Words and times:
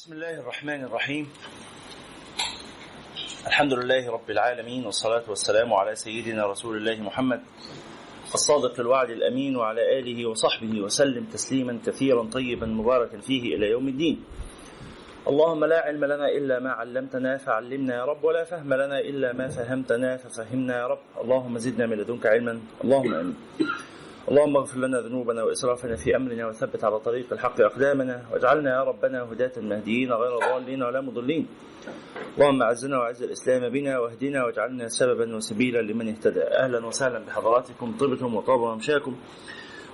بسم 0.00 0.12
الله 0.12 0.40
الرحمن 0.40 0.84
الرحيم 0.84 1.28
الحمد 3.46 3.72
لله 3.72 4.10
رب 4.10 4.30
العالمين 4.30 4.86
والصلاة 4.86 5.24
والسلام 5.28 5.72
على 5.74 5.94
سيدنا 5.94 6.46
رسول 6.46 6.76
الله 6.76 7.04
محمد 7.04 7.40
الصادق 8.34 8.80
الوعد 8.80 9.10
الأمين 9.10 9.56
وعلى 9.56 9.98
آله 9.98 10.26
وصحبه 10.26 10.80
وسلم 10.80 11.24
تسليما 11.24 11.78
كثيرا 11.86 12.22
طيبا 12.32 12.66
مباركا 12.66 13.20
فيه 13.20 13.56
إلى 13.56 13.70
يوم 13.70 13.88
الدين 13.88 14.24
اللهم 15.28 15.64
لا 15.64 15.80
علم 15.84 16.04
لنا 16.04 16.28
إلا 16.28 16.60
ما 16.60 16.70
علمتنا 16.70 17.36
فعلمنا 17.36 17.94
يا 17.94 18.04
رب 18.04 18.24
ولا 18.24 18.44
فهم 18.44 18.74
لنا 18.74 18.98
إلا 19.00 19.32
ما 19.32 19.48
فهمتنا 19.48 20.16
ففهمنا 20.16 20.78
يا 20.78 20.86
رب 20.86 21.04
اللهم 21.20 21.58
زدنا 21.58 21.86
من 21.86 21.96
لدنك 21.96 22.26
علما 22.26 22.60
اللهم 22.84 23.14
آمين 23.14 23.36
اللهم 24.30 24.56
اغفر 24.56 24.78
لنا 24.78 25.00
ذنوبنا 25.00 25.42
وإسرافنا 25.42 25.96
في 25.96 26.16
أمرنا 26.16 26.48
وثبت 26.48 26.84
على 26.84 27.00
طريق 27.00 27.32
الحق 27.32 27.60
أقدامنا 27.60 28.22
واجعلنا 28.32 28.70
يا 28.76 28.82
ربنا 28.84 29.22
هداة 29.22 29.52
مهديين 29.56 30.12
غير 30.12 30.38
ضالين 30.38 30.82
ولا 30.82 31.00
مضلين. 31.00 31.46
اللهم 32.38 32.62
أعزنا 32.62 32.98
وأعز 32.98 33.22
الإسلام 33.22 33.68
بنا 33.68 33.98
واهدنا 33.98 34.44
واجعلنا 34.44 34.88
سببا 34.88 35.36
وسبيلا 35.36 35.82
لمن 35.82 36.08
اهتدى. 36.08 36.42
أهلا 36.42 36.86
وسهلا 36.86 37.18
بحضراتكم 37.18 37.96
طبتم 38.00 38.34
وطاب 38.34 38.60
ممشاكم 38.60 39.16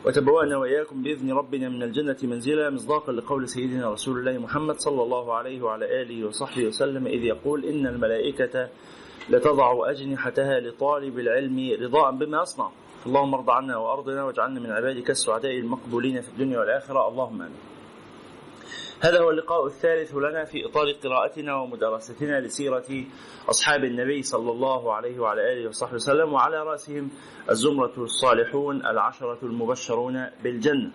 وتبوأنا 0.04 0.56
وإياكم 0.56 1.02
بإذن 1.02 1.32
ربنا 1.32 1.68
من 1.68 1.82
الجنة 1.82 2.16
منزلا 2.22 2.70
مصداقا 2.70 3.12
لقول 3.12 3.48
سيدنا 3.48 3.90
رسول 3.90 4.18
الله 4.18 4.38
محمد 4.38 4.76
صلى 4.80 5.02
الله 5.02 5.34
عليه 5.34 5.62
وعلى 5.62 6.02
آله 6.02 6.26
وصحبه 6.26 6.66
وسلم 6.66 7.06
إذ 7.06 7.22
يقول 7.24 7.64
إن 7.64 7.86
الملائكة 7.86 8.68
لتضع 9.30 9.90
أجنحتها 9.90 10.60
لطالب 10.60 11.18
العلم 11.18 11.76
رضاء 11.80 12.10
بما 12.10 12.42
يصنع. 12.42 12.70
اللهم 13.06 13.34
ارض 13.34 13.50
عنا 13.50 13.76
وأرضنا 13.76 14.24
واجعلنا 14.24 14.60
من 14.60 14.70
عبادك 14.70 15.10
السعداء 15.10 15.58
المقبولين 15.58 16.20
في 16.20 16.28
الدنيا 16.28 16.58
والآخرة 16.58 17.08
اللهم 17.08 17.42
آمين. 17.42 17.58
هذا 19.00 19.20
هو 19.20 19.30
اللقاء 19.30 19.66
الثالث 19.66 20.14
لنا 20.14 20.44
في 20.44 20.66
إطار 20.66 20.92
قراءتنا 20.92 21.56
ومدارستنا 21.56 22.40
لسيرة 22.40 23.04
أصحاب 23.48 23.84
النبي 23.84 24.22
صلى 24.22 24.50
الله 24.50 24.94
عليه 24.94 25.20
وعلى 25.20 25.52
آله 25.52 25.68
وصحبه 25.68 25.94
وسلم 25.94 26.32
وعلى 26.32 26.62
رأسهم 26.62 27.10
الزمرة 27.50 27.92
الصالحون 27.98 28.86
العشرة 28.86 29.38
المبشرون 29.42 30.26
بالجنة. 30.42 30.92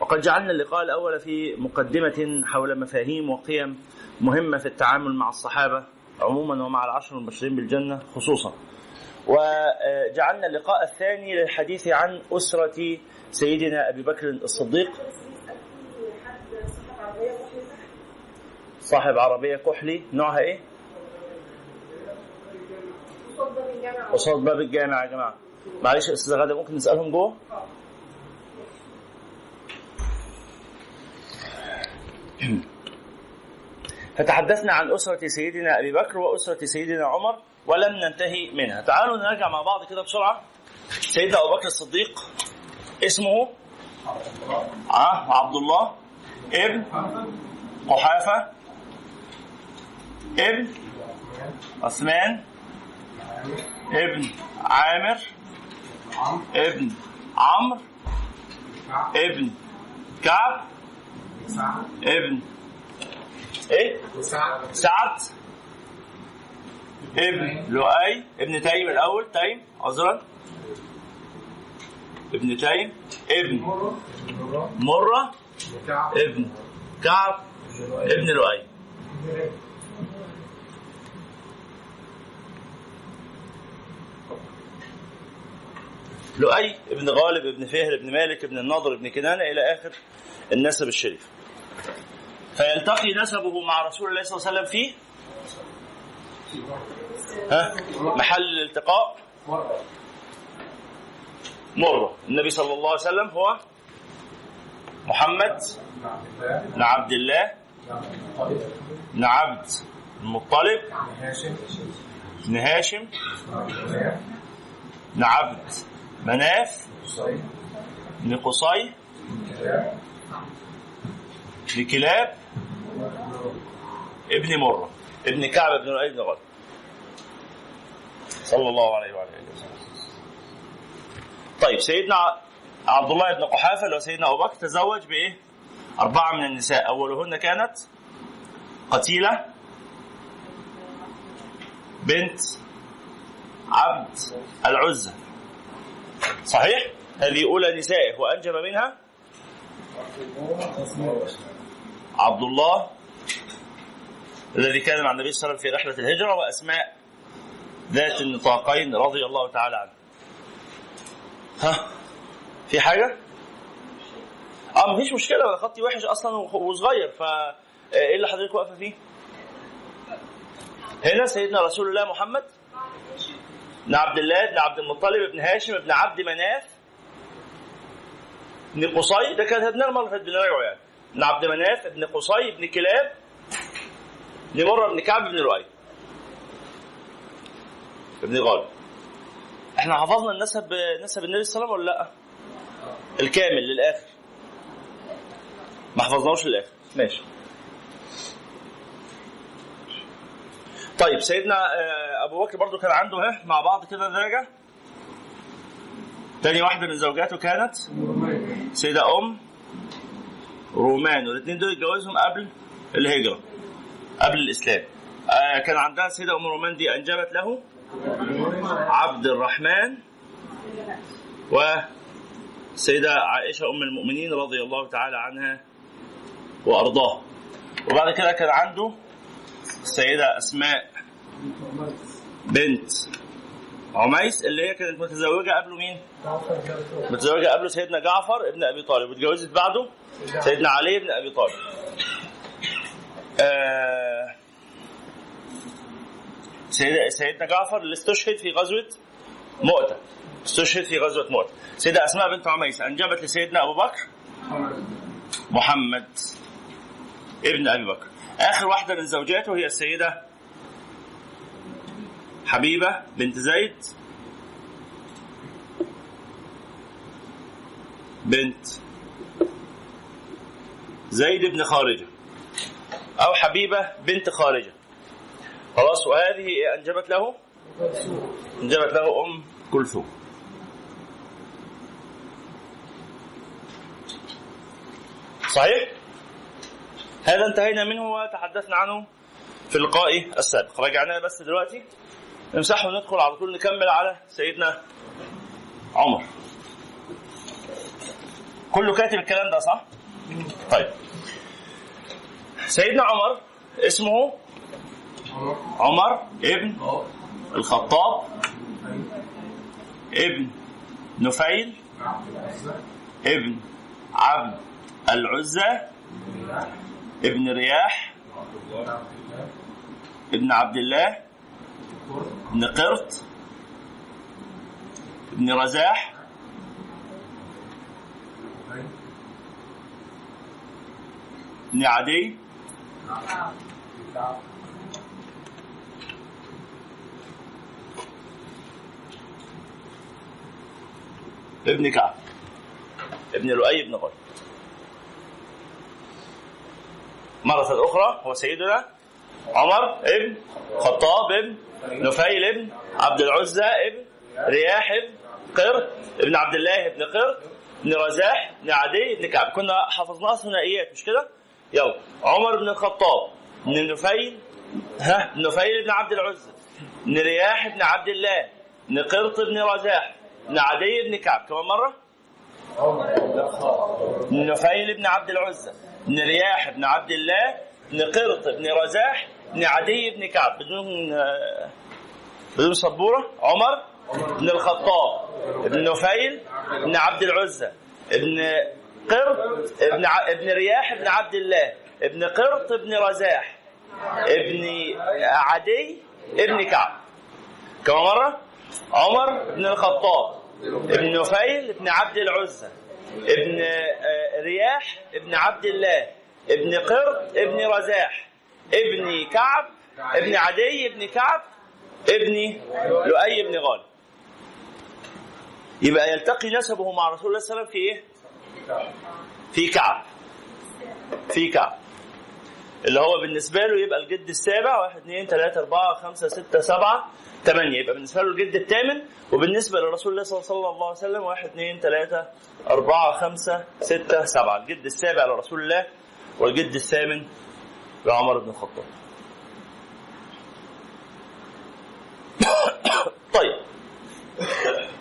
وقد 0.00 0.20
جعلنا 0.20 0.50
اللقاء 0.50 0.82
الأول 0.82 1.20
في 1.20 1.54
مقدمة 1.56 2.42
حول 2.44 2.78
مفاهيم 2.78 3.30
وقيم 3.30 3.78
مهمة 4.20 4.58
في 4.58 4.66
التعامل 4.66 5.14
مع 5.14 5.28
الصحابة 5.28 5.84
عموما 6.20 6.64
ومع 6.64 6.84
العشر 6.84 7.18
المبشرين 7.18 7.56
بالجنة 7.56 7.98
خصوصا. 8.14 8.52
وجعلنا 9.26 10.46
اللقاء 10.46 10.82
الثاني 10.82 11.34
للحديث 11.34 11.88
عن 11.88 12.22
أسرة 12.32 12.98
سيدنا 13.30 13.88
أبي 13.88 14.02
بكر 14.02 14.28
الصديق 14.28 14.90
صاحب 18.80 19.18
عربية 19.18 19.56
كحلي 19.56 20.02
نوعها 20.12 20.38
إيه؟ 20.38 20.60
قصاد 24.12 24.44
باب 24.44 24.60
الجامع 24.60 25.04
يا 25.04 25.10
جماعة 25.10 25.34
معلش 25.82 26.08
يا 26.08 26.12
أستاذ 26.12 26.34
غدا 26.34 26.54
ممكن 26.54 26.74
نسألهم 26.74 27.10
جوه؟ 27.10 27.36
فتحدثنا 34.16 34.72
عن 34.72 34.92
أسرة 34.92 35.26
سيدنا 35.26 35.78
أبي 35.78 35.92
بكر 35.92 36.18
وأسرة 36.18 36.64
سيدنا 36.64 37.06
عمر 37.06 37.42
ولم 37.66 37.96
ننتهي 37.96 38.50
منها. 38.50 38.80
تعالوا 38.80 39.16
نراجع 39.16 39.48
مع 39.48 39.62
بعض 39.62 39.84
كده 39.90 40.02
بسرعة. 40.02 40.42
سيدنا 40.90 41.38
أبو 41.38 41.56
بكر 41.56 41.66
الصديق 41.66 42.20
اسمه 43.04 43.48
آه 44.90 45.44
عبد 45.44 45.56
الله 45.56 45.94
ابن 46.52 46.84
قحافة 47.88 48.50
ابن 50.38 50.68
عثمان 51.82 52.44
ابن 53.92 54.30
عامر 54.64 55.18
ابن 56.54 56.92
عمرو 57.36 57.80
ابن 59.16 59.50
كعب 60.24 60.60
ابن 62.02 62.40
إيه؟ 63.70 63.96
سعد. 64.72 65.20
ابن 67.18 67.64
لؤي 67.68 68.22
ابن 68.40 68.62
تيم 68.62 68.88
الأول 68.88 69.26
تيم 69.32 69.62
عذرا 69.80 70.22
ابن 72.34 72.56
تيم 72.56 72.92
ابن. 73.30 73.58
مرة. 74.78 75.34
ابن. 76.16 76.50
كعب. 77.04 77.40
ابن 77.92 78.26
لؤي. 78.26 78.62
لؤي 86.38 86.76
ابن 86.90 87.08
غالب 87.08 87.46
ابن 87.46 87.66
فهر 87.66 87.94
ابن 87.94 88.12
مالك 88.12 88.44
ابن 88.44 88.58
النضر 88.58 88.94
ابن 88.94 89.08
كنانة 89.08 89.42
إلى 89.42 89.74
آخر 89.74 89.92
النسب 90.52 90.88
الشريف. 90.88 91.28
فيلتقي 92.56 93.14
نسبه 93.22 93.60
مع 93.60 93.86
رسول 93.86 94.08
الله 94.08 94.22
صلى 94.22 94.36
الله 94.36 94.48
عليه 94.48 94.60
وسلم 94.60 94.70
في 94.70 94.94
ها؟ 97.50 97.74
محل 98.00 98.42
الالتقاء 98.42 99.16
مرة. 101.76 102.14
النبي 102.28 102.50
صلى 102.50 102.72
الله 102.74 102.90
عليه 102.90 103.00
وسلم 103.00 103.28
هو 103.28 103.58
محمد 105.06 105.58
بن 106.74 106.82
عبد 106.82 107.12
الله 107.12 107.52
بن 109.14 109.24
عبد 109.24 109.66
المطلب 110.22 110.80
بن 112.46 112.56
هاشم 112.56 113.08
بن 115.14 115.24
عبد 115.24 115.72
مناف 116.24 116.86
بن 118.20 118.36
قصي 118.36 118.92
بن 121.76 121.84
كلاب 121.84 122.34
ابن 124.30 124.56
مرة. 124.60 124.90
ابن 125.26 125.46
كعب 125.46 125.80
بن 125.80 125.86
لؤي 125.88 126.08
بن 126.08 126.20
غالب 126.20 126.38
صلى 128.44 128.68
الله 128.68 128.96
عليه 128.96 129.12
وعلى 129.14 129.28
اله 129.28 129.52
وسلم. 129.54 129.72
طيب 131.62 131.80
سيدنا 131.80 132.16
عبد 132.86 133.10
الله 133.10 133.32
بن 133.32 133.44
قحافة 133.44 133.84
اللي 133.84 133.96
هو 133.96 134.00
سيدنا 134.00 134.28
أبو 134.28 134.38
بكر 134.38 134.54
تزوج 134.54 135.06
بإيه؟ 135.06 135.38
أربعة 136.00 136.32
من 136.32 136.44
النساء. 136.44 136.88
أولهن 136.88 137.36
كانت 137.36 137.78
قتيلة 138.90 139.44
بنت 142.02 142.40
عبد 143.72 144.18
العزى 144.66 145.12
صحيح؟ 146.44 146.86
هذه 147.18 147.44
أولى 147.44 147.78
نسائه 147.78 148.20
وانجب 148.20 148.54
منها؟ 148.54 148.96
عبد 152.18 152.42
الله 152.42 152.90
الذي 154.56 154.80
كان 154.80 155.04
مع 155.04 155.10
النبي 155.10 155.32
صلى 155.32 155.50
الله 155.50 155.60
عليه 155.60 155.70
وسلم 155.70 155.70
في 155.70 155.76
رحلة 155.76 156.04
الهجرة 156.04 156.34
وأسماء 156.34 156.96
ذات 157.92 158.20
النطاقين 158.20 158.94
رضي 158.94 159.24
الله 159.26 159.50
تعالى 159.50 159.76
عنه. 159.76 159.92
ها؟ 161.60 161.86
في 162.68 162.80
حاجة؟ 162.80 163.16
آه 164.76 164.92
مفيش 164.92 165.12
مشكلة. 165.12 165.48
أنا 165.48 165.56
خطي 165.56 165.82
وحش 165.82 166.04
أصلا 166.04 166.36
وصغير 166.36 167.08
ف 167.08 167.22
إيه 167.92 168.16
اللي 168.16 168.28
حضرتك 168.28 168.54
واقفة 168.54 168.74
فيه؟ 168.74 168.92
هنا 171.04 171.26
سيدنا 171.26 171.60
رسول 171.60 171.88
الله 171.88 172.04
محمد؟ 172.10 172.44
بن 173.86 173.94
عبد 173.94 174.18
الله 174.18 174.50
بن 174.50 174.58
عبد 174.58 174.78
المطلب 174.78 175.32
بن 175.32 175.40
هاشم 175.40 175.78
بن 175.78 175.90
عبد 175.90 176.20
مناف 176.20 176.64
بن 178.74 178.98
قصي. 178.98 179.34
ده 179.38 179.44
كان 179.44 179.62
هدنا 179.64 179.88
المرة 179.88 180.00
اللي 180.00 180.10
فاتت 180.10 180.24
بنراجعه 180.24 180.62
يعني. 180.62 180.78
بن 181.14 181.22
عبد 181.22 181.44
مناف 181.44 181.86
بن 181.86 182.04
قصي 182.04 182.50
بن 182.58 182.66
كلاب 182.66 183.12
مرة 184.54 184.92
بن 184.92 185.00
كعب 185.00 185.22
بن 185.22 185.36
لؤي 185.36 185.66
ابن 188.22 188.38
غالب. 188.38 188.68
إحنا 189.78 190.00
حفظنا 190.00 190.32
النسب 190.32 190.68
نسب 191.02 191.24
النبي 191.24 191.44
صلى 191.44 191.64
الله 191.64 191.74
عليه 191.74 191.82
وسلم 191.82 191.84
ولا 191.84 191.84
لا؟ 191.84 192.10
الكامل 193.20 193.62
للآخر. 193.74 194.06
ما 195.96 196.02
حفظناهوش 196.02 196.46
للآخر. 196.46 196.70
ماشي. 196.96 197.22
طيب 200.98 201.20
سيدنا 201.20 201.56
أبو 202.24 202.44
بكر 202.44 202.58
برضو 202.58 202.78
كان 202.78 202.90
عنده 202.90 203.16
ها 203.16 203.42
مع 203.44 203.60
بعض 203.60 203.84
كده 203.84 204.08
درجة. 204.08 204.48
تاني 206.42 206.62
واحدة 206.62 206.86
من 206.86 206.96
زوجاته 206.96 207.36
كانت 207.36 207.74
سيدة 208.72 209.18
أم 209.18 209.38
رومان 210.74 211.28
والاثنين 211.28 211.58
دول 211.58 211.72
اتجوزهم 211.72 212.18
قبل 212.18 212.48
الهجرة. 212.94 213.40
قبل 214.22 214.38
الإسلام. 214.38 214.82
كان 215.66 215.76
عندها 215.76 216.08
سيدة 216.08 216.36
أم 216.36 216.46
رومان 216.46 216.76
دي 216.76 216.94
أنجبت 216.94 217.32
له 217.32 217.58
عبد 218.90 219.26
الرحمن 219.26 219.94
والسيدة 221.50 223.12
عائشة 223.14 223.64
أم 223.70 223.82
المؤمنين 223.82 224.32
رضي 224.32 224.62
الله 224.62 224.88
تعالى 224.88 225.16
عنها 225.16 225.60
وأرضاها 226.66 227.22
وبعد 227.90 228.14
كده 228.14 228.32
كان 228.32 228.48
عنده 228.48 228.92
السيدة 229.82 230.38
أسماء 230.38 230.90
بنت 232.46 232.90
عميس 233.94 234.44
اللي 234.44 234.68
هي 234.68 234.74
كانت 234.74 235.00
متزوجة 235.00 235.50
قبله 235.50 235.76
مين؟ 235.76 236.00
متزوجة 237.10 237.46
قبله 237.48 237.68
سيدنا 237.68 237.98
جعفر 237.98 238.48
ابن 238.48 238.64
أبي 238.64 238.82
طالب 238.82 239.10
واتجوزت 239.10 239.50
بعده 239.54 239.86
سيدنا 240.40 240.68
علي 240.68 240.98
بن 240.98 241.10
أبي 241.10 241.30
طالب. 241.30 241.52
آه 243.42 244.34
سيدنا, 246.70 247.46
جعفر 247.46 247.76
اللي 247.76 247.92
استشهد 247.92 248.36
في 248.36 248.50
غزوة 248.50 248.86
مؤتة. 249.62 249.96
استشهد 250.46 250.84
في 250.84 250.98
غزوة 250.98 251.30
مؤتة. 251.30 251.50
سيدة 251.76 252.04
أسماء 252.04 252.36
بنت 252.36 252.46
عميس 252.48 252.80
أنجبت 252.80 253.22
لسيدنا 253.22 253.62
أبو 253.62 253.74
بكر 253.74 254.00
محمد 255.50 256.08
ابن 257.44 257.68
أبي 257.68 257.84
بكر. 257.84 258.06
آخر 258.40 258.66
واحدة 258.66 258.94
من 258.94 259.06
زوجاته 259.06 259.56
هي 259.56 259.66
السيدة 259.66 260.22
حبيبة 262.46 263.02
بنت 263.16 263.38
زيد 263.38 263.76
بنت 268.24 268.66
زيد 271.10 271.46
بن 271.46 271.64
خارجة. 271.64 272.06
أو 273.20 273.34
حبيبة 273.34 273.88
بنت 274.06 274.30
خارجة 274.30 274.72
خلاص 275.76 276.06
وهذه 276.06 276.48
أنجبت 276.78 277.10
له؟ 277.10 277.34
أنجبت 278.62 278.92
له 278.92 279.24
أم 279.24 279.44
كلثوم. 279.72 280.08
صحيح؟ 285.48 285.88
هذا 287.24 287.46
انتهينا 287.46 287.84
منه 287.84 288.10
وتحدثنا 288.10 288.76
عنه 288.76 289.06
في 289.70 289.76
اللقاء 289.76 290.38
السابق. 290.38 290.80
رجعناه 290.80 291.18
بس 291.18 291.42
دلوقتي 291.42 291.84
نمسحه 292.54 292.88
وندخل 292.88 293.16
على 293.16 293.36
طول 293.36 293.52
نكمل 293.54 293.88
على 293.88 294.16
سيدنا 294.28 294.82
عمر. 295.94 296.24
كله 298.72 298.94
كاتب 298.94 299.18
الكلام 299.18 299.50
ده 299.50 299.58
صح؟ 299.58 299.84
طيب. 300.70 300.90
سيدنا 302.66 303.02
عمر 303.02 303.40
اسمه 303.78 304.32
عمر 305.80 306.22
ابن 306.44 306.74
الخطاب 307.54 308.22
ابن 310.14 310.50
نفيل 311.18 311.72
ابن 313.26 313.56
عبد 314.14 314.58
العزة 315.10 315.80
ابن 317.24 317.48
رياح 317.48 318.14
ابن 320.34 320.52
عبد 320.52 320.76
الله 320.76 321.16
ابن 322.52 322.64
قرط 322.64 323.24
ابن 325.32 325.52
رزاح 325.52 326.14
ابن 331.72 331.84
عدي 331.86 332.36
ابن 341.66 341.90
كعب 341.90 342.14
ابن 343.34 343.48
لؤي 343.50 343.82
بن 343.82 343.94
غالب 343.94 344.14
مرة 347.44 347.84
أخرى 347.84 348.20
هو 348.22 348.34
سيدنا 348.34 348.88
عمر 349.54 349.98
ابن 350.04 350.36
خطاب 350.78 351.32
ابن 351.32 351.56
نفيل 352.06 352.44
ابن 352.44 352.68
عبد 353.00 353.20
العزى 353.20 353.64
ابن 353.64 354.04
رياح 354.38 354.90
ابن 354.92 355.14
قر 355.56 355.88
ابن 356.20 356.36
عبد 356.36 356.54
الله 356.54 356.86
ابن 356.86 357.02
قر 357.02 357.38
ابن 357.82 357.94
رزاح 357.94 358.54
ابن 358.60 358.70
عدي 358.70 359.12
ابن 359.18 359.26
كعب. 359.26 359.52
كنا 359.52 359.74
حفظناها 359.90 360.36
ثنائيات 360.36 360.92
مش 360.92 361.04
كده؟ 361.04 361.28
يلا. 361.72 361.94
عمر 362.24 362.56
بن 362.56 362.68
الخطاب 362.68 363.30
ابن 363.66 363.92
نفيل 363.92 364.38
ها 365.00 365.32
نفيل 365.36 365.84
بن 365.84 365.90
عبد 365.90 366.12
العزى 366.12 366.50
ابن 367.02 367.18
رياح 367.18 367.66
ابن 367.66 367.82
عبد 367.82 368.08
الله 368.08 368.48
ابن 368.88 368.98
قرط 369.02 369.40
ابن 369.40 369.58
رزاح 369.62 370.14
ابن 370.46 370.58
عدي 370.58 371.08
بن 371.08 371.16
كعب. 371.16 371.46
كمان 371.48 371.64
مرة. 371.64 371.94
ابن 374.26 374.46
نفيل 374.46 374.96
بن 374.96 375.06
عبد 375.06 375.30
العزى 375.30 375.70
ابن 376.06 376.18
رياح 376.18 376.70
بن 376.70 376.84
عبد 376.84 377.10
الله 377.10 377.54
ابن 377.90 378.02
قرط 378.12 378.48
بن 378.48 378.66
رزاح 378.82 379.28
ابن 379.52 379.64
عدي 379.64 380.10
بن 380.10 380.26
كعب. 380.26 380.58
بدون 380.58 381.12
آه، 381.12 381.70
بدون 382.58 382.74
سبورة. 382.74 383.30
عمر 383.40 383.82
بن 384.38 384.50
الخطاب 384.50 385.20
ابن 385.66 385.90
نفيل 385.90 386.40
بن 386.84 386.96
عبد 386.96 387.22
العزى 387.22 387.70
ابن 388.12 388.40
قرط 389.10 389.82
ابن 389.82 390.06
ع... 390.06 390.30
ابن 390.30 390.50
رياح 390.50 390.94
بن 390.94 391.06
عبد 391.08 391.34
الله 391.34 391.72
ابن 392.02 392.24
قرط 392.24 392.72
بن 392.72 392.94
رزاح 392.96 393.56
ابن 394.16 394.64
عدي 395.22 395.98
ابن 396.38 396.62
كعب 396.62 397.00
كم 397.86 397.92
مرة؟ 397.94 398.40
عمر 398.92 399.52
بن 399.54 399.66
الخطاب 399.66 400.42
ابن 400.64 401.20
نفيل 401.20 401.70
ابن 401.70 401.88
عبد 401.88 402.16
العزى 402.16 402.68
ابن 403.14 403.60
آه، 403.62 404.40
رياح 404.42 404.98
ابن 405.14 405.34
عبد 405.34 405.64
الله 405.66 406.06
ابن 406.50 406.74
قرط 406.78 407.36
ابن 407.36 407.66
رزاح 407.66 408.28
ابن 408.74 409.24
كعب 409.32 409.68
ابن 409.98 410.36
عدي 410.36 410.86
ابن 410.86 411.06
كعب 411.06 411.42
ابن 412.08 412.60
لؤي 413.06 413.42
بن 413.42 413.56
غالب 413.58 413.82
يبقى 415.82 416.12
يلتقي 416.12 416.50
نسبه 416.50 416.92
مع 416.92 417.08
رسول 417.08 417.26
الله 417.26 417.38
صلى 417.38 417.50
الله 417.54 417.60
عليه 417.60 417.70
وسلم 417.70 417.72
في 417.72 417.78
إيه؟ 417.78 418.04
في 419.52 419.68
كعب. 419.68 420.04
في 421.28 421.48
كعب. 421.48 421.78
اللي 422.84 423.00
هو 423.00 423.20
بالنسبة 423.20 423.60
له 423.60 423.80
يبقى 423.80 423.98
الجد 423.98 424.28
السابع 424.28 424.78
واحد 424.80 424.96
اثنين 424.96 425.26
ثلاثة 425.26 425.60
أربعة 425.60 425.94
خمسة 425.94 426.28
ستة 426.28 426.60
سبعة 426.60 427.10
ثمانية 427.44 427.78
يبقى 427.80 427.94
بالنسبة 427.94 428.22
له 428.22 428.28
الجد 428.28 428.54
الثامن. 428.54 429.02
وبالنسبة 429.32 429.80
لرسول 429.80 430.12
الله 430.12 430.22
صلى 430.22 430.68
الله 430.68 430.86
عليه 430.86 430.98
وسلم 430.98 431.22
واحد 431.22 431.44
اثنين 431.44 431.80
ثلاثة 431.80 432.28
أربعة 432.70 433.20
خمسة 433.20 433.64
ستة 433.80 434.24
سبعة. 434.24 434.56
الجد 434.56 434.84
السابع 434.84 435.24
لرسول 435.24 435.62
الله 435.62 435.86
والجد 436.38 436.74
الثامن 436.74 437.26
لعمر 438.06 438.38
بن 438.38 438.50
الخطاب. 438.50 438.84
طيب. 443.38 443.72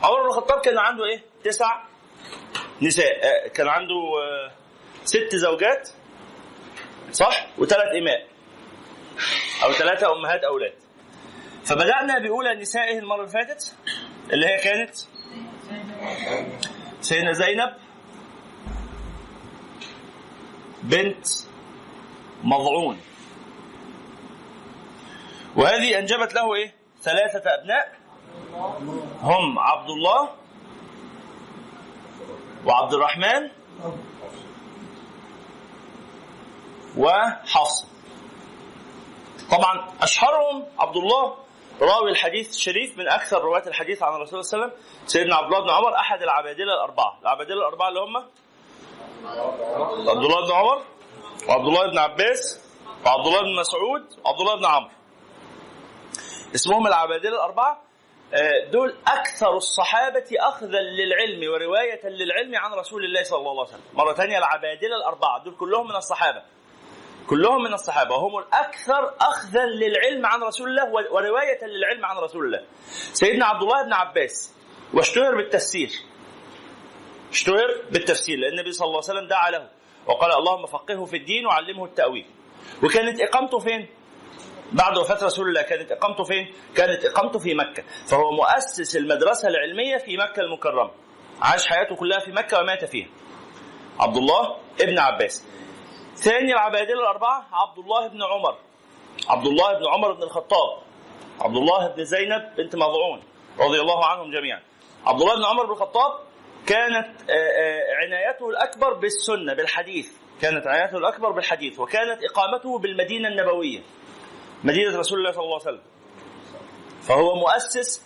عمر 0.03 0.21
بن 0.21 0.27
الخطاب 0.27 0.61
كان 0.61 0.77
عنده 0.77 1.05
إيه؟ 1.05 1.23
تسع 1.43 1.90
نساء 2.81 3.25
آه، 3.25 3.47
كان 3.47 3.67
عنده 3.67 3.95
آه، 3.95 4.51
ست 5.05 5.35
زوجات 5.35 5.89
صح؟ 7.11 7.47
وثلاث 7.57 7.95
إماء 7.95 8.27
أو 9.63 9.71
ثلاثة 9.71 10.11
أمهات 10.11 10.43
أولاد 10.43 10.73
فبدأنا 11.65 12.19
بأولى 12.19 12.55
نسائه 12.55 12.99
المرة 12.99 13.15
اللي 13.15 13.27
فاتت 13.31 13.75
اللي 14.33 14.45
هي 14.47 14.57
كانت 14.57 14.95
سيدنا 17.01 17.31
زينب 17.31 17.73
بنت 20.83 21.27
مضعون 22.43 22.99
وهذه 25.55 25.99
أنجبت 25.99 26.33
له 26.33 26.55
إيه؟ 26.55 26.73
ثلاثة 27.01 27.53
أبناء 27.53 27.97
هم 29.21 29.59
عبد 29.59 29.89
الله 29.89 30.29
وعبد 32.65 32.93
الرحمن 32.93 33.49
وحفصة 36.97 37.87
طبعا 39.51 39.87
أشهرهم 40.01 40.65
عبد 40.79 40.97
الله 40.97 41.35
راوي 41.81 42.11
الحديث 42.11 42.49
الشريف 42.49 42.97
من 42.97 43.07
أكثر 43.09 43.41
رواة 43.41 43.63
الحديث 43.67 44.03
عن 44.03 44.15
الرسول 44.15 44.45
صلى 44.45 44.57
الله 44.57 44.65
عليه 44.65 44.75
وسلم. 44.75 45.07
سيدنا 45.07 45.35
عبد 45.35 45.45
الله 45.45 45.63
بن 45.63 45.69
عمر 45.69 45.95
أحد 45.95 46.21
العبادلة 46.21 46.73
الأربعة. 46.73 47.19
العبادلة 47.21 47.55
الأربعة 47.55 47.89
اللي 47.89 47.99
هم 47.99 48.17
عبد 50.09 50.23
الله 50.23 50.47
بن 50.47 50.53
عمر 50.53 50.81
وعبد 51.49 51.67
الله 51.67 51.91
بن 51.91 51.97
عباس 51.97 52.61
وعبد 53.05 53.27
الله 53.27 53.41
بن 53.41 53.55
مسعود 53.59 54.05
وعبد 54.25 54.39
الله 54.41 54.55
بن 54.55 54.65
عمرو. 54.65 54.91
اسمهم 56.55 56.87
العبادلة 56.87 57.35
الأربعة. 57.35 57.71
آه، 57.71 57.90
دول 58.71 58.95
أكثر 59.07 59.57
الصحابة 59.57 60.25
أخذا 60.39 60.79
للعلم 60.79 61.51
ورواية 61.51 62.07
للعلم 62.07 62.55
عن 62.55 62.73
رسول 62.73 63.05
الله 63.05 63.23
صلى 63.23 63.39
الله 63.39 63.51
عليه 63.51 63.61
وسلم. 63.61 63.81
مرة 63.93 64.13
ثانية 64.13 64.37
العبادلة 64.37 64.95
الأربعة 64.95 65.43
دول 65.43 65.55
كلهم 65.55 65.87
من 65.87 65.95
الصحابة. 65.95 66.41
كلهم 67.27 67.63
من 67.63 67.73
الصحابة. 67.73 68.15
وهم 68.15 68.37
الأكثر 68.37 69.13
أخذا 69.21 69.65
للعلم 69.65 70.25
عن 70.25 70.43
رسول 70.43 70.69
الله 70.69 70.91
ورواية 70.91 71.65
للعلم 71.65 72.05
عن 72.05 72.17
رسول 72.17 72.45
الله. 72.45 72.65
سيدنا 73.13 73.45
عبد 73.45 73.61
الله 73.61 73.83
بن 73.83 73.93
عباس 73.93 74.55
واشتهر 74.93 75.35
بالتفسير. 75.35 75.89
اشتهر 77.31 77.81
بالتفسير 77.91 78.39
لأن 78.39 78.51
النبي 78.51 78.71
صلى 78.71 78.85
الله 78.85 79.01
عليه 79.03 79.13
وسلم 79.13 79.27
دعا 79.27 79.51
له 79.51 79.69
وقال 80.07 80.31
اللهم 80.33 80.65
فقهه 80.65 81.05
في 81.05 81.17
الدين 81.17 81.45
وعلمه 81.45 81.85
التأويل. 81.85 82.25
وكانت 82.83 83.21
إقامته 83.21 83.59
فين؟ 83.59 83.87
بعد 84.71 84.97
وفاة 84.97 85.25
رسول 85.25 85.47
الله 85.47 85.61
كانت 85.61 85.91
إقامته 85.91 86.23
فين؟ 86.23 86.53
كانت 86.75 87.05
إقامته 87.05 87.39
في 87.39 87.53
مكة. 87.53 87.83
فهو 88.07 88.31
مؤسس 88.31 88.95
المدرسة 88.95 89.47
العلمية 89.47 89.97
في 89.97 90.17
مكة 90.17 90.41
المكرمة. 90.41 90.91
عاش 91.41 91.67
حياته 91.67 91.95
كلها 91.95 92.19
في 92.19 92.31
مكة 92.31 92.59
ومات 92.59 92.85
فيها. 92.85 93.07
عبد 93.99 94.17
الله 94.17 94.57
ابن 94.81 94.99
عباس. 94.99 95.47
ثاني 96.15 96.53
العبادلة 96.53 96.99
الأربعة 97.01 97.47
عبد 97.53 97.79
الله 97.79 98.07
بن 98.07 98.23
عمر. 98.23 98.57
عبد 99.29 99.47
الله 99.47 99.73
بن 99.73 99.87
عمر 99.87 100.11
بن 100.13 100.23
الخطاب. 100.23 100.77
عبد 101.41 101.55
الله 101.55 101.87
بن 101.87 102.03
زينب 102.03 102.55
بنت 102.57 102.75
مضعون 102.75 103.23
رضي 103.59 103.81
الله 103.81 104.05
عنهم 104.05 104.31
جميعا. 104.31 104.61
عبد 105.05 105.21
الله 105.21 105.35
بن 105.35 105.45
عمر 105.45 105.65
بن 105.65 105.71
الخطاب 105.71 106.11
كانت 106.67 107.09
عنايته 108.01 108.49
الأكبر 108.49 108.93
بالسنة 108.93 109.53
بالحديث. 109.53 110.11
كانت 110.41 110.67
عنايته 110.67 110.97
الأكبر 110.97 111.31
بالحديث 111.31 111.79
وكانت 111.79 112.23
إقامته 112.23 112.79
بالمدينة 112.79 113.27
النبوية. 113.27 113.79
مدينة 114.63 114.99
رسول 114.99 115.19
الله 115.19 115.31
صلى 115.31 115.43
الله 115.43 115.59
عليه 115.59 115.71
وسلم. 115.71 115.81
فهو 117.01 117.35
مؤسس 117.35 118.05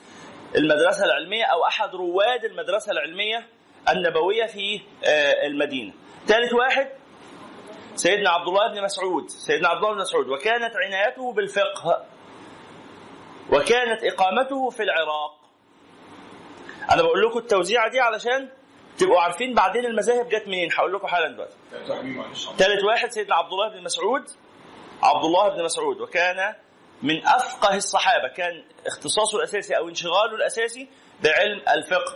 المدرسة 0.55 1.05
العلمية 1.05 1.45
أو 1.45 1.65
أحد 1.65 1.95
رواد 1.95 2.45
المدرسة 2.45 2.91
العلمية 2.91 3.47
النبوية 3.89 4.45
في 4.45 4.81
المدينة. 5.45 5.93
ثالث 6.27 6.53
واحد 6.53 6.89
سيدنا 7.95 8.29
عبد 8.29 8.47
الله 8.47 8.74
بن 8.74 8.83
مسعود. 8.83 9.29
سيدنا 9.29 9.67
عبد 9.67 9.83
الله 9.83 9.95
بن 9.95 10.01
مسعود. 10.01 10.27
وكانت 10.27 10.74
عنايته 10.85 11.33
بالفقه. 11.33 12.05
وكانت 13.51 14.03
إقامته 14.03 14.69
في 14.69 14.83
العراق. 14.83 15.39
أنا 16.91 17.01
بقول 17.01 17.21
لكم 17.21 17.39
التوزيعه 17.39 17.89
دي 17.89 18.00
علشان 18.00 18.50
تبقوا 18.97 19.19
عارفين 19.19 19.53
بعدين 19.53 19.85
المذاهب 19.85 20.29
جت 20.29 20.47
منين. 20.47 20.69
هقول 20.74 20.93
لكم 20.93 21.07
حالا 21.07 21.27
دلوقتي. 21.27 21.55
ثالث 22.57 22.83
واحد 22.83 23.12
سيدنا 23.12 23.35
عبد 23.35 23.51
الله 23.51 23.69
بن 23.69 23.83
مسعود. 23.83 24.24
عبد 25.04 25.25
الله 25.25 25.50
بن 25.50 25.64
مسعود 25.64 26.02
وكان 26.02 26.56
من 27.04 27.28
أفقه 27.28 27.75
الصحابة 27.75 28.28
كان 28.28 28.64
اختصاصه 28.88 29.38
الأساسي 29.38 29.78
أو 29.78 29.90
انشغاله 29.90 30.36
الأساسي 30.36 30.88
بعلم 31.24 31.62
الفقه 31.70 32.16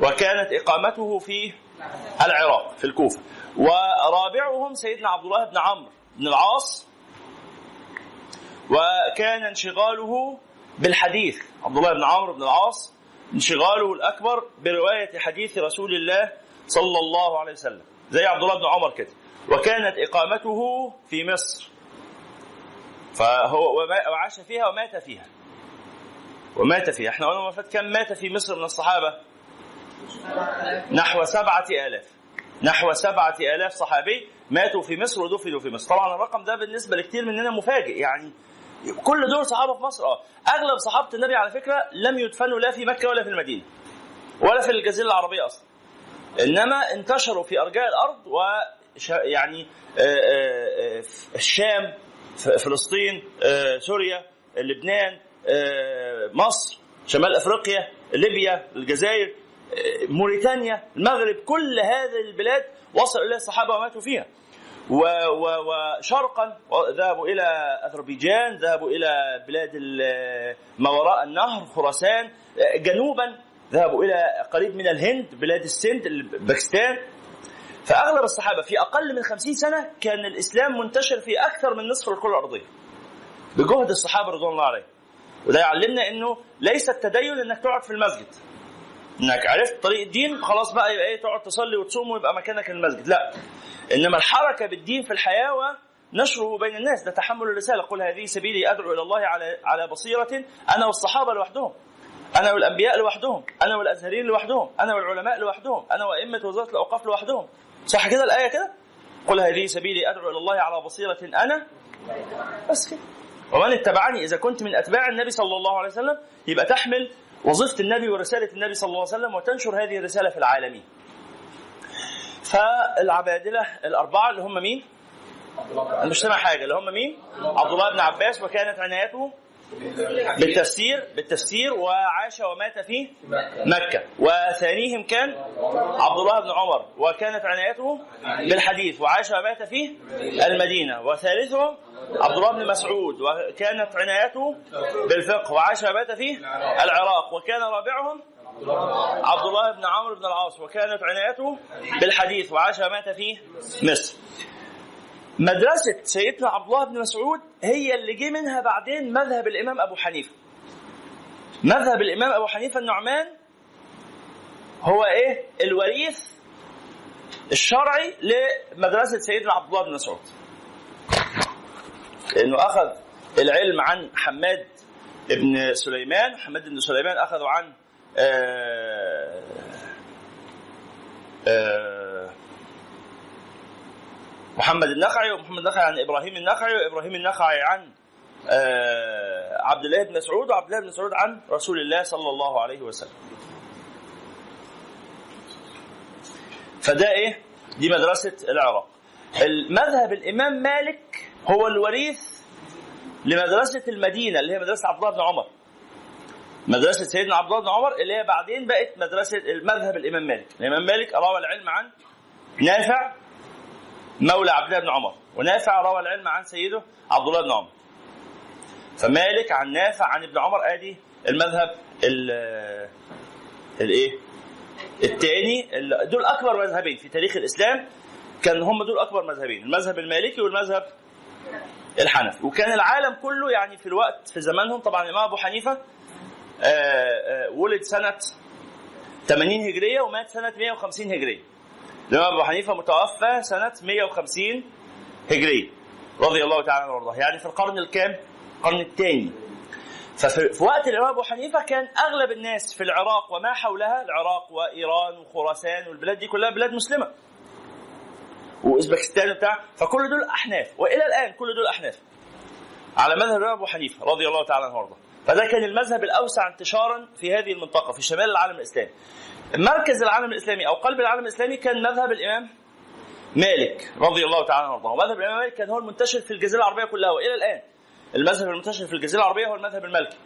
وكانت 0.00 0.52
إقامته 0.52 1.18
في 1.18 1.52
العراق 2.26 2.74
في 2.76 2.84
الكوفة. 2.84 3.20
ورابعهم 3.56 4.74
سيدنا 4.74 5.08
عبد 5.08 5.24
الله 5.24 5.44
بن 5.44 5.58
عمرو 5.58 5.90
بن 6.16 6.26
العاص 6.26 6.86
وكان 8.70 9.44
انشغاله 9.44 10.38
بالحديث. 10.78 11.42
عبد 11.64 11.76
الله 11.76 11.92
بن 11.92 12.04
عمرو 12.04 12.32
بن 12.32 12.42
العاص 12.42 12.94
انشغاله 13.34 13.92
الأكبر 13.92 14.44
برواية 14.58 15.18
حديث 15.18 15.58
رسول 15.58 15.94
الله 15.94 16.32
صلى 16.66 16.98
الله 16.98 17.38
عليه 17.40 17.52
وسلم 17.52 17.82
زي 18.10 18.26
عبد 18.26 18.42
الله 18.42 18.54
بن 18.54 18.66
عمر 18.66 18.90
كده. 18.90 19.10
وكانت 19.48 19.98
إقامته 19.98 20.92
في 21.10 21.24
مصر. 21.24 21.71
فهو 23.14 23.76
وعاش 24.10 24.40
فيها 24.40 24.68
ومات 24.68 24.96
فيها. 24.96 25.26
ومات 26.56 26.90
فيها. 26.90 27.10
إحنا 27.10 27.26
قلنا 27.26 27.50
فات 27.50 27.72
كم 27.72 27.84
مات 27.84 28.12
في 28.12 28.30
مصر 28.30 28.56
من 28.56 28.64
الصحابة؟ 28.64 29.14
نحو 30.92 31.24
سبعة 31.24 31.64
آلاف. 31.86 32.08
نحو 32.62 32.92
سبعة 32.92 33.36
آلاف 33.40 33.72
صحابي 33.72 34.28
ماتوا 34.50 34.82
في 34.82 34.96
مصر 34.96 35.22
ودفنوا 35.22 35.60
في 35.60 35.70
مصر. 35.70 35.88
طبعا 35.94 36.14
الرقم 36.14 36.44
ده 36.44 36.56
بالنسبة 36.56 36.96
لكثير 36.96 37.24
مننا 37.24 37.50
مفاجئ. 37.50 37.98
يعني 37.98 38.32
كل 39.04 39.28
دول 39.30 39.46
صحابة 39.46 39.74
في 39.74 39.82
مصر. 39.82 40.04
آه. 40.04 40.22
أغلب 40.48 40.78
صحابة 40.78 41.08
النبي 41.14 41.34
على 41.34 41.50
فكرة 41.50 41.74
لم 41.92 42.18
يدفنوا 42.18 42.58
لا 42.60 42.70
في 42.70 42.84
مكة 42.84 43.08
ولا 43.08 43.22
في 43.22 43.28
المدينة. 43.28 43.62
ولا 44.40 44.60
في 44.60 44.70
الجزيرة 44.70 45.06
العربية 45.06 45.46
أصلا. 45.46 45.64
إنما 46.40 46.92
انتشروا 46.92 47.42
في 47.42 47.60
أرجاء 47.60 47.88
الأرض 47.88 48.26
و 48.26 48.38
يعني 49.24 49.66
الشام 51.34 51.94
فلسطين 52.36 53.22
سوريا 53.78 54.26
لبنان 54.56 55.18
مصر 56.32 56.78
شمال 57.06 57.36
أفريقيا 57.36 57.88
ليبيا 58.12 58.66
الجزائر 58.76 59.32
موريتانيا 60.08 60.84
المغرب 60.96 61.34
كل 61.34 61.80
هذه 61.80 62.20
البلاد 62.30 62.64
وصل 62.94 63.18
اليها 63.18 63.36
الصحابه 63.36 63.74
وماتوا 63.74 64.00
فيها. 64.00 64.26
وشرقا 64.90 66.58
ذهبوا 66.98 67.28
إلى 67.28 67.42
أذربيجان 67.86 68.56
ذهبوا 68.56 68.90
إلى 68.90 69.44
بلاد 69.48 69.76
ما 70.78 70.90
وراء 70.90 71.24
النهر 71.24 71.64
خراسان 71.64 72.30
جنوبا 72.76 73.38
ذهبوا 73.72 74.04
إلى 74.04 74.14
قريب 74.52 74.74
من 74.76 74.88
الهند 74.88 75.34
بلاد 75.34 75.62
السند 75.62 76.08
باكستان. 76.40 76.98
فأغلب 77.86 78.24
الصحابة 78.24 78.62
في 78.62 78.80
أقل 78.80 79.14
من 79.16 79.22
خمسين 79.22 79.54
سنة 79.54 79.90
كان 80.00 80.24
الإسلام 80.24 80.78
منتشر 80.78 81.20
في 81.20 81.38
أكثر 81.40 81.74
من 81.74 81.88
نصف 81.88 82.08
الكرة 82.08 82.28
الأرضية. 82.28 82.66
بجهد 83.56 83.90
الصحابة 83.90 84.28
رضوان 84.28 84.52
الله 84.52 84.64
عليهم. 84.64 84.86
وده 85.46 85.60
يعلمنا 85.60 86.08
إنه 86.08 86.36
ليس 86.60 86.90
التدين 86.90 87.32
إنك 87.38 87.58
تقعد 87.58 87.82
في 87.84 87.90
المسجد. 87.90 88.26
إنك 89.20 89.46
عرفت 89.46 89.82
طريق 89.82 90.00
الدين 90.00 90.42
خلاص 90.44 90.72
بقى 90.72 90.94
يبقى 90.94 91.06
إيه 91.06 91.20
تقعد 91.22 91.42
تصلي 91.42 91.76
وتصوم 91.76 92.10
ويبقى 92.10 92.34
مكانك 92.34 92.70
المسجد. 92.70 93.08
لا. 93.08 93.32
إنما 93.94 94.16
الحركة 94.16 94.66
بالدين 94.66 95.02
في 95.02 95.10
الحياة 95.12 95.52
ونشره 95.54 96.58
بين 96.58 96.76
الناس 96.76 97.02
ده 97.02 97.10
تحمل 97.10 97.42
الرسالة. 97.42 97.82
قل 97.82 98.02
هذه 98.02 98.24
سبيلي 98.24 98.70
أدعو 98.70 98.92
إلى 98.92 99.02
الله 99.02 99.18
على 99.26 99.58
على 99.64 99.86
بصيرة 99.86 100.44
أنا 100.76 100.86
والصحابة 100.86 101.32
لوحدهم. 101.32 101.72
أنا 102.36 102.52
والأنبياء 102.52 102.98
لوحدهم. 102.98 103.44
أنا 103.62 103.76
والازهريين 103.76 104.24
لوحدهم. 104.26 104.70
أنا 104.80 104.94
والعلماء 104.94 105.38
لوحدهم. 105.38 105.86
أنا 105.92 106.04
وأئمة 106.04 106.48
وزارة 106.48 106.70
الأوقاف 106.70 107.06
لوحدهم. 107.06 107.48
صح 107.86 108.08
كده 108.08 108.24
الآية 108.24 108.48
كده 108.48 108.72
قل 109.28 109.40
هذه 109.40 109.66
سبيلي 109.66 110.10
أدعو 110.10 110.30
إلى 110.30 110.38
الله 110.38 110.54
على 110.54 110.84
بصيرة 110.84 111.18
أنا 111.22 111.66
بس 112.70 112.90
كده 112.90 113.00
ومن 113.52 113.72
اتبعني 113.72 114.24
إذا 114.24 114.36
كنت 114.36 114.62
من 114.62 114.74
أتباع 114.76 115.08
النبي 115.08 115.30
صلى 115.30 115.56
الله 115.56 115.78
عليه 115.78 115.88
وسلم 115.88 116.18
يبقى 116.46 116.64
تحمل 116.64 117.10
وظيفة 117.44 117.80
النبي 117.80 118.08
ورسالة 118.08 118.52
النبي 118.52 118.74
صلى 118.74 118.88
الله 118.88 118.98
عليه 119.00 119.08
وسلم 119.08 119.34
وتنشر 119.34 119.84
هذه 119.84 119.98
الرسالة 119.98 120.30
في 120.30 120.36
العالمين. 120.36 120.82
فالعبادلة 122.44 123.60
الأربعة 123.84 124.30
اللي 124.30 124.42
هم 124.42 124.54
مين؟ 124.62 124.84
مش 126.04 126.20
سامع 126.20 126.36
حاجة 126.36 126.62
اللي 126.64 126.74
هم 126.74 126.94
مين؟ 126.94 127.18
عبد 127.38 127.72
الله 127.72 127.90
بن 127.92 128.00
عباس 128.00 128.42
وكانت 128.42 128.78
عنايته 128.78 129.32
بالتفسير 130.38 131.04
بالتفسير 131.16 131.74
وعاش 131.74 132.40
ومات 132.40 132.86
في 132.86 133.08
مكة. 133.66 134.02
وثانيهم 134.18 135.02
كان 135.02 135.34
عبد 136.00 136.18
الله 136.18 136.40
بن 136.40 136.50
عمر 136.50 136.86
وكانت 136.98 137.44
عنايته 137.44 138.00
بالحديث 138.48 139.00
وعاش 139.00 139.30
ومات 139.30 139.62
في 139.62 139.96
المدينة. 140.46 141.02
وثالثهم 141.06 141.76
عبد 142.20 142.36
الله 142.36 142.52
بن 142.52 142.66
مسعود 142.66 143.20
وكانت 143.20 143.96
عنايته 143.96 144.56
بالفقه 145.08 145.52
وعاش 145.52 145.82
ومات 145.82 146.12
في 146.12 146.38
العراق. 146.84 147.34
وكان 147.34 147.62
رابعهم 147.62 148.22
عبد 149.24 149.46
الله 149.46 149.72
بن 149.72 149.84
عمرو 149.84 150.14
بن 150.14 150.26
العاص 150.26 150.60
وكانت 150.60 151.00
عنايته 151.02 151.58
بالحديث 152.00 152.52
وعاش 152.52 152.78
ومات 152.78 153.08
في 153.08 153.38
مصر. 153.82 154.16
مدرسة 155.38 156.02
سيدنا 156.02 156.48
عبد 156.48 156.64
الله 156.66 156.84
بن 156.84 157.00
مسعود 157.00 157.40
هي 157.62 157.94
اللي 157.94 158.14
جه 158.14 158.30
منها 158.30 158.60
بعدين 158.60 159.12
مذهب 159.12 159.46
الإمام 159.48 159.80
أبو 159.80 159.96
حنيفة. 159.96 160.30
مذهب 161.64 162.00
الإمام 162.02 162.32
أبو 162.32 162.46
حنيفة 162.46 162.80
النعمان 162.80 163.26
هو 164.82 165.04
إيه؟ 165.04 165.44
الوريث 165.60 166.18
الشرعي 167.52 168.14
لمدرسة 168.22 169.18
سيدنا 169.18 169.52
عبد 169.52 169.66
الله 169.68 169.84
بن 169.84 169.92
مسعود. 169.94 170.20
لأنه 172.36 172.56
أخذ 172.56 172.96
العلم 173.38 173.80
عن 173.80 174.10
حماد 174.14 174.66
بن 175.28 175.74
سليمان 175.74 176.36
حماد 176.36 176.68
بن 176.68 176.80
سليمان 176.80 177.16
أخذوا 177.18 177.48
عن 177.48 177.72
آآ 178.18 179.42
آآ 181.48 182.30
محمد 184.56 184.88
النخعي 184.88 185.32
ومحمد 185.32 185.58
النخعي 185.58 185.84
عن 185.84 185.98
إبراهيم 185.98 186.36
النخعي 186.36 186.72
وإبراهيم 186.74 187.14
النخعي 187.14 187.60
عن 187.62 187.90
عبد 189.60 189.84
الله 189.84 190.02
بن 190.02 190.16
مسعود 190.16 190.50
وعبد 190.50 190.66
الله 190.66 190.80
بن 190.80 190.86
مسعود 190.86 191.10
عن 191.14 191.40
رسول 191.50 191.80
الله 191.80 192.02
صلى 192.02 192.28
الله 192.30 192.60
عليه 192.60 192.80
وسلم. 192.82 193.12
فده 196.82 197.10
إيه؟ 197.12 197.38
دي 197.78 197.88
مدرسة 197.88 198.36
العراق. 198.48 198.88
المذهب 199.42 200.12
الإمام 200.12 200.62
مالك 200.62 201.28
هو 201.50 201.66
الوريث 201.66 202.20
لمدرسة 203.24 203.82
المدينة 203.88 204.40
اللي 204.40 204.54
هي 204.54 204.58
مدرسة 204.58 204.88
عبد 204.88 205.04
الله 205.04 205.10
بن 205.16 205.20
عمر. 205.20 205.46
مدرسة 206.68 207.04
سيدنا 207.04 207.36
عبد 207.36 207.46
الله 207.46 207.60
بن 207.60 207.68
عمر 207.68 207.92
اللي 207.94 208.14
هي 208.14 208.24
بعدين 208.24 208.66
بقت 208.66 208.98
مدرسة 208.98 209.38
المذهب 209.38 209.96
الإمام 209.96 210.26
مالك. 210.26 210.46
الإمام 210.60 210.82
مالك 210.86 211.14
روى 211.14 211.38
العلم 211.38 211.68
عن 211.68 211.90
نافع 212.60 213.12
مولى 214.22 214.50
عبد 214.50 214.66
الله 214.66 214.78
بن 214.80 214.88
عمر 214.88 215.14
ونافع 215.36 215.80
روى 215.80 216.00
العلم 216.00 216.28
عن 216.28 216.44
سيده 216.44 216.82
عبد 217.10 217.26
الله 217.28 217.42
بن 217.42 217.50
عمر. 217.52 217.68
فمالك 218.98 219.52
عن 219.52 219.72
نافع 219.72 220.06
عن 220.06 220.22
ابن 220.24 220.38
عمر 220.38 220.74
آدي 220.74 220.96
المذهب 221.28 221.74
الايه 223.80 224.12
الثاني 225.04 225.68
دول 226.04 226.24
أكبر 226.24 226.56
مذهبين 226.66 226.96
في 226.96 227.08
تاريخ 227.08 227.36
الإسلام 227.36 227.88
كان 228.42 228.62
هم 228.62 228.84
دول 228.84 228.98
أكبر 228.98 229.22
مذهبين 229.22 229.62
المذهب 229.62 229.98
المالكي 229.98 230.40
والمذهب 230.40 230.86
الحنفي. 232.00 232.46
وكان 232.46 232.72
العالم 232.72 233.14
كله 233.22 233.50
يعني 233.52 233.76
في 233.78 233.86
الوقت 233.86 234.28
في 234.28 234.40
زمانهم 234.40 234.80
طبعا 234.80 235.02
الإمام 235.02 235.24
أبو 235.24 235.36
حنيفة 235.36 235.72
آه، 236.62 236.66
آه، 236.66 237.50
ولد 237.50 237.82
سنة 237.82 238.18
80 239.26 239.60
هجرية 239.68 240.00
ومات 240.00 240.30
سنة 240.30 240.52
150 240.58 241.06
هجرية. 241.06 241.51
الامام 242.12 242.32
أبو 242.32 242.42
حنيفة 242.42 242.74
متوفى 242.74 243.42
سنة 243.42 243.72
150 243.82 244.64
هجريه 245.30 245.70
رضي 246.20 246.44
الله 246.44 246.62
تعالى 246.62 246.84
عنه 246.84 246.92
وأرضاه. 246.92 247.16
يعني 247.16 247.38
في 247.38 247.46
القرن 247.46 247.78
الكام؟ 247.78 248.16
القرن 248.58 248.80
الثاني. 248.80 249.32
ففي 250.16 250.64
وقت 250.64 250.88
الإمام 250.88 251.10
أبو 251.10 251.22
حنيفة 251.22 251.62
كان 251.64 251.88
أغلب 252.08 252.32
الناس 252.32 252.74
في 252.74 252.82
العراق 252.82 253.32
وما 253.32 253.52
حولها 253.54 254.02
العراق 254.02 254.52
وإيران 254.52 255.18
وخراسان 255.18 255.88
والبلاد 255.88 256.18
دي 256.18 256.26
كلها 256.26 256.50
بلاد 256.50 256.72
مسلمة. 256.72 257.12
واوزبكستان 258.64 259.30
وبتاع. 259.30 259.58
فكل 259.76 260.08
دول 260.10 260.24
أحناف. 260.24 260.80
وإلى 260.80 261.06
الآن 261.06 261.32
كل 261.32 261.46
دول 261.54 261.66
أحناف. 261.66 261.98
على 262.96 263.14
مذهب 263.14 263.36
الإمام 263.36 263.56
أبو 263.56 263.66
حنيفة 263.66 264.04
رضي 264.04 264.28
الله 264.28 264.44
تعالى 264.44 264.64
عنه 264.64 264.76
وأرضاه. 264.76 264.96
فده 265.26 265.46
كان 265.46 265.64
المذهب 265.64 266.04
الأوسع 266.04 266.48
انتشارا 266.48 267.08
في 267.16 267.34
هذه 267.34 267.52
المنطقة 267.52 267.92
في 267.92 268.02
شمال 268.02 268.30
العالم 268.30 268.56
الإسلامي. 268.56 268.90
مركز 269.56 270.02
العالم 270.02 270.32
الإسلامي 270.32 270.66
أو 270.66 270.74
قلب 270.74 271.00
العالم 271.00 271.22
الإسلامي 271.22 271.56
كان 271.56 271.82
مذهب 271.82 272.12
الإمام 272.12 272.48
مالك 273.36 273.92
رضي 274.00 274.24
الله 274.24 274.44
تعالى 274.46 274.64
عنه 274.64 274.72
وارضاه. 274.74 274.92
ومذهب 274.92 275.18
الإمام 275.20 275.38
مالك 275.38 275.54
كان 275.54 275.70
هو 275.70 275.78
المنتشر 275.78 276.20
في 276.20 276.30
الجزيرة 276.30 276.60
العربية 276.60 276.84
كلها 276.84 277.10
وإلى 277.10 277.34
الآن 277.34 277.60
المذهب 278.16 278.48
المنتشر 278.48 278.86
في 278.86 278.92
الجزيرة 278.92 279.20
العربية 279.20 279.46
هو 279.46 279.54
المذهب 279.54 279.84
المالكي 279.84 280.16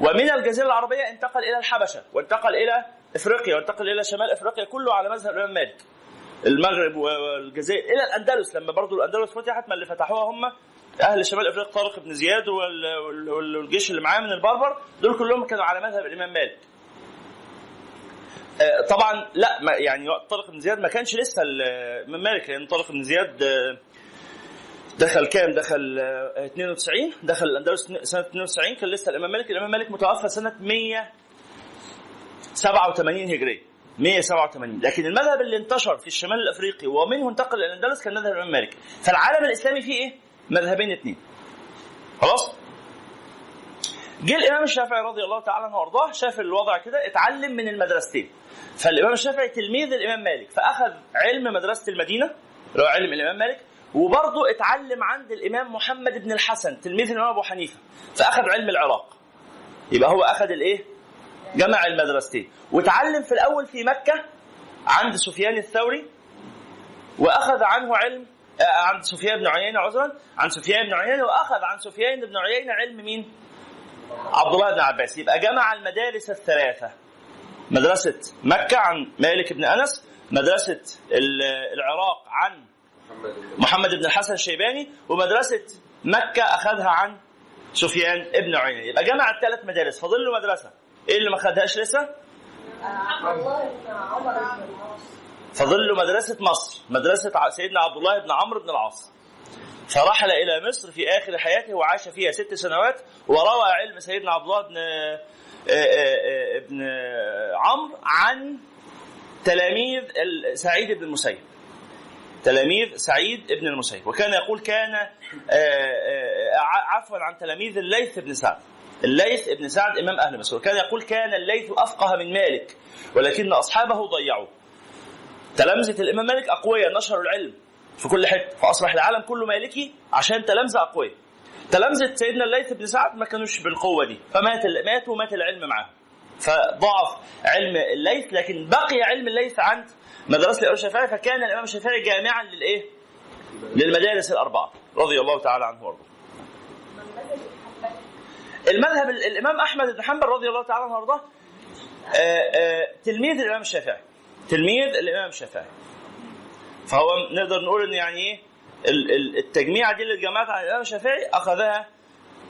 ومن 0.00 0.30
الجزيرة 0.30 0.66
العربية 0.66 1.08
انتقل 1.10 1.40
إلى 1.40 1.58
الحبشة 1.58 2.02
وانتقل 2.12 2.54
إلى 2.54 2.84
إفريقيا 3.16 3.56
وانتقل 3.56 3.88
إلى 3.88 4.04
شمال 4.04 4.30
إفريقيا 4.30 4.64
كله 4.64 4.94
على 4.94 5.08
مذهب 5.08 5.30
الإمام 5.34 5.54
مالك. 5.54 5.76
المغرب 6.46 6.96
والجزائر 6.96 7.84
إلى 7.84 8.04
الأندلس 8.04 8.56
لما 8.56 8.72
برضو 8.72 8.96
الأندلس 8.96 9.32
فتحت 9.32 9.68
ما 9.68 9.74
اللي 9.74 9.86
فتحوها 9.86 10.24
هم 10.30 10.52
أهل 11.02 11.26
شمال 11.26 11.46
إفريقيا 11.46 11.72
طارق 11.72 11.98
بن 11.98 12.14
زياد 12.14 12.48
والجيش 12.48 13.90
اللي 13.90 14.02
معاه 14.02 14.20
من 14.20 14.32
البربر 14.32 14.82
دول 15.02 15.18
كلهم 15.18 15.46
كانوا 15.46 15.64
على 15.64 15.80
مذهب 15.80 16.06
الإمام 16.06 16.32
مالك 16.32 16.58
آه، 18.60 18.80
طبعا 18.88 19.26
لا 19.34 19.58
يعني 19.78 20.08
وقت 20.08 20.30
طارق 20.30 20.50
بن 20.50 20.60
زياد 20.60 20.78
ما 20.78 20.88
كانش 20.88 21.16
لسه 21.16 21.42
الإمام 21.42 22.22
مالك 22.22 22.50
لأن 22.50 22.66
طارق 22.66 22.92
بن 22.92 23.02
زياد 23.02 23.42
آه، 23.42 23.78
دخل 24.98 25.26
كام؟ 25.26 25.50
دخل 25.50 25.98
92 25.98 27.02
آه، 27.02 27.10
دخل 27.22 27.46
الأندلس 27.46 27.92
سنة 28.02 28.20
92 28.20 28.74
كان 28.74 28.90
لسه 28.90 29.10
الإمام 29.10 29.30
مالك 29.30 29.50
الإمام 29.50 29.70
مالك 29.70 29.90
متوفى 29.90 30.28
سنة 30.28 30.56
187 30.60 33.34
هجريه 33.34 33.62
187 33.98 34.80
لكن 34.82 35.06
المذهب 35.06 35.40
اللي 35.40 35.56
انتشر 35.56 35.98
في 35.98 36.06
الشمال 36.06 36.40
الأفريقي 36.40 36.86
ومنه 36.86 37.30
انتقل 37.30 37.58
إلى 37.58 37.66
الأندلس 37.66 38.04
كان 38.04 38.14
مذهب 38.14 38.32
الإمام 38.32 38.50
مالك 38.50 38.74
فالعالم 39.02 39.44
الإسلامي 39.44 39.82
فيه 39.82 39.92
إيه؟ 39.92 40.25
مذهبين 40.50 40.92
اثنين. 40.92 41.16
خلاص؟ 42.20 42.56
جه 44.22 44.36
الإمام 44.36 44.62
الشافعي 44.62 45.00
رضي 45.00 45.24
الله 45.24 45.40
تعالى 45.40 45.64
عنه 45.64 45.76
وأرضاه 45.76 46.12
شاف 46.12 46.40
الوضع 46.40 46.78
كده 46.78 47.06
اتعلم 47.06 47.56
من 47.56 47.68
المدرستين. 47.68 48.30
فالإمام 48.76 49.12
الشافعي 49.12 49.48
تلميذ 49.48 49.92
الإمام 49.92 50.24
مالك 50.24 50.50
فأخذ 50.50 50.92
علم 51.14 51.54
مدرسة 51.54 51.92
المدينة 51.92 52.26
اللي 52.72 52.82
هو 52.82 52.86
علم 52.86 53.12
الإمام 53.12 53.38
مالك 53.38 53.60
وبرضه 53.94 54.50
اتعلم 54.50 55.02
عند 55.02 55.32
الإمام 55.32 55.72
محمد 55.72 56.22
بن 56.24 56.32
الحسن 56.32 56.80
تلميذ 56.80 57.10
الإمام 57.10 57.30
أبو 57.30 57.42
حنيفة 57.42 57.78
فأخذ 58.14 58.42
علم 58.42 58.68
العراق. 58.68 59.16
يبقى 59.92 60.10
هو 60.10 60.22
أخذ 60.22 60.50
الإيه؟ 60.50 60.84
جمع 61.54 61.86
المدرستين. 61.86 62.50
وتعلم 62.72 63.22
في 63.22 63.32
الأول 63.32 63.66
في 63.66 63.84
مكة 63.84 64.24
عند 64.86 65.14
سفيان 65.16 65.56
الثوري 65.56 66.06
وأخذ 67.18 67.62
عنه 67.62 67.96
علم 67.96 68.26
عند 68.60 69.02
سفيان 69.02 69.38
بن 69.38 69.46
عيينة 69.46 69.80
عذرا 69.80 70.12
عن 70.38 70.48
سفيان 70.48 70.86
بن 70.86 70.94
عيينة 70.94 71.24
وأخذ 71.24 71.62
عن 71.62 71.78
سفيان 71.78 72.20
بن 72.20 72.36
عيينة 72.36 72.72
علم 72.72 72.96
مين؟ 73.04 73.32
عبد 74.32 74.54
الله 74.54 74.74
بن 74.74 74.80
عباس. 74.80 75.18
يبقى 75.18 75.38
جمع 75.38 75.72
المدارس 75.72 76.30
الثلاثة. 76.30 76.90
مدرسة 77.70 78.34
مكة 78.42 78.78
عن 78.78 79.12
مالك 79.18 79.52
بن 79.52 79.64
أنس 79.64 80.04
مدرسة 80.30 80.80
العراق 81.74 82.24
عن 82.28 82.64
محمد 83.58 83.90
بن 83.90 84.04
الحسن 84.06 84.34
الشيباني 84.34 84.90
ومدرسة 85.08 85.64
مكة 86.04 86.42
أخذها 86.42 86.88
عن 86.88 87.16
سفيان 87.72 88.20
ابن 88.34 88.56
عيينة. 88.56 88.86
يبقى 88.86 89.04
جمع 89.04 89.30
الثلاث 89.30 89.64
مدارس. 89.64 90.00
فاضل 90.00 90.24
له 90.24 90.38
مدرسة. 90.38 90.70
إيه 91.08 91.18
اللي 91.18 91.30
ما 91.30 91.36
خدهاش 91.36 91.78
لسه؟ 91.78 92.08
فاضل 93.22 93.70
له 95.60 95.94
مدرسة 95.94 96.36
مصر 96.40 96.82
مدرسة 96.90 97.32
سيدنا 97.50 97.80
عبد 97.80 97.96
الله 97.96 98.18
بن 98.18 98.30
عمرو 98.30 98.60
بن 98.60 98.70
العاص. 98.70 99.12
فرحل 99.88 100.30
إلى 100.30 100.68
مصر 100.68 100.90
في 100.92 101.08
آخر 101.08 101.38
حياته 101.38 101.74
وعاش 101.74 102.08
فيها 102.08 102.32
ست 102.32 102.54
سنوات 102.54 103.00
وروى 103.28 103.64
علم 103.64 104.00
سيدنا 104.00 104.32
عبد 104.32 104.42
الله 104.42 104.62
بن 104.62 104.76
آه، 104.76 105.20
آه، 105.70 105.72
آه، 105.72 106.58
ابن 106.58 106.82
عمرو 107.54 107.98
عن 108.02 108.58
تلاميذ 109.44 110.02
سعيد 110.54 110.98
بن 110.98 111.04
المسيب. 111.04 111.38
تلاميذ 112.44 112.96
سعيد 112.96 113.46
بن 113.46 113.66
المسيب. 113.66 114.06
وكان 114.06 114.32
يقول 114.32 114.60
كان 114.60 114.94
عفوا 116.86 117.18
عن 117.18 117.38
تلاميذ 117.38 117.78
الليث 117.78 118.18
بن 118.18 118.34
سعد 118.34 118.58
الليث 119.04 119.48
بن 119.48 119.68
سعد 119.68 119.98
إمام 119.98 120.20
أهل 120.20 120.38
مصر. 120.38 120.56
وكان 120.56 120.76
يقول 120.76 121.02
كان 121.02 121.34
الليث 121.34 121.70
أفقه 121.78 122.16
من 122.16 122.32
مالك 122.32 122.76
ولكن 123.14 123.52
أصحابه 123.52 124.06
ضيعوه. 124.06 124.48
تلامذة 125.56 126.00
الإمام 126.02 126.26
مالك 126.26 126.48
أقوياء 126.48 126.96
نشروا 126.96 127.22
العلم 127.22 127.54
في 127.98 128.08
كل 128.08 128.26
حتة 128.26 128.56
فاصبح 128.56 128.92
العالم 128.94 129.20
كله 129.20 129.46
مالكي 129.46 129.94
عشان 130.12 130.44
تلامذة 130.44 130.78
أقوياء 130.78 131.14
تلامذة 131.70 132.14
سيدنا 132.14 132.44
الليث 132.44 132.72
بن 132.72 132.86
سعد 132.86 133.16
ما 133.16 133.24
كانوش 133.24 133.60
بالقوة 133.60 134.06
دي 134.06 134.20
فمات 134.30 134.66
مات 134.84 135.08
ومات 135.08 135.32
العلم 135.32 135.68
معاه 135.68 135.90
فضعف 136.40 137.16
علم 137.44 137.76
الليث 137.76 138.32
لكن 138.32 138.68
بقي 138.68 139.02
علم 139.02 139.28
الليث 139.28 139.58
عند 139.58 139.90
مدرسة 140.28 140.58
الإمام 140.58 140.74
الشافعي 140.74 141.06
فكان 141.08 141.44
الإمام 141.44 141.64
الشافعي 141.64 142.00
جامعا 142.02 142.42
للإيه؟ 142.44 142.84
للمدارس 143.76 144.32
الأربعة 144.32 144.72
رضي 144.96 145.20
الله 145.20 145.40
تعالى 145.40 145.64
عنه 145.64 145.84
وأرضاه. 145.84 146.06
المذهب 148.68 149.10
الإمام 149.10 149.60
أحمد 149.60 149.94
بن 149.94 150.02
حنبل 150.02 150.26
رضي 150.26 150.48
الله 150.48 150.62
تعالى 150.64 150.84
عنه 150.84 150.94
وأرضاه 150.94 151.20
آه، 152.14 152.50
آه، 152.56 152.86
تلميذ 153.04 153.40
الإمام 153.40 153.60
الشافعي 153.60 154.00
تلميذ 154.48 154.96
الإمام 154.96 155.28
الشافعي 155.28 155.66
فهو 156.86 157.08
نقدر 157.32 157.60
نقول 157.64 157.82
إن 157.88 157.92
يعني 157.92 158.16
إيه 158.16 158.38
التجميعة 159.38 159.96
دي 159.96 160.02
اللي 160.02 160.14
اتجمعت 160.14 160.48
على 160.50 160.64
الإمام 160.64 160.80
الشافعي 160.80 161.26
أخذها 161.32 161.88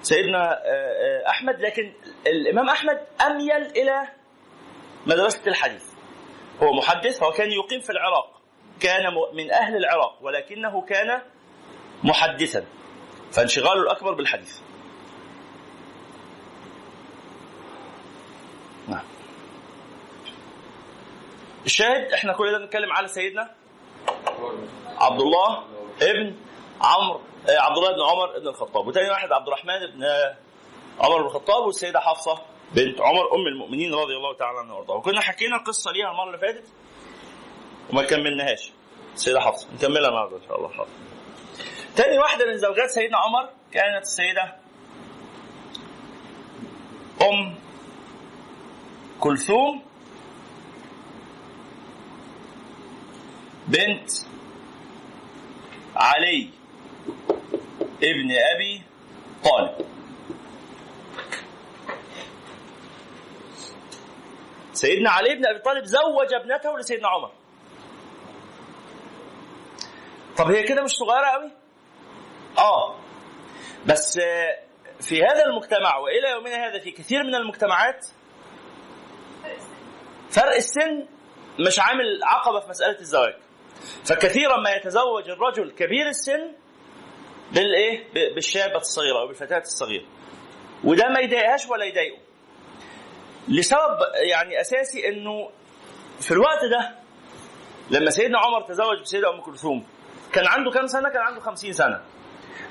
سيدنا 0.02 0.60
آه، 0.64 1.28
أحمد 1.28 1.60
لكن 1.60 1.92
الإمام 2.26 2.68
أحمد 2.68 3.06
أميل 3.26 3.62
إلى 3.76 4.08
مدرسة 5.06 5.40
الحديث. 5.46 5.84
هو 6.62 6.72
محدث 6.72 7.22
هو 7.22 7.30
كان 7.32 7.52
يقيم 7.52 7.80
في 7.80 7.90
العراق 7.90 8.40
كان 8.80 9.02
من 9.34 9.52
أهل 9.52 9.76
العراق 9.76 10.18
ولكنه 10.22 10.80
كان 10.80 11.22
محدثا. 12.04 12.64
فانشغاله 13.32 13.82
الأكبر 13.82 14.14
بالحديث. 14.14 14.58
الشاهد 21.66 22.12
إحنا 22.12 22.32
كل 22.32 22.52
ده 22.52 22.58
بنتكلم 22.58 22.92
على 22.92 23.08
سيدنا 23.08 23.50
عبد 24.98 25.20
الله 25.20 25.64
ابن 26.02 26.34
عمرو 26.80 27.20
آه، 27.48 27.58
عبد 27.60 27.76
الله 27.76 27.92
بن 27.92 28.02
عمر 28.02 28.38
بن 28.38 28.48
الخطاب. 28.48 28.86
وتاني 28.86 29.10
واحد 29.10 29.32
عبد 29.32 29.46
الرحمن 29.46 29.86
بن 29.94 30.04
آه، 30.04 30.36
عمر 31.00 31.20
بن 31.20 31.26
الخطاب 31.26 31.66
والسيدة 31.66 32.00
حفصة 32.00 32.38
بنت 32.72 33.00
عمر 33.00 33.34
أم 33.34 33.46
المؤمنين 33.46 33.94
رضي 33.94 34.16
الله 34.16 34.34
تعالى 34.34 34.58
عنها 34.58 34.74
وأرضاها. 34.74 34.96
وكنا 34.96 35.20
حكينا 35.20 35.58
قصة 35.58 35.92
ليها 35.92 36.10
المرة 36.10 36.26
اللي 36.26 36.38
فاتت 36.38 36.64
وما 37.90 38.02
كملناهاش. 38.02 38.72
السيده 39.14 39.40
حفصة 39.40 39.68
نكملها 39.74 40.08
النهارده 40.08 40.36
إن 40.36 40.42
شاء 40.48 40.58
الله. 40.58 40.68
حاضر. 40.68 40.88
تاني 41.96 42.18
واحدة 42.18 42.46
من 42.46 42.58
زوجات 42.58 42.90
سيدنا 42.90 43.18
عمر 43.18 43.48
كانت 43.72 44.02
السيدة 44.02 44.56
أم 47.22 47.54
كلثوم 49.20 49.82
بنت 53.68 54.10
علي 55.96 56.50
ابن 58.02 58.30
أبي 58.54 58.82
طالب. 59.44 59.86
سيدنا 64.72 65.10
علي 65.10 65.34
بن 65.34 65.46
أبي 65.46 65.58
طالب 65.58 65.84
زوج 65.84 66.34
ابنته 66.34 66.78
لسيدنا 66.78 67.08
عمر. 67.08 67.30
طب 70.36 70.50
هي 70.50 70.62
كده 70.62 70.82
مش 70.82 70.90
صغيرة 70.90 71.26
قوي 71.26 71.50
آه. 72.58 72.96
بس 73.86 74.18
في 75.00 75.24
هذا 75.24 75.44
المجتمع 75.46 75.96
وإلى 75.96 76.30
يومنا 76.30 76.68
هذا 76.68 76.78
في 76.78 76.90
كثير 76.90 77.22
من 77.24 77.34
المجتمعات 77.34 78.06
فرق 80.30 80.54
السن 80.54 81.06
مش 81.60 81.80
عامل 81.80 82.20
عقبة 82.24 82.60
في 82.60 82.68
مسألة 82.68 82.98
الزواج. 82.98 83.34
فكثيرا 84.04 84.56
ما 84.60 84.70
يتزوج 84.70 85.30
الرجل 85.30 85.70
كبير 85.70 86.08
السن 86.08 86.52
بالايه 87.52 88.04
بالشابة 88.34 88.76
الصغيرة 88.76 89.18
أو 89.20 89.26
بالفتاة 89.26 89.58
الصغيرة. 89.58 90.04
وده 90.84 91.08
ما 91.08 91.20
يضايقهاش 91.20 91.66
ولا 91.66 91.84
يضايقه. 91.84 92.18
لسبب 93.48 93.98
يعني 94.30 94.60
أساسي 94.60 95.08
إنه 95.08 95.50
في 96.20 96.30
الوقت 96.30 96.64
ده 96.64 96.94
لما 97.90 98.10
سيدنا 98.10 98.38
عمر 98.38 98.60
تزوج 98.62 99.00
بسيدة 99.00 99.30
أم 99.34 99.40
كلثوم 99.40 99.86
كان 100.32 100.46
عنده 100.46 100.70
كام 100.70 100.86
سنة؟ 100.86 101.08
كان 101.08 101.22
عنده 101.22 101.40
50 101.40 101.72
سنة. 101.72 102.00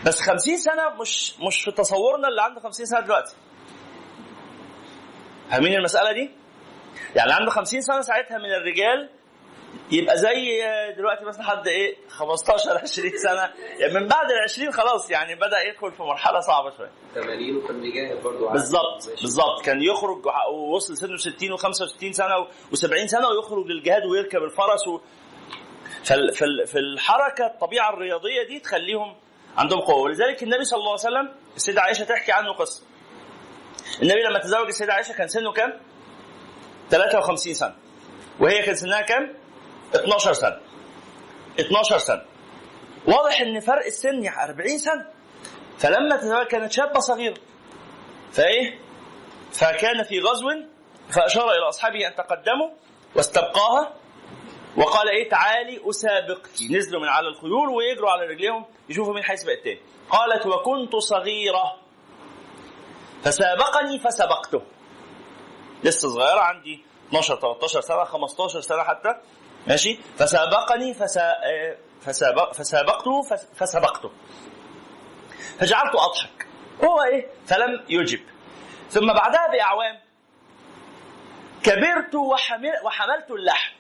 بس 0.06 0.22
50 0.22 0.58
سنة 0.58 0.90
مش 1.02 1.40
مش 1.40 1.62
في 1.62 1.72
تصورنا 1.72 2.28
اللي 2.28 2.42
عنده 2.42 2.62
50 2.62 2.86
سنة 2.86 3.00
دلوقتي. 3.00 3.36
فاهمين 5.50 5.74
المسألة 5.74 6.12
دي؟ 6.12 6.32
يعني 7.16 7.34
عنده 7.34 7.52
50 7.52 7.82
سنة 7.82 8.02
ساعتها 8.02 8.38
من 8.38 8.52
الرجال 8.54 9.10
يبقى 9.92 10.18
زي 10.18 10.62
دلوقتي 10.98 11.26
مثلا 11.26 11.44
حد 11.44 11.68
إيه 11.68 11.96
15 12.10 12.78
20 12.78 13.12
سنة. 13.18 13.50
يعني 13.80 13.94
من 13.94 14.08
بعد 14.08 14.32
ال 14.32 14.40
20 14.44 14.72
خلاص 14.72 15.12
يعني 15.12 15.36
بدأ 15.36 15.62
يدخل 15.62 15.92
في 15.92 16.04
مرحلة 16.04 16.40
صعبة 16.40 16.70
شوية. 16.78 16.92
80 17.16 17.56
وكان 17.58 17.82
بيجاهد 17.82 18.24
برضه 18.24 18.52
بالظبط 18.52 19.10
بالظبط. 19.22 19.66
كان 19.66 19.82
يخرج 19.82 20.26
ووصل 20.52 20.98
سنه 20.98 21.18
60 21.18 21.58
و65 21.58 22.12
سنة 22.12 22.46
و70 22.46 23.06
سنة 23.06 23.28
ويخرج 23.28 23.66
للجهاد 23.68 24.06
ويركب 24.06 24.44
الفرس 24.44 24.88
و... 24.88 25.00
في 26.66 26.76
الحركه 26.80 27.46
الطبيعة 27.46 27.90
الرياضية 27.94 28.44
دي 28.48 28.60
تخليهم 28.60 29.16
عندهم 29.58 29.80
قوة. 29.80 30.02
ولذلك 30.02 30.44
النبي 30.44 30.64
صلى 30.64 30.78
الله 30.78 30.92
عليه 30.92 31.00
وسلم 31.00 31.32
السيدة 31.56 31.82
عائشة 31.82 32.04
تحكي 32.04 32.32
عنه 32.32 32.54
قصة. 32.54 32.84
النبي 34.02 34.22
لما 34.22 34.40
تزوج 34.40 34.68
السيدة 34.68 34.94
عائشة 34.94 35.14
كان 35.14 35.28
سنه 35.28 35.52
كام؟ 35.52 35.74
53 36.90 37.54
سنة. 37.54 37.76
وهي 38.40 38.62
كان 38.62 38.76
سنها 38.76 39.02
كام؟ 39.02 39.34
12 39.96 40.34
سنة. 40.34 40.60
12 41.60 41.98
سنة. 41.98 42.22
واضح 43.08 43.42
إن 43.42 43.60
فرق 43.60 43.86
السن 43.86 44.24
يعني 44.24 44.44
40 44.44 44.78
سنة. 44.78 45.06
فلما 45.78 46.18
تزوج 46.18 46.48
كانت 46.48 46.72
شابة 46.72 47.00
صغيرة. 47.00 47.38
فإيه؟ 48.32 48.80
فكان 49.54 50.04
في 50.04 50.20
غزو 50.20 50.50
فأشار 51.10 51.52
إلى 51.52 51.70
أصحابه 51.70 52.08
أن 52.08 52.16
تقدموا 52.16 52.70
واستبقاها 53.16 53.94
وقال 54.78 55.10
إيه؟ 55.10 55.30
تعالي 55.30 55.82
أسابقك. 55.90 56.50
نزلوا 56.72 57.02
من 57.02 57.08
على 57.08 57.28
الخيول 57.28 57.70
ويجروا 57.70 58.10
على 58.12 58.26
رجليهم 58.26 58.66
يشوفوا 58.90 59.14
مين 59.14 59.24
هيسبق 59.26 59.52
التاني 59.52 59.80
قالت 60.10 60.46
وكنت 60.46 60.96
صغيرة. 60.96 61.76
فسابقني 63.24 64.00
فسبقته. 64.00 64.62
لسه 65.84 66.10
صغيرة 66.10 66.40
عندي 66.40 66.84
12 67.08 67.36
13 67.36 67.82
سنة 67.82 68.04
15 68.04 68.62
سنة 68.62 68.84
حتى. 68.84 69.16
ماشي؟ 69.68 70.00
فسابقني 70.18 70.94
فسا 70.94 71.36
فسابق 72.02 72.54
فسابقته 72.54 73.22
فسبقته. 73.56 74.12
فجعلت 75.60 75.96
أضحك. 75.96 76.48
هو 76.84 77.04
إيه؟ 77.04 77.28
فلم 77.48 77.86
يجب. 77.90 78.20
ثم 78.90 79.14
بعدها 79.14 79.48
بأعوام 79.52 80.00
كبرت 81.64 82.16
وحمل 82.16 82.74
وحملت 82.84 83.32
اللحم. 83.32 83.76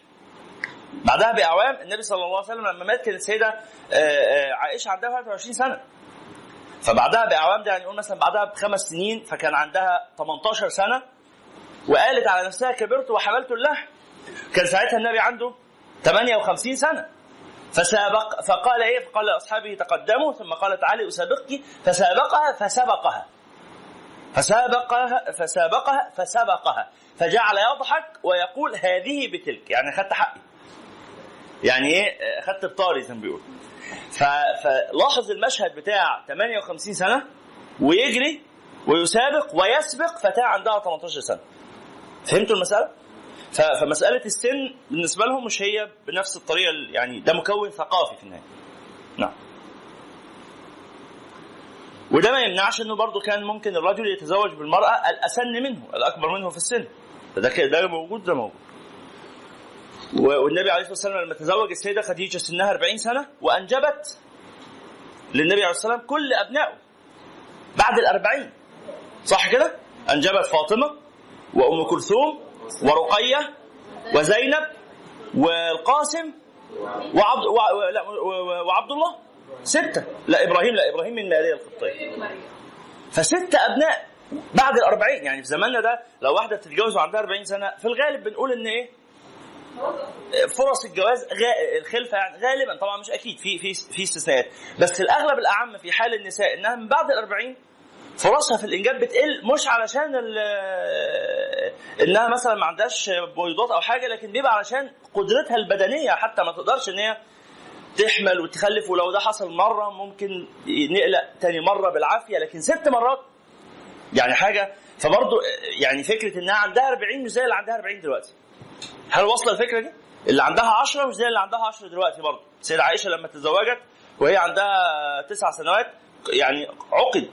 بعدها 0.93 1.32
بأعوام 1.32 1.76
النبي 1.82 2.02
صلى 2.02 2.24
الله 2.26 2.38
عليه 2.38 2.48
وسلم 2.48 2.67
لما 2.67 2.86
مات 2.86 3.06
كانت 3.06 3.17
السيدة 3.17 3.60
عائشة 4.54 4.89
عندها 4.89 5.10
21 5.10 5.54
سنة. 5.54 5.82
فبعدها 6.82 7.26
بأعوام 7.26 7.63
ده 7.63 7.71
يعني 7.71 7.84
نقول 7.84 7.95
مثلا 7.95 8.19
بعدها 8.19 8.45
بخمس 8.45 8.82
سنين 8.82 9.24
فكان 9.24 9.56
عندها 9.56 10.10
18 10.17 10.69
سنة 10.69 11.04
وقالت 11.88 12.28
على 12.28 12.48
نفسها 12.48 12.71
كبرت 12.71 13.12
وحملت 13.12 13.52
اللحم. 13.52 13.88
كان 14.56 14.65
ساعتها 14.65 14.98
النبي 14.98 15.19
عنده 15.19 15.54
58 16.06 16.76
سنة. 16.76 17.06
فسابق 17.74 18.41
فقال 18.41 18.84
إيه؟ 18.84 19.06
فقال 19.06 19.26
لأصحابه 19.26 19.76
تقدموا. 19.76 20.34
ثم 20.34 20.54
قال 20.54 20.80
تعالي 20.80 21.08
أسابقك. 21.08 21.62
فسابقها 21.84 22.52
فسبقها. 22.60 23.26
فسابقها 24.36 25.32
فسابقها 25.32 26.12
فسبقها. 26.18 26.89
فجعل 27.20 27.58
يضحك 27.58 28.06
ويقول 28.24 28.76
هذه 28.76 29.28
بتلك. 29.34 29.72
يعني 29.72 29.89
اخذت 29.89 30.13
حقي. 30.13 30.39
يعني 31.63 31.88
إيه؟ 31.88 32.39
اخذت 32.39 32.65
بطاري 32.65 33.02
زي 33.02 33.13
ما 33.13 33.22
بيقول. 33.22 33.41
فلاحظ 34.63 35.32
المشهد 35.32 35.76
بتاع 35.76 36.26
58 36.28 36.94
سنة 36.94 37.24
ويجري 37.82 38.41
ويسابق 38.88 39.56
ويسبق 39.56 40.18
فتاة 40.18 40.44
عندها 40.44 40.80
18 40.80 41.20
سنة. 41.20 41.39
فهمتوا 42.26 42.56
المسألة؟ 42.56 42.89
فمسألة 43.62 44.22
السن 44.26 44.74
بالنسبة 44.91 45.26
لهم 45.26 45.46
مش 45.46 45.62
هي 45.62 45.89
بنفس 46.08 46.38
الطريقة 46.38 46.72
يعني 46.91 47.20
ده 47.20 47.34
مكون 47.34 47.70
ثقافي 47.70 48.15
في 48.18 48.24
النهاية. 48.24 48.44
نعم. 49.18 49.32
وده 52.12 52.32
ما 52.32 52.39
يمنعش 52.41 52.82
إنه 52.82 52.96
برضه 52.96 53.20
كان 53.20 53.44
ممكن 53.44 53.76
الرجل 53.76 54.08
يتزوج 54.08 54.54
بالمرأة 54.54 55.10
الأسن 55.10 55.48
منه 55.63 55.82
الأكبر 55.94 56.30
منه 56.30 56.50
في 56.50 56.58
السن. 56.58 56.86
ده 57.38 57.65
ده 57.65 57.88
موجود 57.88 58.24
ده 58.24 58.34
موجود. 58.34 58.65
والنبي 60.13 60.72
عليه 60.72 60.82
الصلاة 60.82 60.89
والسلام 60.89 61.26
لما 61.26 61.34
تزوج 61.34 61.70
السيدة 61.72 62.02
خديجة 62.02 62.38
سنها 62.38 62.72
40 62.72 62.98
سنة 62.98 63.28
وأنجبت 63.41 64.18
للنبي 65.34 65.62
عليه 65.63 65.70
الصلاة 65.72 65.94
والسلام 65.94 66.08
كل 66.08 66.34
أبنائه 66.34 66.74
بعد 67.78 68.00
الأربعين 68.00 68.52
صح 69.26 69.52
كده؟ 69.52 69.76
أنجبت 70.10 70.46
فاطمة 70.46 70.91
وأم 71.54 71.84
كلثوم 71.89 72.45
ورقية 72.84 73.54
وزينب 74.15 74.67
والقاسم 75.38 76.32
وعبد 77.15 77.45
وعبد 78.67 78.91
الله 78.91 79.15
ستة. 79.63 80.04
لا 80.28 80.43
إبراهيم 80.43 80.75
لا 80.75 80.89
إبراهيم 80.93 81.15
من 81.15 81.30
ماريا 81.30 81.54
القبطية 81.54 82.12
فستة 83.12 83.65
أبناء 83.65 84.08
بعد 84.54 84.78
الأربعين. 84.78 85.23
يعني 85.25 85.41
في 85.41 85.47
زماننا 85.47 85.82
ده 85.82 85.99
لو 86.21 86.34
واحدة 86.34 86.56
تتجوز 86.58 86.95
وعندها 86.95 87.19
40 87.19 87.43
سنة 87.43 87.73
في 87.80 87.86
الغالب 87.86 88.23
بنقول 88.23 88.51
إن 88.51 88.67
إيه؟ 88.67 88.89
فرص 90.47 90.86
الجواز 90.86 91.23
غا... 91.23 91.78
الخلفة 91.80 92.17
يعني 92.17 92.38
غالبا 92.47 92.78
طبعا 92.82 92.97
مش 92.97 93.12
أكيد 93.12 93.38
في 93.38 93.58
في 93.58 93.73
في 93.73 94.04
استثناءات. 94.04 94.45
بس 94.80 95.01
الأغلب 95.01 95.39
الأعم 95.39 95.78
في 95.78 95.91
حال 95.91 96.13
النساء 96.13 96.54
إنها 96.54 96.75
من 96.75 96.88
بعد 96.88 97.06
ال40 97.06 97.56
فرصها 98.17 98.58
في 98.58 98.63
الإنجاب 98.63 98.99
بتقل 98.99 99.41
مش 99.54 99.67
علشان 99.67 100.15
إنها 102.01 102.28
مثلا 102.28 102.56
ما 102.56 102.65
عندهاش 102.65 103.10
بويضات 103.36 103.71
أو 103.71 103.82
حاجة 103.82 104.08
لكن 104.08 104.32
بيبقى 104.32 104.54
علشان 104.56 104.91
قدرتها 105.13 105.56
البدنية 105.56 106.12
حتى 106.12 106.43
ما 106.43 106.51
تقدرش 106.51 106.89
إن 106.89 106.99
هي 106.99 107.17
تحمل 107.97 108.39
وتخلف 108.39 108.89
ولو 108.89 109.12
ده 109.12 109.19
حصل 109.19 109.51
مرة 109.51 109.89
ممكن 109.89 110.47
نقلق 110.67 111.23
تاني 111.41 111.60
مرة 111.60 111.89
بالعافية 111.89 112.38
لكن 112.38 112.62
ست 112.62 112.88
مرات 112.88 113.19
يعني 114.13 114.34
حاجة. 114.34 114.73
فبرضه 114.99 115.38
يعني 115.82 116.04
فكرة 116.04 116.39
إنها 116.39 116.56
عندها 116.56 116.88
40 116.88 117.23
مش 117.23 117.32
زي 117.32 117.43
اللي 117.43 117.56
عندها 117.56 117.75
40 117.75 118.01
دلوقتي. 118.01 118.34
هل 119.12 119.23
واصلة 119.23 119.54
الفكرة 119.54 119.80
دي؟ 119.80 119.91
اللي 120.28 120.43
عندها 120.43 120.65
10 120.65 121.06
مش 121.06 121.15
زي 121.15 121.28
اللي 121.28 121.39
عندها 121.39 121.65
10 121.67 121.88
دلوقتي 121.88 122.21
برضه 122.21 122.41
سيدة 122.62 122.84
عائشة 122.84 123.10
لما 123.10 123.28
تزوجت 123.28 123.80
وهي 124.19 124.38
عندها 124.38 124.67
تسع 125.30 125.51
سنوات 125.51 125.88
يعني 126.34 126.67
عقد. 126.91 127.30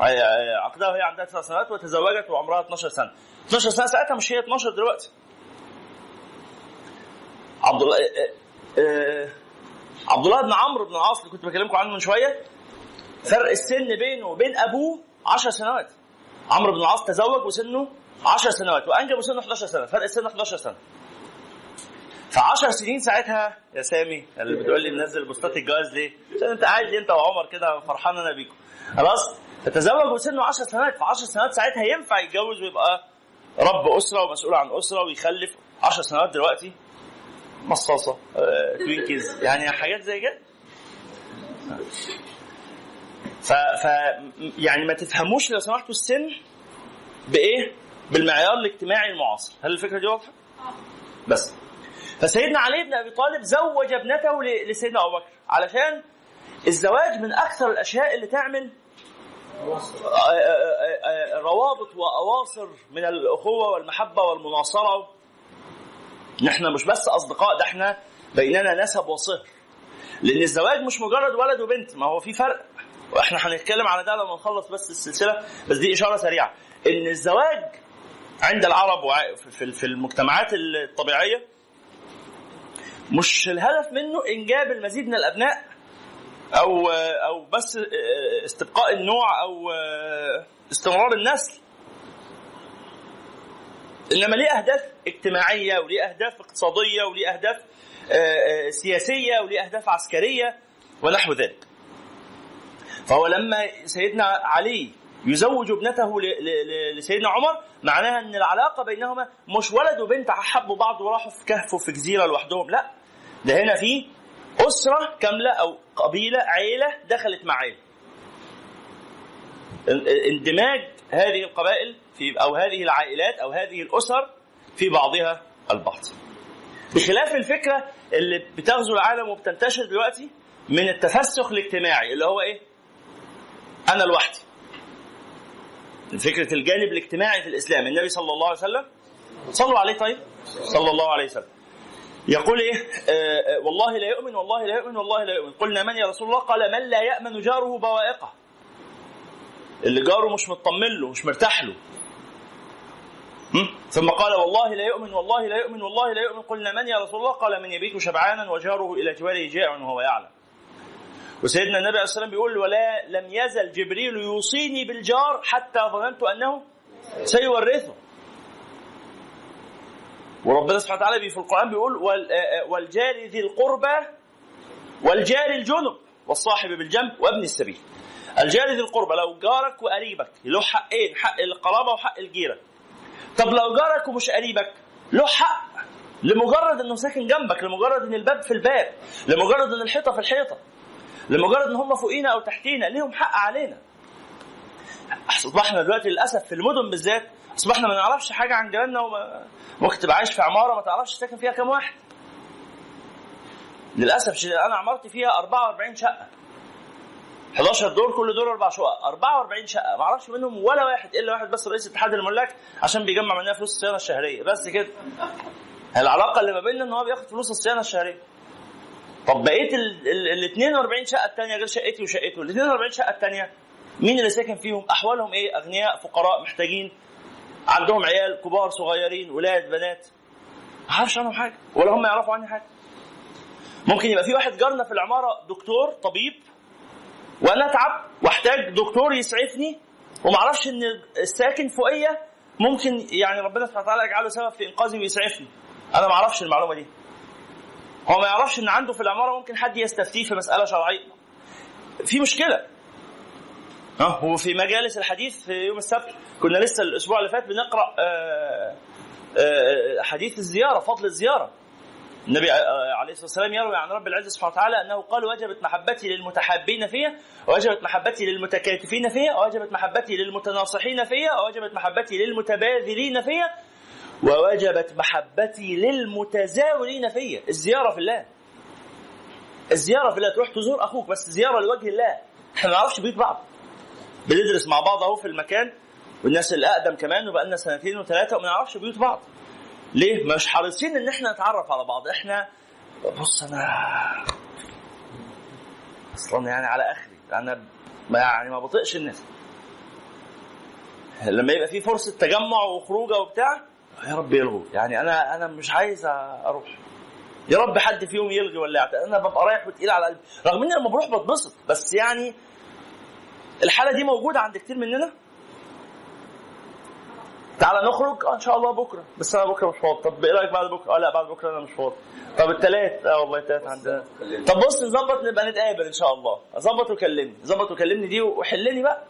عقدها 0.00 0.88
وهي 0.88 1.02
عندها 1.02 1.24
تسع 1.24 1.40
سنوات 1.40 1.70
وتزوجت 1.70 2.30
وعمرها 2.30 2.60
12 2.60 2.88
سنة. 2.88 3.12
12 3.46 3.70
سنة 3.70 3.86
ساعتها 3.86 4.14
مش 4.14 4.32
هي 4.32 4.38
12 4.38 4.70
دلوقتي. 4.70 5.10
عبد 7.62 7.82
الله 7.82 7.96
عبد 10.08 10.26
الله 10.26 10.42
بن 10.42 10.52
عمرو 10.52 10.84
بن 10.84 10.90
العاص 10.90 11.18
اللي 11.18 11.30
كنت 11.30 11.44
بكلمكم 11.46 11.76
عنه 11.76 11.92
من 11.92 11.98
شوية 11.98 12.40
فرق 13.24 13.50
السن 13.50 13.96
بينه 13.98 14.26
وبين 14.26 14.56
أبوه 14.56 15.00
10 15.26 15.50
سنوات. 15.50 15.92
عمرو 16.50 16.72
بن 16.72 16.78
العاص 16.80 17.04
تزوج 17.04 17.46
وسنه 17.46 17.88
10 18.26 18.50
سنوات 18.50 18.88
وأنجب 18.88 19.18
وسنه 19.18 19.40
11 19.40 19.66
سنة. 19.66 19.86
فرق 19.86 20.02
السن 20.02 20.26
11 20.26 20.56
سنة. 20.56 20.76
ف 22.30 22.38
10 22.38 22.70
سنين 22.70 22.98
ساعتها 23.00 23.56
يا 23.74 23.82
سامي 23.82 24.26
اللي 24.40 24.62
بتقول 24.62 24.82
لي 24.82 24.90
ننزل 24.90 25.24
بوستات 25.24 25.56
الجواز 25.56 25.94
ليه؟ 25.94 26.12
عشان 26.36 26.48
أنت 26.48 26.64
قاعد 26.64 26.84
أنت 26.86 27.10
وعمر 27.10 27.46
كده 27.52 27.80
فرحان 27.80 28.18
أنا 28.18 28.32
بيكم. 28.32 28.54
خلاص؟ 28.96 29.34
فتزوج 29.64 30.12
وسنه 30.12 30.44
10 30.44 30.64
سنوات 30.64 30.96
ف 30.96 31.02
10 31.02 31.26
سنوات 31.26 31.52
ساعتها 31.52 31.82
ينفع 31.82 32.18
يتجوز 32.20 32.62
ويبقى 32.62 33.04
رب 33.58 33.88
أسرة 33.96 34.22
ومسؤول 34.22 34.54
عن 34.54 34.70
أسرة 34.70 35.02
ويخلف 35.04 35.56
10 35.82 36.02
سنوات 36.02 36.30
دلوقتي؟ 36.30 36.72
مصاصة 37.64 38.18
آه، 38.36 38.76
توينكيز 38.76 39.42
يعني 39.42 39.70
حاجات 39.70 40.02
زي 40.02 40.20
كده. 40.20 40.38
ف, 43.42 43.52
ف 43.52 43.86
يعني 44.58 44.84
ما 44.84 44.94
تفهموش 44.94 45.50
لو 45.50 45.58
سمحتوا 45.58 45.90
السن 45.90 46.30
بإيه؟ 47.28 47.72
بالمعيار 48.10 48.52
الاجتماعي 48.52 49.10
المعاصر، 49.10 49.52
هل 49.64 49.72
الفكرة 49.72 49.98
دي 49.98 50.06
واضحة؟ 50.06 50.32
بس. 51.28 51.54
فسيدنا 52.20 52.58
علي 52.58 52.84
بن 52.84 52.94
أبي 52.94 53.10
طالب 53.10 53.42
زوج 53.42 53.92
ابنته 53.92 54.42
لسيدنا 54.70 55.00
أبو 55.00 55.16
بكر 55.16 55.28
علشان 55.48 56.02
الزواج 56.66 57.20
من 57.20 57.32
أكثر 57.32 57.70
الأشياء 57.70 58.14
اللي 58.14 58.26
تعمل 58.26 58.70
روابط 61.34 61.96
وأواصر 61.96 62.68
من 62.90 63.04
الأخوة 63.04 63.68
والمحبة 63.68 64.22
والمناصرة. 64.22 65.08
نحن 66.42 66.72
مش 66.74 66.84
بس 66.84 67.08
أصدقاء 67.08 67.58
ده 67.58 67.64
إحنا 67.64 67.98
بيننا 68.34 68.82
نسب 68.82 69.08
وصهر. 69.08 69.46
لأن 70.22 70.42
الزواج 70.42 70.80
مش 70.80 71.00
مجرد 71.00 71.34
ولد 71.34 71.60
وبنت 71.60 71.96
ما 71.96 72.06
هو 72.06 72.20
في 72.20 72.32
فرق. 72.32 72.64
وإحنا 73.12 73.38
هنتكلم 73.38 73.86
على 73.86 74.04
ده 74.04 74.14
لما 74.14 74.34
نخلص 74.34 74.68
بس 74.68 74.90
السلسلة 74.90 75.44
بس 75.68 75.78
دي 75.78 75.92
إشارة 75.92 76.16
سريعة. 76.16 76.54
إن 76.86 77.06
الزواج 77.06 77.64
عند 78.42 78.64
العرب 78.64 78.98
في 79.50 79.86
المجتمعات 79.86 80.50
الطبيعية 80.54 81.46
مش 83.10 83.48
الهدف 83.48 83.92
منه 83.92 84.26
إنجاب 84.28 84.70
المزيد 84.70 85.06
من 85.06 85.14
الأبناء. 85.14 85.64
أو 86.54 86.88
أو 87.26 87.44
بس 87.44 87.78
استبقاء 88.44 88.92
النوع 88.94 89.42
أو 89.42 89.70
استمرار 90.72 91.12
النسل. 91.12 91.60
إنما 94.12 94.36
ليه 94.36 94.50
أهداف 94.58 94.80
اجتماعية 95.06 95.78
وليه 95.78 96.02
أهداف 96.02 96.40
اقتصادية 96.40 97.02
وليه 97.10 97.28
أهداف 97.28 97.56
آه، 98.12 98.14
آه، 98.14 98.70
سياسية 98.70 99.40
وليه 99.44 99.60
أهداف 99.60 99.88
عسكرية 99.88 100.56
ونحو 101.02 101.32
ذلك. 101.32 101.66
فهو 103.06 103.26
لما 103.26 103.56
سيدنا 103.84 104.24
علي 104.24 104.90
يزوج 105.26 105.70
ابنته 105.70 106.20
لسيدنا 106.98 107.28
عمر 107.28 107.64
معناها 107.82 108.20
إن 108.20 108.34
العلاقة 108.34 108.82
بينهما 108.84 109.28
مش 109.58 109.72
ولد 109.72 110.00
وبنت 110.00 110.30
حبوا 110.30 110.76
بعض 110.76 111.00
وراحوا 111.00 111.30
في 111.30 111.44
كهف 111.44 111.74
وفي 111.74 111.92
جزيرة 111.92 112.26
لوحدهم 112.26 112.70
لا. 112.70 112.90
ده 113.44 113.62
هنا 113.62 113.74
في 113.74 114.06
أسرة 114.60 115.16
كاملة 115.20 115.50
أو 115.50 115.78
قبيلة 115.96 116.38
عيلة 116.38 116.86
دخلت 117.10 117.44
مع 117.44 117.54
عيلة. 117.54 117.76
اندماج 120.30 120.90
هذه 121.10 121.42
القبائل 121.44 121.96
في 122.18 122.40
أو 122.40 122.56
هذه 122.56 122.82
العائلات 122.82 123.38
أو 123.38 123.52
هذه 123.52 123.82
الأسر 123.82 124.30
في 124.76 124.88
بعضها 124.88 125.42
البعض. 125.70 126.00
بخلاف 126.94 127.34
الفكرة 127.34 127.90
اللي 128.12 128.38
بتغزو 128.56 128.94
العالم 128.94 129.28
وبتنتشر 129.28 129.84
دلوقتي 129.84 130.30
من 130.68 130.88
التفسخ 130.88 131.52
الاجتماعي 131.52 132.12
اللي 132.12 132.24
هو 132.24 132.40
إيه؟ 132.40 132.60
أنا 133.88 134.02
لوحدي. 134.02 134.38
فكرة 136.18 136.54
الجانب 136.54 136.92
الاجتماعي 136.92 137.42
في 137.42 137.48
الإسلام. 137.48 137.86
النبي 137.86 138.08
صلى 138.08 138.32
الله 138.32 138.46
عليه 138.48 138.58
وسلم 138.58 138.86
صلوا 139.50 139.78
عليه 139.78 139.96
طيب؟ 139.96 140.18
صلى 140.44 140.90
الله 140.90 141.12
عليه 141.12 141.24
وسلم. 141.24 141.48
يقول 142.28 142.60
إيه؟ 142.60 142.74
آه 143.08 143.12
آه، 143.12 143.58
والله 143.58 143.98
لا 143.98 144.06
يؤمن 144.06 144.34
والله 144.34 144.66
لا 144.66 144.74
يؤمن 144.74 144.96
والله 144.96 145.24
لا 145.24 145.34
يؤمن. 145.34 145.52
قلنا 145.52 145.82
من 145.82 145.96
يا 145.96 146.06
رسول 146.06 146.28
الله؟ 146.28 146.40
قال 146.40 146.72
من 146.72 146.90
لا 146.90 147.02
يأمن 147.02 147.40
جاره 147.40 147.78
بوائقه. 147.78 148.32
اللي 149.84 150.02
جاره 150.02 150.34
مش 150.34 150.48
مطمن 150.48 151.00
له 151.00 151.08
مش 151.08 151.26
مرتاح 151.26 151.64
له؟ 151.64 151.74
ثم 153.90 154.10
قال 154.10 154.34
والله 154.34 154.74
لا 154.74 154.84
يؤمن 154.84 155.14
والله 155.14 155.46
لا 155.46 155.56
يؤمن 155.56 155.82
والله 155.82 156.12
لا 156.12 156.22
يؤمن. 156.22 156.42
قلنا 156.42 156.72
من 156.72 156.88
يا 156.88 156.98
رسول 156.98 157.20
الله؟ 157.20 157.32
قال 157.32 157.62
من 157.62 157.72
يبيت 157.72 157.98
شبعانا 157.98 158.50
وجاره 158.50 158.94
إلى 158.94 159.14
جواره 159.14 159.48
جائع 159.48 159.70
وهو 159.76 160.00
يعلم. 160.00 160.28
وسيدنا 161.42 161.78
النبي 161.78 161.98
عليه 161.98 162.02
الصلاة 162.02 162.24
والسلام 162.24 162.30
بيقول 162.30 162.58
ولا 162.58 163.06
لم 163.08 163.32
يزل 163.32 163.72
جبريل 163.72 164.16
يوصيني 164.16 164.84
بالجار 164.84 165.40
حتى 165.44 165.80
ظننت 165.92 166.22
أنه 166.22 166.62
سيورثه. 167.24 167.94
وربنا 170.44 170.78
سبحانه 170.78 171.00
وتعالى 171.02 171.30
في 171.30 171.36
القرآن 171.36 171.68
بيقول 171.70 171.92
آه، 172.08 172.34
آه، 172.34 172.70
والجار 172.70 173.26
ذي 173.26 173.40
القربى 173.40 174.06
والجار 175.02 175.50
الجنب 175.50 175.96
والصاحب 176.26 176.68
بالجنب 176.68 177.20
وابن 177.20 177.42
السبيل. 177.42 177.78
الجار 178.38 178.68
ذي 178.68 178.80
القربى 178.80 179.14
لو 179.14 179.38
جارك 179.38 179.82
وقريبك 179.82 180.30
له 180.44 180.60
حقين 180.60 181.16
حق 181.16 181.40
القرابة 181.40 181.92
وحق 181.92 182.18
الجيرة. 182.18 182.58
طب 183.38 183.46
لو 183.46 183.76
جارك 183.76 184.08
ومش 184.08 184.30
قريبك 184.30 184.72
له 185.12 185.26
حق 185.26 185.72
لمجرد 186.22 186.80
إنه 186.80 186.94
ساكن 186.94 187.26
جنبك 187.26 187.62
لمجرد 187.64 188.02
إن 188.02 188.14
الباب 188.14 188.42
في 188.42 188.50
الباب 188.50 188.92
لمجرد 189.28 189.72
إن 189.72 189.82
الحيطة 189.82 190.12
في 190.12 190.18
الحيطة 190.18 190.58
لمجرد 191.30 191.66
إن 191.68 191.76
هم 191.76 191.94
فوقينا 191.94 192.28
أو 192.32 192.40
تحتينا 192.40 192.86
ليهم 192.86 193.12
حق 193.12 193.36
علينا. 193.36 193.78
أصبحنا 195.28 195.82
دلوقتي 195.82 196.08
للأسف 196.08 196.44
في 196.46 196.54
المدن 196.54 196.90
بالذات 196.90 197.22
اصبحنا 197.56 197.88
ما 197.88 197.94
نعرفش 197.94 198.32
حاجة 198.32 198.54
عن 198.54 198.70
جيراننا 198.70 199.00
وما 199.00 199.46
ممكن 199.80 199.98
تبقى 199.98 200.16
عايش 200.16 200.32
في 200.32 200.42
عمارة 200.42 200.74
ما 200.74 200.80
تعرفش 200.80 201.14
ساكن 201.14 201.36
فيها 201.36 201.52
كام 201.52 201.68
واحد. 201.68 201.94
للأسف 203.96 204.46
أنا 204.66 204.74
عمارتي 204.76 205.08
فيها 205.08 205.38
44 205.38 205.96
شقة. 205.96 206.26
11 207.54 207.88
دور 207.88 208.12
كل 208.16 208.34
دور 208.34 208.50
أربع 208.52 208.68
شقق. 208.68 209.04
44 209.04 209.66
شقة. 209.66 209.96
ما 209.98 210.02
أعرفش 210.02 210.30
منهم 210.30 210.64
ولا 210.64 210.84
واحد 210.84 211.14
إلا 211.14 211.32
واحد 211.32 211.50
بس 211.50 211.68
رئيس 211.68 211.86
اتحاد 211.86 212.14
الملاك 212.14 212.56
عشان 212.82 213.04
بيجمع 213.04 213.40
منها 213.40 213.52
فلوس 213.52 213.70
الصيانة 213.70 213.96
الشهرية. 213.96 214.42
بس 214.42 214.68
كده. 214.68 214.86
العلاقة 215.96 216.40
اللي 216.40 216.52
ما 216.52 216.60
بيننا 216.60 216.84
إن 216.84 216.92
هو 216.92 217.04
بياخد 217.04 217.26
فلوس 217.26 217.50
الصيانة 217.50 217.80
الشهرية. 217.80 218.18
طب 219.28 219.44
بقيه 219.44 219.76
ال 219.76 220.44
42 220.52 221.04
شقة 221.06 221.24
الثانية 221.24 221.56
غير 221.56 221.66
شقتي 221.66 222.02
وشقته. 222.02 222.42
ال 222.42 222.50
42 222.50 222.90
شقة 222.90 223.10
الثانية 223.10 223.50
مين 224.00 224.18
اللي 224.18 224.30
ساكن 224.30 224.54
فيهم؟ 224.54 224.84
أحوالهم 224.90 225.32
إيه؟ 225.32 225.56
أغنياء 225.56 225.96
فقراء 225.96 226.42
محتاجين. 226.42 226.92
عندهم 227.68 228.04
عيال 228.04 228.40
كبار 228.44 228.70
صغيرين 228.70 229.30
ولاد 229.30 229.70
بنات. 229.70 230.06
ما 230.88 230.94
أعرفش 230.94 231.18
عنهم 231.18 231.32
حاجة 231.32 231.54
ولا 231.74 231.90
هم 231.92 232.04
يعرفوا 232.06 232.34
عني 232.34 232.48
حاجة. 232.48 232.62
ممكن 233.88 234.10
يبقى 234.10 234.24
في 234.24 234.34
واحد 234.34 234.52
جارنا 234.56 234.84
في 234.84 234.92
العمارة 234.92 235.28
دكتور 235.48 235.92
طبيب 236.02 236.32
وأنا 237.42 237.66
اتعب 237.70 238.04
واحتاج 238.22 238.74
دكتور 238.76 239.12
يسعفني 239.12 239.78
وما 240.24 240.36
أعرفش 240.36 240.68
ان 240.68 240.82
الساكن 241.18 241.68
فوقية 241.68 242.20
ممكن 242.60 243.06
يعني 243.12 243.40
ربنا 243.40 243.66
سبحانه 243.66 243.82
وتعالى 243.84 244.04
يجعله 244.04 244.28
سبب 244.28 244.48
في 244.50 244.66
إنقاذي 244.66 244.98
ويسعفني. 244.98 245.46
أنا 245.94 246.06
ما 246.08 246.12
أعرفش 246.14 246.42
المعلومة 246.42 246.74
دي. 246.74 246.86
هو 248.08 248.18
ما 248.20 248.26
يعرفش 248.26 248.58
إن 248.58 248.68
عنده 248.68 248.92
في 248.92 249.00
العمارة 249.00 249.38
ممكن 249.38 249.56
حد 249.56 249.76
يستفتيه 249.76 250.24
في 250.24 250.34
مسألة 250.34 250.64
شرعية. 250.64 251.08
في 252.06 252.20
مشكلة. 252.20 252.66
ها؟ 254.02 254.06
هو 254.08 254.36
في 254.36 254.54
مجالس 254.54 254.98
الحديث 254.98 255.44
في 255.44 255.52
يوم 255.52 255.78
السبت 255.78 256.14
كنا 256.40 256.58
لسه 256.58 256.82
الأسبوع 256.82 257.18
اللي 257.18 257.30
فات 257.30 257.48
بنقرأ 257.48 257.94
آه، 257.98 258.74
آه، 259.38 260.02
حديث 260.02 260.38
الزيارة 260.38 260.78
فضل 260.78 261.04
الزيارة. 261.04 261.50
النبي 262.28 262.52
آه، 262.52 262.94
عليه 262.94 263.12
الصلاة 263.12 263.24
والسلام 263.24 263.54
يروي 263.54 263.76
عن 263.76 263.88
رب 263.88 264.06
العزة 264.06 264.28
سبحانه 264.28 264.52
وتعالى 264.52 264.80
أنه 264.80 265.02
قال 265.02 265.24
وجبت 265.24 265.62
محبتي 265.62 266.08
للمتحابين 266.08 266.86
فيها 266.86 267.14
ووجبت 267.48 267.82
محبتي 267.82 268.26
للمتكاتفين 268.26 269.08
فيها 269.08 269.36
ووجبت 269.36 269.72
محبتي 269.72 270.16
للمتناصحين 270.16 271.04
فيها 271.04 271.40
ووجبت 271.40 271.74
محبتي 271.74 272.18
للمتباذلين 272.18 273.20
فيها 273.20 273.54
ووجبت 274.22 274.94
محبتي 274.96 275.76
للمتزاورين 275.76 277.08
فيا. 277.08 277.40
الزيارة 277.48 277.90
في 277.90 277.98
الله. 277.98 278.26
الزيارة 279.72 280.10
في 280.10 280.16
الله 280.16 280.34
تروح 280.34 280.48
تزور 280.48 280.84
أخوك 280.84 281.08
بس 281.08 281.30
زيارة 281.30 281.60
لوجه 281.60 281.88
الله. 281.88 282.18
إحنا 282.56 282.70
ما 282.70 282.76
نعرفش 282.76 283.00
بيوت 283.00 283.14
بعض. 283.14 283.44
بندرس 284.28 284.68
مع 284.68 284.80
بعض 284.80 285.02
اهو 285.02 285.16
في 285.16 285.28
المكان 285.28 285.72
والناس 286.24 286.52
الاقدم 286.52 286.96
كمان 286.96 287.28
وبقى 287.28 287.44
لنا 287.46 287.56
سنتين 287.56 287.98
وثلاثه 287.98 288.36
وما 288.36 288.46
نعرفش 288.46 288.76
بيوت 288.76 288.98
بعض. 288.98 289.20
ليه؟ 289.94 290.24
مش 290.34 290.46
حريصين 290.46 290.96
ان 290.96 291.08
إحنا 291.08 291.32
نتعرف 291.32 291.72
على 291.72 291.84
بعض. 291.84 292.08
إحنا 292.08 292.48
بص 293.20 293.42
أنا 293.42 293.66
أصلا 296.14 296.48
يعني 296.48 296.66
على 296.66 296.82
اخري. 296.82 297.18
أنا 297.32 297.60
يعني 298.10 298.50
ما 298.50 298.58
بطيقش 298.58 298.96
الناس. 298.96 299.22
لما 301.26 301.52
يبقى 301.52 301.68
في 301.68 301.80
فرصة 301.80 302.18
تجمع 302.18 302.62
وخروجة 302.64 303.18
وبتاع 303.18 303.60
يا 304.08 304.14
رب 304.14 304.32
يلغوا. 304.32 304.64
يعني 304.72 305.00
أنا 305.00 305.34
أنا 305.36 305.46
مش 305.46 305.70
عايز 305.70 306.06
أروح. 306.46 306.78
يا 307.48 307.58
رب 307.58 307.78
حد 307.78 308.04
فيهم 308.04 308.30
يلغي 308.30 308.58
ولا. 308.58 309.04
أنا 309.06 309.18
ببقى 309.18 309.44
رايح 309.46 309.66
وتقيل 309.66 309.90
على 309.90 310.06
قلبي. 310.06 310.20
رغم 310.46 310.62
اني 310.62 310.74
لما 310.74 310.88
بروح 310.90 311.06
بتبسط 311.10 311.52
بس 311.68 311.94
يعني 311.94 312.34
الحالة 313.62 313.92
دي 313.92 314.04
موجودة 314.04 314.40
عند 314.40 314.56
كتير 314.58 314.76
مننا؟ 314.78 315.12
تعالى 317.60 317.88
نخرج. 317.88 318.24
آه 318.24 318.34
إن 318.34 318.40
شاء 318.40 318.56
الله 318.56 318.72
بكرة. 318.72 319.04
بس 319.18 319.34
أنا 319.34 319.44
بكرة 319.44 319.68
مش 319.70 319.76
فاضي. 319.82 320.02
طب 320.02 320.24
إيه 320.24 320.32
رأيك 320.32 320.52
بعد 320.52 320.70
بكرة؟ 320.70 320.94
آه 320.96 320.98
لا 320.98 321.12
بعد 321.14 321.26
بكرة 321.26 321.50
أنا 321.50 321.60
مش 321.60 321.70
فاضي. 321.70 321.94
طب 322.38 322.50
الثلاث 322.50 323.06
آه 323.06 323.20
والله 323.20 323.38
الثلاث 323.38 323.62
عندنا. 323.66 324.04
طب 324.46 324.56
بص 324.66 324.82
نظبط 324.82 325.24
نبقى 325.24 325.50
نتقابل 325.50 325.82
إن 325.86 325.92
شاء 325.92 326.14
الله. 326.14 326.38
ظبط 326.58 326.90
وكلمني. 326.90 327.34
ظبط 327.44 327.70
وكلمني 327.70 328.06
دي 328.06 328.20
وحلني 328.20 328.82
بقى. 328.82 329.02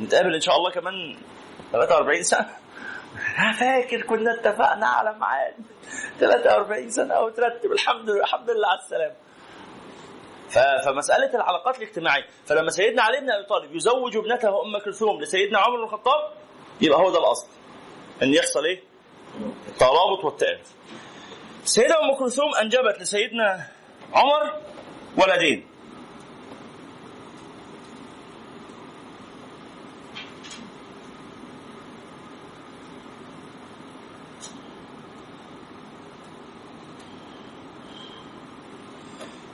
نتقابل 0.00 0.34
إن 0.34 0.40
شاء 0.40 0.56
الله 0.56 0.70
كمان 0.70 1.16
43 1.72 2.22
سنة. 2.22 2.48
أنا 3.38 3.52
فاكر 3.52 4.02
كنا 4.02 4.34
اتفقنا 4.34 4.86
على 4.86 5.18
ميعاد 5.18 5.54
43 6.20 6.90
سنة 6.90 7.14
أو 7.14 7.28
ترتب 7.28 7.72
الحمد 7.72 8.10
لله 8.10 8.20
الحمد 8.20 8.50
لله 8.50 8.68
على 8.68 8.78
السلامة. 8.78 9.14
فمسألة 10.84 11.34
العلاقات 11.34 11.78
الاجتماعية 11.78 12.24
فلما 12.46 12.70
سيدنا 12.70 13.02
علي 13.02 13.20
بن 13.20 13.30
أبي 13.30 13.44
طالب 13.46 13.74
يزوج 13.76 14.16
ابنته 14.16 14.62
أم 14.62 14.78
كلثوم 14.84 15.20
لسيدنا 15.20 15.58
عمر 15.58 15.76
بن 15.76 15.82
الخطاب 15.84 16.32
يبقى 16.80 16.98
هو 16.98 17.10
ده 17.10 17.18
الأصل 17.18 17.46
إن 18.22 18.34
يحصل 18.34 18.64
إيه؟ 18.64 18.82
الترابط 19.68 20.24
والتآلف. 20.24 20.72
السيده 21.64 21.94
أم 22.04 22.14
كلثوم 22.18 22.54
أنجبت 22.54 23.00
لسيدنا 23.00 23.66
عمر 24.14 24.52
ولدين 25.18 25.66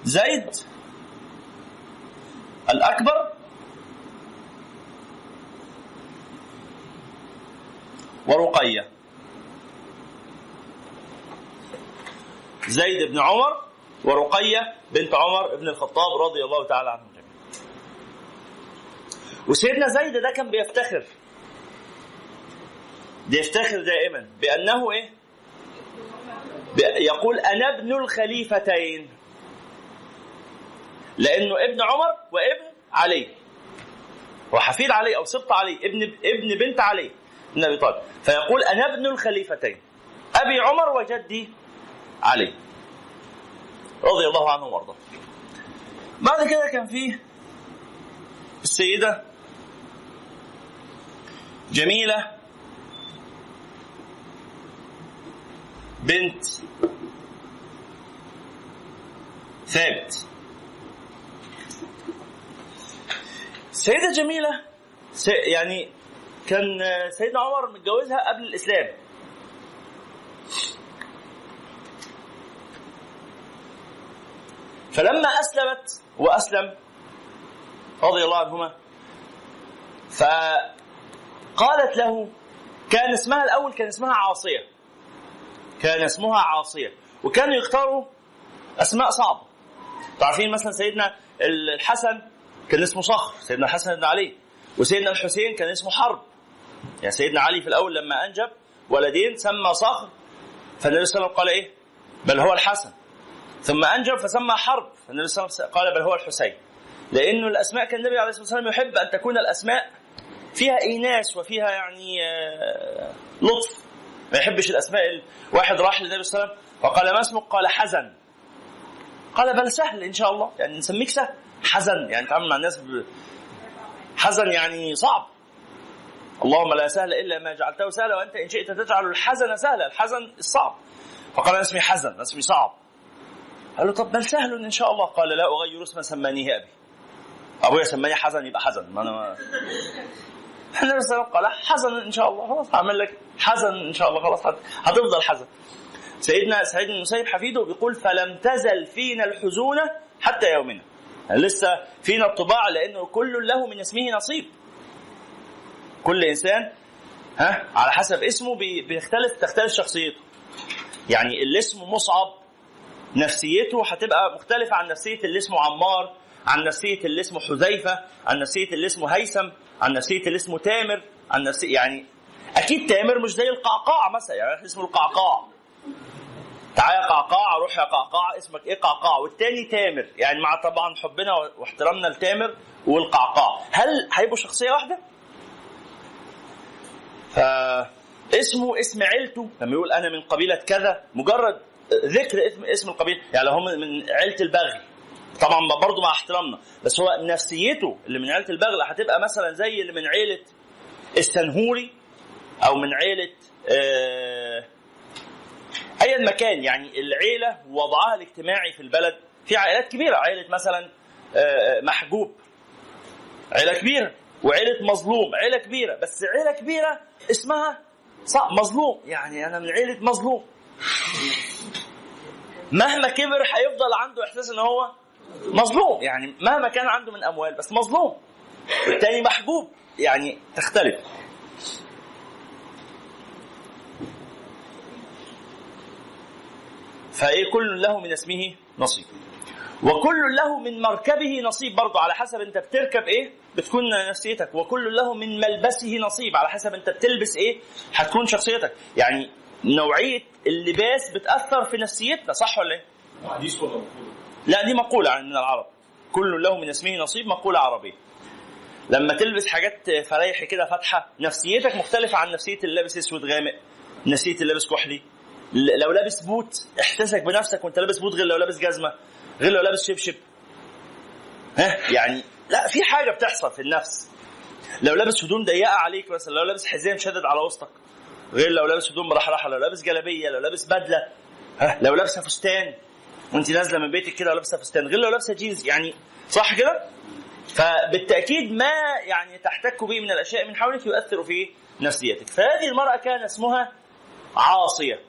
زيد 0.04 0.50
الأكبر؟ 2.70 3.33
ورقية. 8.26 8.88
زيد 12.68 13.11
بن 13.11 13.18
عمر 13.18 13.62
ورقية 14.04 14.74
بنت 14.92 15.14
عمر 15.14 15.56
بن 15.56 15.68
الخطاب 15.68 16.20
رضي 16.20 16.44
الله 16.44 16.66
تعالى 16.66 16.90
عنهم 16.90 17.09
جميعا. 17.12 17.30
وسيدنا 19.48 19.88
زيد 19.88 20.12
ده 20.16 20.30
كان 20.37 20.50
بيفتخر. 20.50 21.04
بيفتخر 23.28 23.83
دائما 23.83 24.28
بأنه 24.40 24.92
إيه؟ 24.92 25.11
يقول 27.00 27.38
أنا 27.38 27.78
ابن 27.78 27.92
الخليفتين. 27.92 29.09
لأنه 31.20 31.54
ابن 31.64 31.83
عمر 31.83 32.12
وابن 32.33 32.66
علي. 32.92 33.28
وحفيد 34.52 34.90
علي 34.90 35.16
أو 35.16 35.24
سبط 35.24 35.52
علي 35.52 35.78
ابن 35.83 36.02
ابن 36.02 36.59
بنت 36.59 36.80
علي. 36.80 37.11
بن 37.54 37.64
أبي 37.64 37.76
طالب. 37.76 38.02
فيقول 38.22 38.62
أنا 38.62 38.94
ابن 38.94 39.06
الخليفتين. 39.06 39.76
أبي 40.35 40.61
عمر 40.61 40.88
وجدي 40.96 41.48
علي. 42.22 42.54
رضي 44.02 44.26
الله 44.26 44.52
عنه 44.52 44.64
وأرضاه. 44.64 44.96
بعد 46.20 46.48
كده 46.48 46.68
كان 46.72 46.87
فيه 46.87 47.20
السيدة 48.62 49.24
جميلة 51.72 52.30
بنت 56.02 56.44
ثابت. 59.66 60.29
سيدة 63.72 64.12
جميلة 64.12 64.61
يعني 65.52 65.88
كان 66.48 66.78
سيدنا 67.11 67.40
عمر 67.40 67.70
متجوزها 67.70 68.28
قبل 68.28 68.42
الإسلام. 68.42 68.88
فلما 74.92 75.28
أسلمت 75.28 76.02
وأسلم 76.18 76.74
رضي 78.02 78.24
الله 78.24 78.38
عنهما 78.38 78.74
فقالت 80.11 81.96
له 81.96 82.28
كان 82.90 83.12
اسمها 83.12 83.44
الأول 83.44 83.72
كان 83.72 83.87
اسمها 83.87 84.14
عاصية. 84.14 84.66
كان 85.83 86.02
اسمها 86.02 86.38
عاصية. 86.38 86.92
وكانوا 87.24 87.54
يختاروا 87.54 88.04
أسماء 88.78 89.11
صعبة. 89.11 89.42
تعرفين 90.20 90.50
مثلا 90.50 90.72
سيدنا 90.72 91.16
الحسن 91.40 92.22
كان 92.70 92.83
اسمه 92.83 93.02
صخر 93.02 93.35
سيدنا 93.40 93.66
الحسن 93.66 93.94
بن 93.94 94.04
علي. 94.04 94.35
وسيدنا 94.78 95.11
الحسين 95.11 95.54
كان 95.54 95.68
اسمه 95.68 95.90
حرب. 95.90 96.22
يعني 96.98 97.11
سيدنا 97.11 97.40
علي 97.40 97.61
في 97.61 97.68
الأول 97.68 97.94
لما 97.94 98.26
أنجب 98.26 98.50
ولدين 98.90 99.37
سمى 99.37 99.74
صخر 99.74 100.09
فالنبي 100.78 101.04
صلى 101.04 101.16
الله 101.16 101.28
عليه 101.28 101.35
وسلم 101.35 101.37
قال 101.37 101.48
إيه؟ 101.48 101.70
بل 102.24 102.40
هو 102.40 102.52
الحسن. 102.52 102.90
ثم 103.62 103.85
أنجب 103.85 104.16
فسمى 104.16 104.52
حرب 104.56 104.92
فالنبي 105.06 105.26
صلى 105.26 105.44
الله 105.44 105.56
عليه 105.56 105.64
وسلم 105.64 105.80
قال 105.80 105.94
بل 105.94 106.02
هو 106.02 106.14
الحسين. 106.14 106.54
لأنه 107.12 107.48
الأسماء 107.48 107.85
كان 107.85 108.00
النبي 108.00 108.18
عليه 108.18 108.28
الصلاة 108.28 108.42
والسلام 108.42 108.68
يحب 108.68 108.96
أن 108.96 109.11
تكون 109.11 109.38
الأسماء 109.38 109.90
فيها 110.54 110.80
إيناس 110.83 111.37
وفيها 111.37 111.70
يعني 111.70 112.18
لطف. 113.42 113.85
ما 114.33 114.38
يحبش 114.38 114.70
الأسماء 114.70 115.02
واحد 115.52 115.80
راح 115.80 116.02
للنبي 116.02 116.22
صلى 116.22 116.42
الله 116.42 116.52
عليه 116.52 116.61
وسلم 116.61 116.70
وقال 116.83 117.14
ما 117.14 117.20
اسمك؟ 117.20 117.42
قال 117.42 117.68
حزن. 117.68 118.12
قال 119.35 119.56
بل 119.56 119.72
سهل 119.72 120.02
إن 120.02 120.12
شاء 120.12 120.30
الله. 120.30 120.52
يعني 120.59 120.78
نسميك 120.78 121.09
سهل. 121.09 121.35
حزن 121.70 122.11
يعني 122.11 122.26
تعامل 122.26 122.48
مع 122.48 122.56
الناس 122.56 122.78
ب... 122.78 123.04
حزن 124.16 124.50
يعني 124.52 124.94
صعب. 124.94 125.26
اللهم 126.44 126.74
لا 126.74 126.88
سهل 126.88 127.14
إلا 127.14 127.38
ما 127.38 127.54
جعلته 127.54 127.90
سهلا 127.90 128.16
وأنت 128.16 128.37
إن 128.37 128.48
شئت 128.48 128.70
تجعل 128.70 129.06
الحزن 129.06 129.56
سهلا 129.56 129.87
الحزن 129.87 130.33
الصعب. 130.38 130.74
فقال 131.35 131.48
أنا 131.48 131.61
اسمي 131.61 131.80
حزن 131.80 132.20
اسمي 132.20 132.42
صعب. 132.42 132.72
قال 133.78 133.87
له 133.87 133.92
طب 133.92 134.12
بل 134.12 134.24
سهل 134.24 134.64
إن 134.64 134.70
شاء 134.70 134.92
الله. 134.92 135.06
قال 135.06 135.28
لا 135.28 135.44
أغير 135.44 135.83
اسما 135.83 136.02
سمانيه 136.02 136.56
أبي. 136.56 136.68
أبويا 137.62 137.85
سماني 137.85 138.14
حزن 138.14 138.46
يبقى 138.46 138.61
حزن. 138.61 138.90
ما 138.90 139.02
أنا 139.02 139.11
ما 139.11 139.37
عليه 140.83 140.94
وسلم 140.94 141.22
قال 141.22 141.46
حزن 141.46 141.94
إن 141.94 142.11
شاء 142.11 142.28
الله 142.28 142.48
خلاص 142.48 142.74
هعمل 142.74 142.98
لك 142.98 143.18
حزن 143.38 143.74
إن 143.74 143.92
شاء 143.92 144.09
الله 144.09 144.20
خلاص 144.22 144.46
هتفضل 144.85 145.22
حزن. 145.22 145.46
سيدنا 146.20 146.64
سعيد 146.64 146.88
بن 146.88 146.94
المسيب 146.94 147.26
حفيده 147.26 147.64
بيقول 147.64 147.94
فلم 147.94 148.38
تزل 148.38 148.87
فينا 148.87 149.24
الحزونه 149.24 149.90
حتى 150.20 150.52
يومنا. 150.52 150.89
لسه 151.36 151.68
فينا 152.02 152.26
الطباع 152.26 152.68
لأنه 152.68 153.06
كل 153.06 153.46
له 153.46 153.66
من 153.66 153.80
اسمه 153.80 154.10
نصيب. 154.16 154.44
كل 156.04 156.24
إنسان 156.24 156.72
ها 157.38 157.64
على 157.74 157.92
حسب 157.92 158.22
اسمه 158.22 158.54
بيختلف 158.88 159.32
تختلف 159.40 159.72
شخصيته. 159.72 160.20
يعني 161.10 161.42
اللي 161.42 161.58
اسمه 161.58 161.84
مصعب 161.90 162.34
نفسيته 163.16 163.82
هتبقى 163.86 164.34
مختلفة 164.34 164.76
عن 164.76 164.88
نفسية 164.88 165.18
اللي 165.24 165.38
اسمه 165.38 165.60
عمار 165.60 166.16
عن 166.46 166.64
نفسية 166.64 166.98
اللي 167.04 167.20
اسمه 167.20 167.40
حذيفة 167.40 167.98
عن 168.26 168.38
نفسية 168.38 168.68
اللي 168.72 168.86
اسمه 168.86 169.08
هيثم 169.08 169.48
عن 169.82 169.92
نفسية 169.92 170.20
اللي 170.26 170.36
اسمه 170.36 170.58
تامر 170.58 171.02
عن 171.30 171.42
نفسية 171.42 171.74
يعني 171.74 172.06
أكيد 172.56 172.88
تامر 172.88 173.18
مش 173.18 173.30
زي 173.34 173.48
القعقاع 173.48 174.10
مثلا 174.10 174.36
يعني 174.36 174.64
اسمه 174.64 174.84
القعقاع. 174.84 175.46
تعالى 176.76 176.96
يا 177.02 177.06
قعقاع 177.06 177.56
روح 177.62 177.78
يا 177.78 177.85
قعقاع 177.85 178.37
اسمك 178.38 178.66
إيه 178.66 178.80
قعقاع؟ 178.80 179.18
والتاني 179.18 179.64
تامر. 179.64 180.06
يعني 180.16 180.40
مع 180.40 180.61
طبعا 180.62 180.94
حبنا 180.96 181.33
واحترامنا 181.59 182.06
لتامر 182.06 182.56
والقعقاع. 182.87 183.61
هل 183.72 183.88
هيبقوا 184.12 184.37
شخصية 184.37 184.70
واحدة؟ 184.70 184.98
فاسمه 187.30 188.80
اسم 188.80 189.02
عيلته. 189.02 189.50
لما 189.61 189.72
يقول 189.72 189.92
أنا 189.92 190.09
من 190.09 190.20
قبيلة 190.20 190.54
كذا 190.56 191.04
مجرد 191.14 191.61
ذكر 192.04 192.46
اسم 192.46 192.64
اسم 192.64 192.88
القبيلة. 192.88 193.20
يعني 193.35 193.46
لو 193.46 193.52
هم 193.52 193.64
من 193.64 194.11
عيلة 194.11 194.37
البغل 194.40 194.80
طبعا 195.40 195.61
برضه 195.83 196.02
مع 196.02 196.11
احترامنا. 196.11 196.59
بس 196.85 197.00
هو 197.00 197.06
نفسيته 197.22 197.98
اللي 198.06 198.18
من 198.18 198.30
عيلة 198.30 198.48
البغل 198.48 198.83
هتبقى 198.87 199.20
مثلا 199.20 199.52
زي 199.52 199.80
اللي 199.80 199.92
من 199.92 200.06
عيلة 200.06 200.40
السنهوري 201.18 201.92
أو 202.66 202.74
من 202.74 202.94
عيلة 202.94 203.30
آه 203.68 204.64
ايا 206.02 206.18
مكان 206.18 206.64
يعني 206.64 207.00
العيلة 207.00 207.58
وضعها 207.68 208.14
الاجتماعي 208.14 208.72
في 208.72 208.80
البلد. 208.80 209.16
في 209.46 209.56
عائلات 209.56 209.92
كبيرة 209.92 210.16
عائله 210.16 210.48
مثلا 210.48 210.88
محجوب. 211.82 212.36
عيلة 213.52 213.78
كبيرة 213.78 214.14
وعيلة 214.44 214.90
مظلوم 214.90 215.34
عيلة 215.34 215.58
كبيرة. 215.58 215.96
بس 215.96 216.24
عيلة 216.24 216.52
كبيرة 216.60 217.00
اسمها 217.30 217.80
مظلوم. 218.50 219.00
يعني 219.04 219.46
أنا 219.46 219.58
من 219.58 219.70
عيلة 219.70 220.00
مظلوم. 220.00 220.46
مهما 222.72 223.08
كبر 223.08 223.42
هيفضل 223.42 223.92
عنده 224.00 224.24
إحساس 224.24 224.50
إن 224.50 224.58
هو 224.58 224.90
مظلوم. 225.44 226.02
يعني 226.02 226.34
مهما 226.40 226.68
كان 226.68 226.88
عنده 226.88 227.12
من 227.12 227.24
أموال 227.24 227.54
بس 227.54 227.72
مظلوم. 227.72 228.16
الثاني 228.88 229.22
محجوب. 229.22 229.72
يعني 229.98 230.38
تختلف. 230.56 231.00
فإيه 237.20 237.50
كل 237.52 237.83
له 237.83 238.00
من 238.00 238.12
اسمه 238.12 238.54
نصيب. 238.78 239.04
وكل 239.83 240.37
له 240.37 240.59
من 240.59 240.80
مركبه 240.83 241.40
نصيب 241.44 241.76
برضه 241.76 242.00
على 242.00 242.14
حسب 242.14 242.40
انت 242.40 242.59
بتركب 242.59 243.02
إيه 243.02 243.30
بتكون 243.56 243.83
نفسيتك. 244.09 244.54
وكل 244.54 244.94
له 244.96 245.14
من 245.14 245.40
ملبسه 245.40 245.98
نصيب 245.98 246.37
على 246.37 246.48
حسب 246.48 246.74
انت 246.74 246.90
بتلبس 246.90 247.37
إيه 247.37 247.59
هتكون 247.94 248.26
شخصيتك. 248.26 248.72
يعني 248.96 249.30
نوعية 249.64 250.22
اللباس 250.46 251.11
بتأثر 251.14 251.64
في 251.64 251.76
نفسيتنا 251.76 252.32
صح 252.32 252.59
ولا 252.59 252.74
إيه؟ 252.74 252.84
حديث 253.28 253.62
ولا 253.62 253.70
مقولة؟ 253.72 253.86
لا 254.47 254.64
دي 254.64 254.74
مقولة 254.74 255.18
من 255.18 255.32
العرب. 255.32 255.66
كل 256.12 256.42
له 256.42 256.59
من 256.59 256.68
اسمه 256.68 256.97
نصيب 256.97 257.26
مقولة 257.26 257.59
عربية. 257.59 257.92
لما 258.90 259.14
تلبس 259.14 259.47
حاجات 259.47 259.90
فرايحي 260.07 260.46
كده 260.47 260.64
فاتحة 260.64 261.09
نفسيتك 261.20 261.76
مختلفة 261.76 262.18
عن 262.18 262.32
نفسية 262.32 262.59
اللي 262.64 262.74
لابس 262.74 262.99
أسود 262.99 263.24
غامق 263.24 263.55
نفسية 264.07 264.34
اللي 264.34 264.47
لابس 264.47 264.66
كحلي. 264.66 265.03
لو 265.53 265.92
لابس 265.92 266.20
بوت 266.20 266.66
احساسك 266.80 267.22
بنفسك 267.22 267.64
وانت 267.64 267.78
لابس 267.78 267.98
بوت 267.98 268.14
غير 268.14 268.26
لو 268.26 268.36
لابس 268.36 268.59
جزمة 268.59 268.92
غير 269.40 269.53
لو 269.53 269.62
لابس 269.62 269.86
شبشب. 269.86 270.14
ها؟ 271.59 271.92
يعني 271.92 272.22
لا 272.51 272.68
في 272.68 272.82
حاجة 272.82 273.11
بتحصل 273.11 273.51
في 273.51 273.62
النفس. 273.62 274.11
لو 274.82 274.94
لابس 274.94 275.24
هدوم 275.24 275.44
ضيقة 275.44 275.70
عليك 275.70 276.11
مثلا 276.11 276.34
لو 276.34 276.42
لابس 276.42 276.66
حزام 276.66 276.98
شادد 276.98 277.24
على 277.24 277.40
وسطك 277.40 277.68
غير 278.32 278.51
لو 278.51 278.66
لابس 278.66 278.90
هدوم 278.92 279.09
مرحرحه 279.09 279.48
لو 279.48 279.59
لابس 279.59 279.82
جلابية 279.82 280.28
لو 280.28 280.40
لابس 280.40 280.64
بدلة 280.64 281.07
ها؟ 281.61 281.78
لو 281.82 281.94
لابسه 281.94 282.20
فستان 282.20 282.74
وانت 283.32 283.51
نازلة 283.51 283.78
من 283.78 283.90
بيتك 283.90 284.14
كده 284.14 284.30
ولابسه 284.30 284.59
فستان 284.59 284.86
غير 284.86 284.98
لو 284.98 285.11
لابسة 285.11 285.34
جينز 285.34 285.66
يعني 285.66 285.94
صح 286.28 286.59
كده؟ 286.59 286.84
فبالتأكيد 287.55 288.53
ما 288.53 288.70
يعني 289.05 289.38
تحتك 289.38 289.84
به 289.84 290.01
من 290.01 290.11
الأشياء 290.11 290.48
من 290.48 290.57
حولك 290.57 290.86
يؤثر 290.86 291.22
في 291.22 291.51
نفسيتك. 291.80 292.28
فهذه 292.28 292.68
المرأة 292.68 292.96
كان 292.96 293.22
اسمها 293.22 293.72
عاصية. 294.36 295.01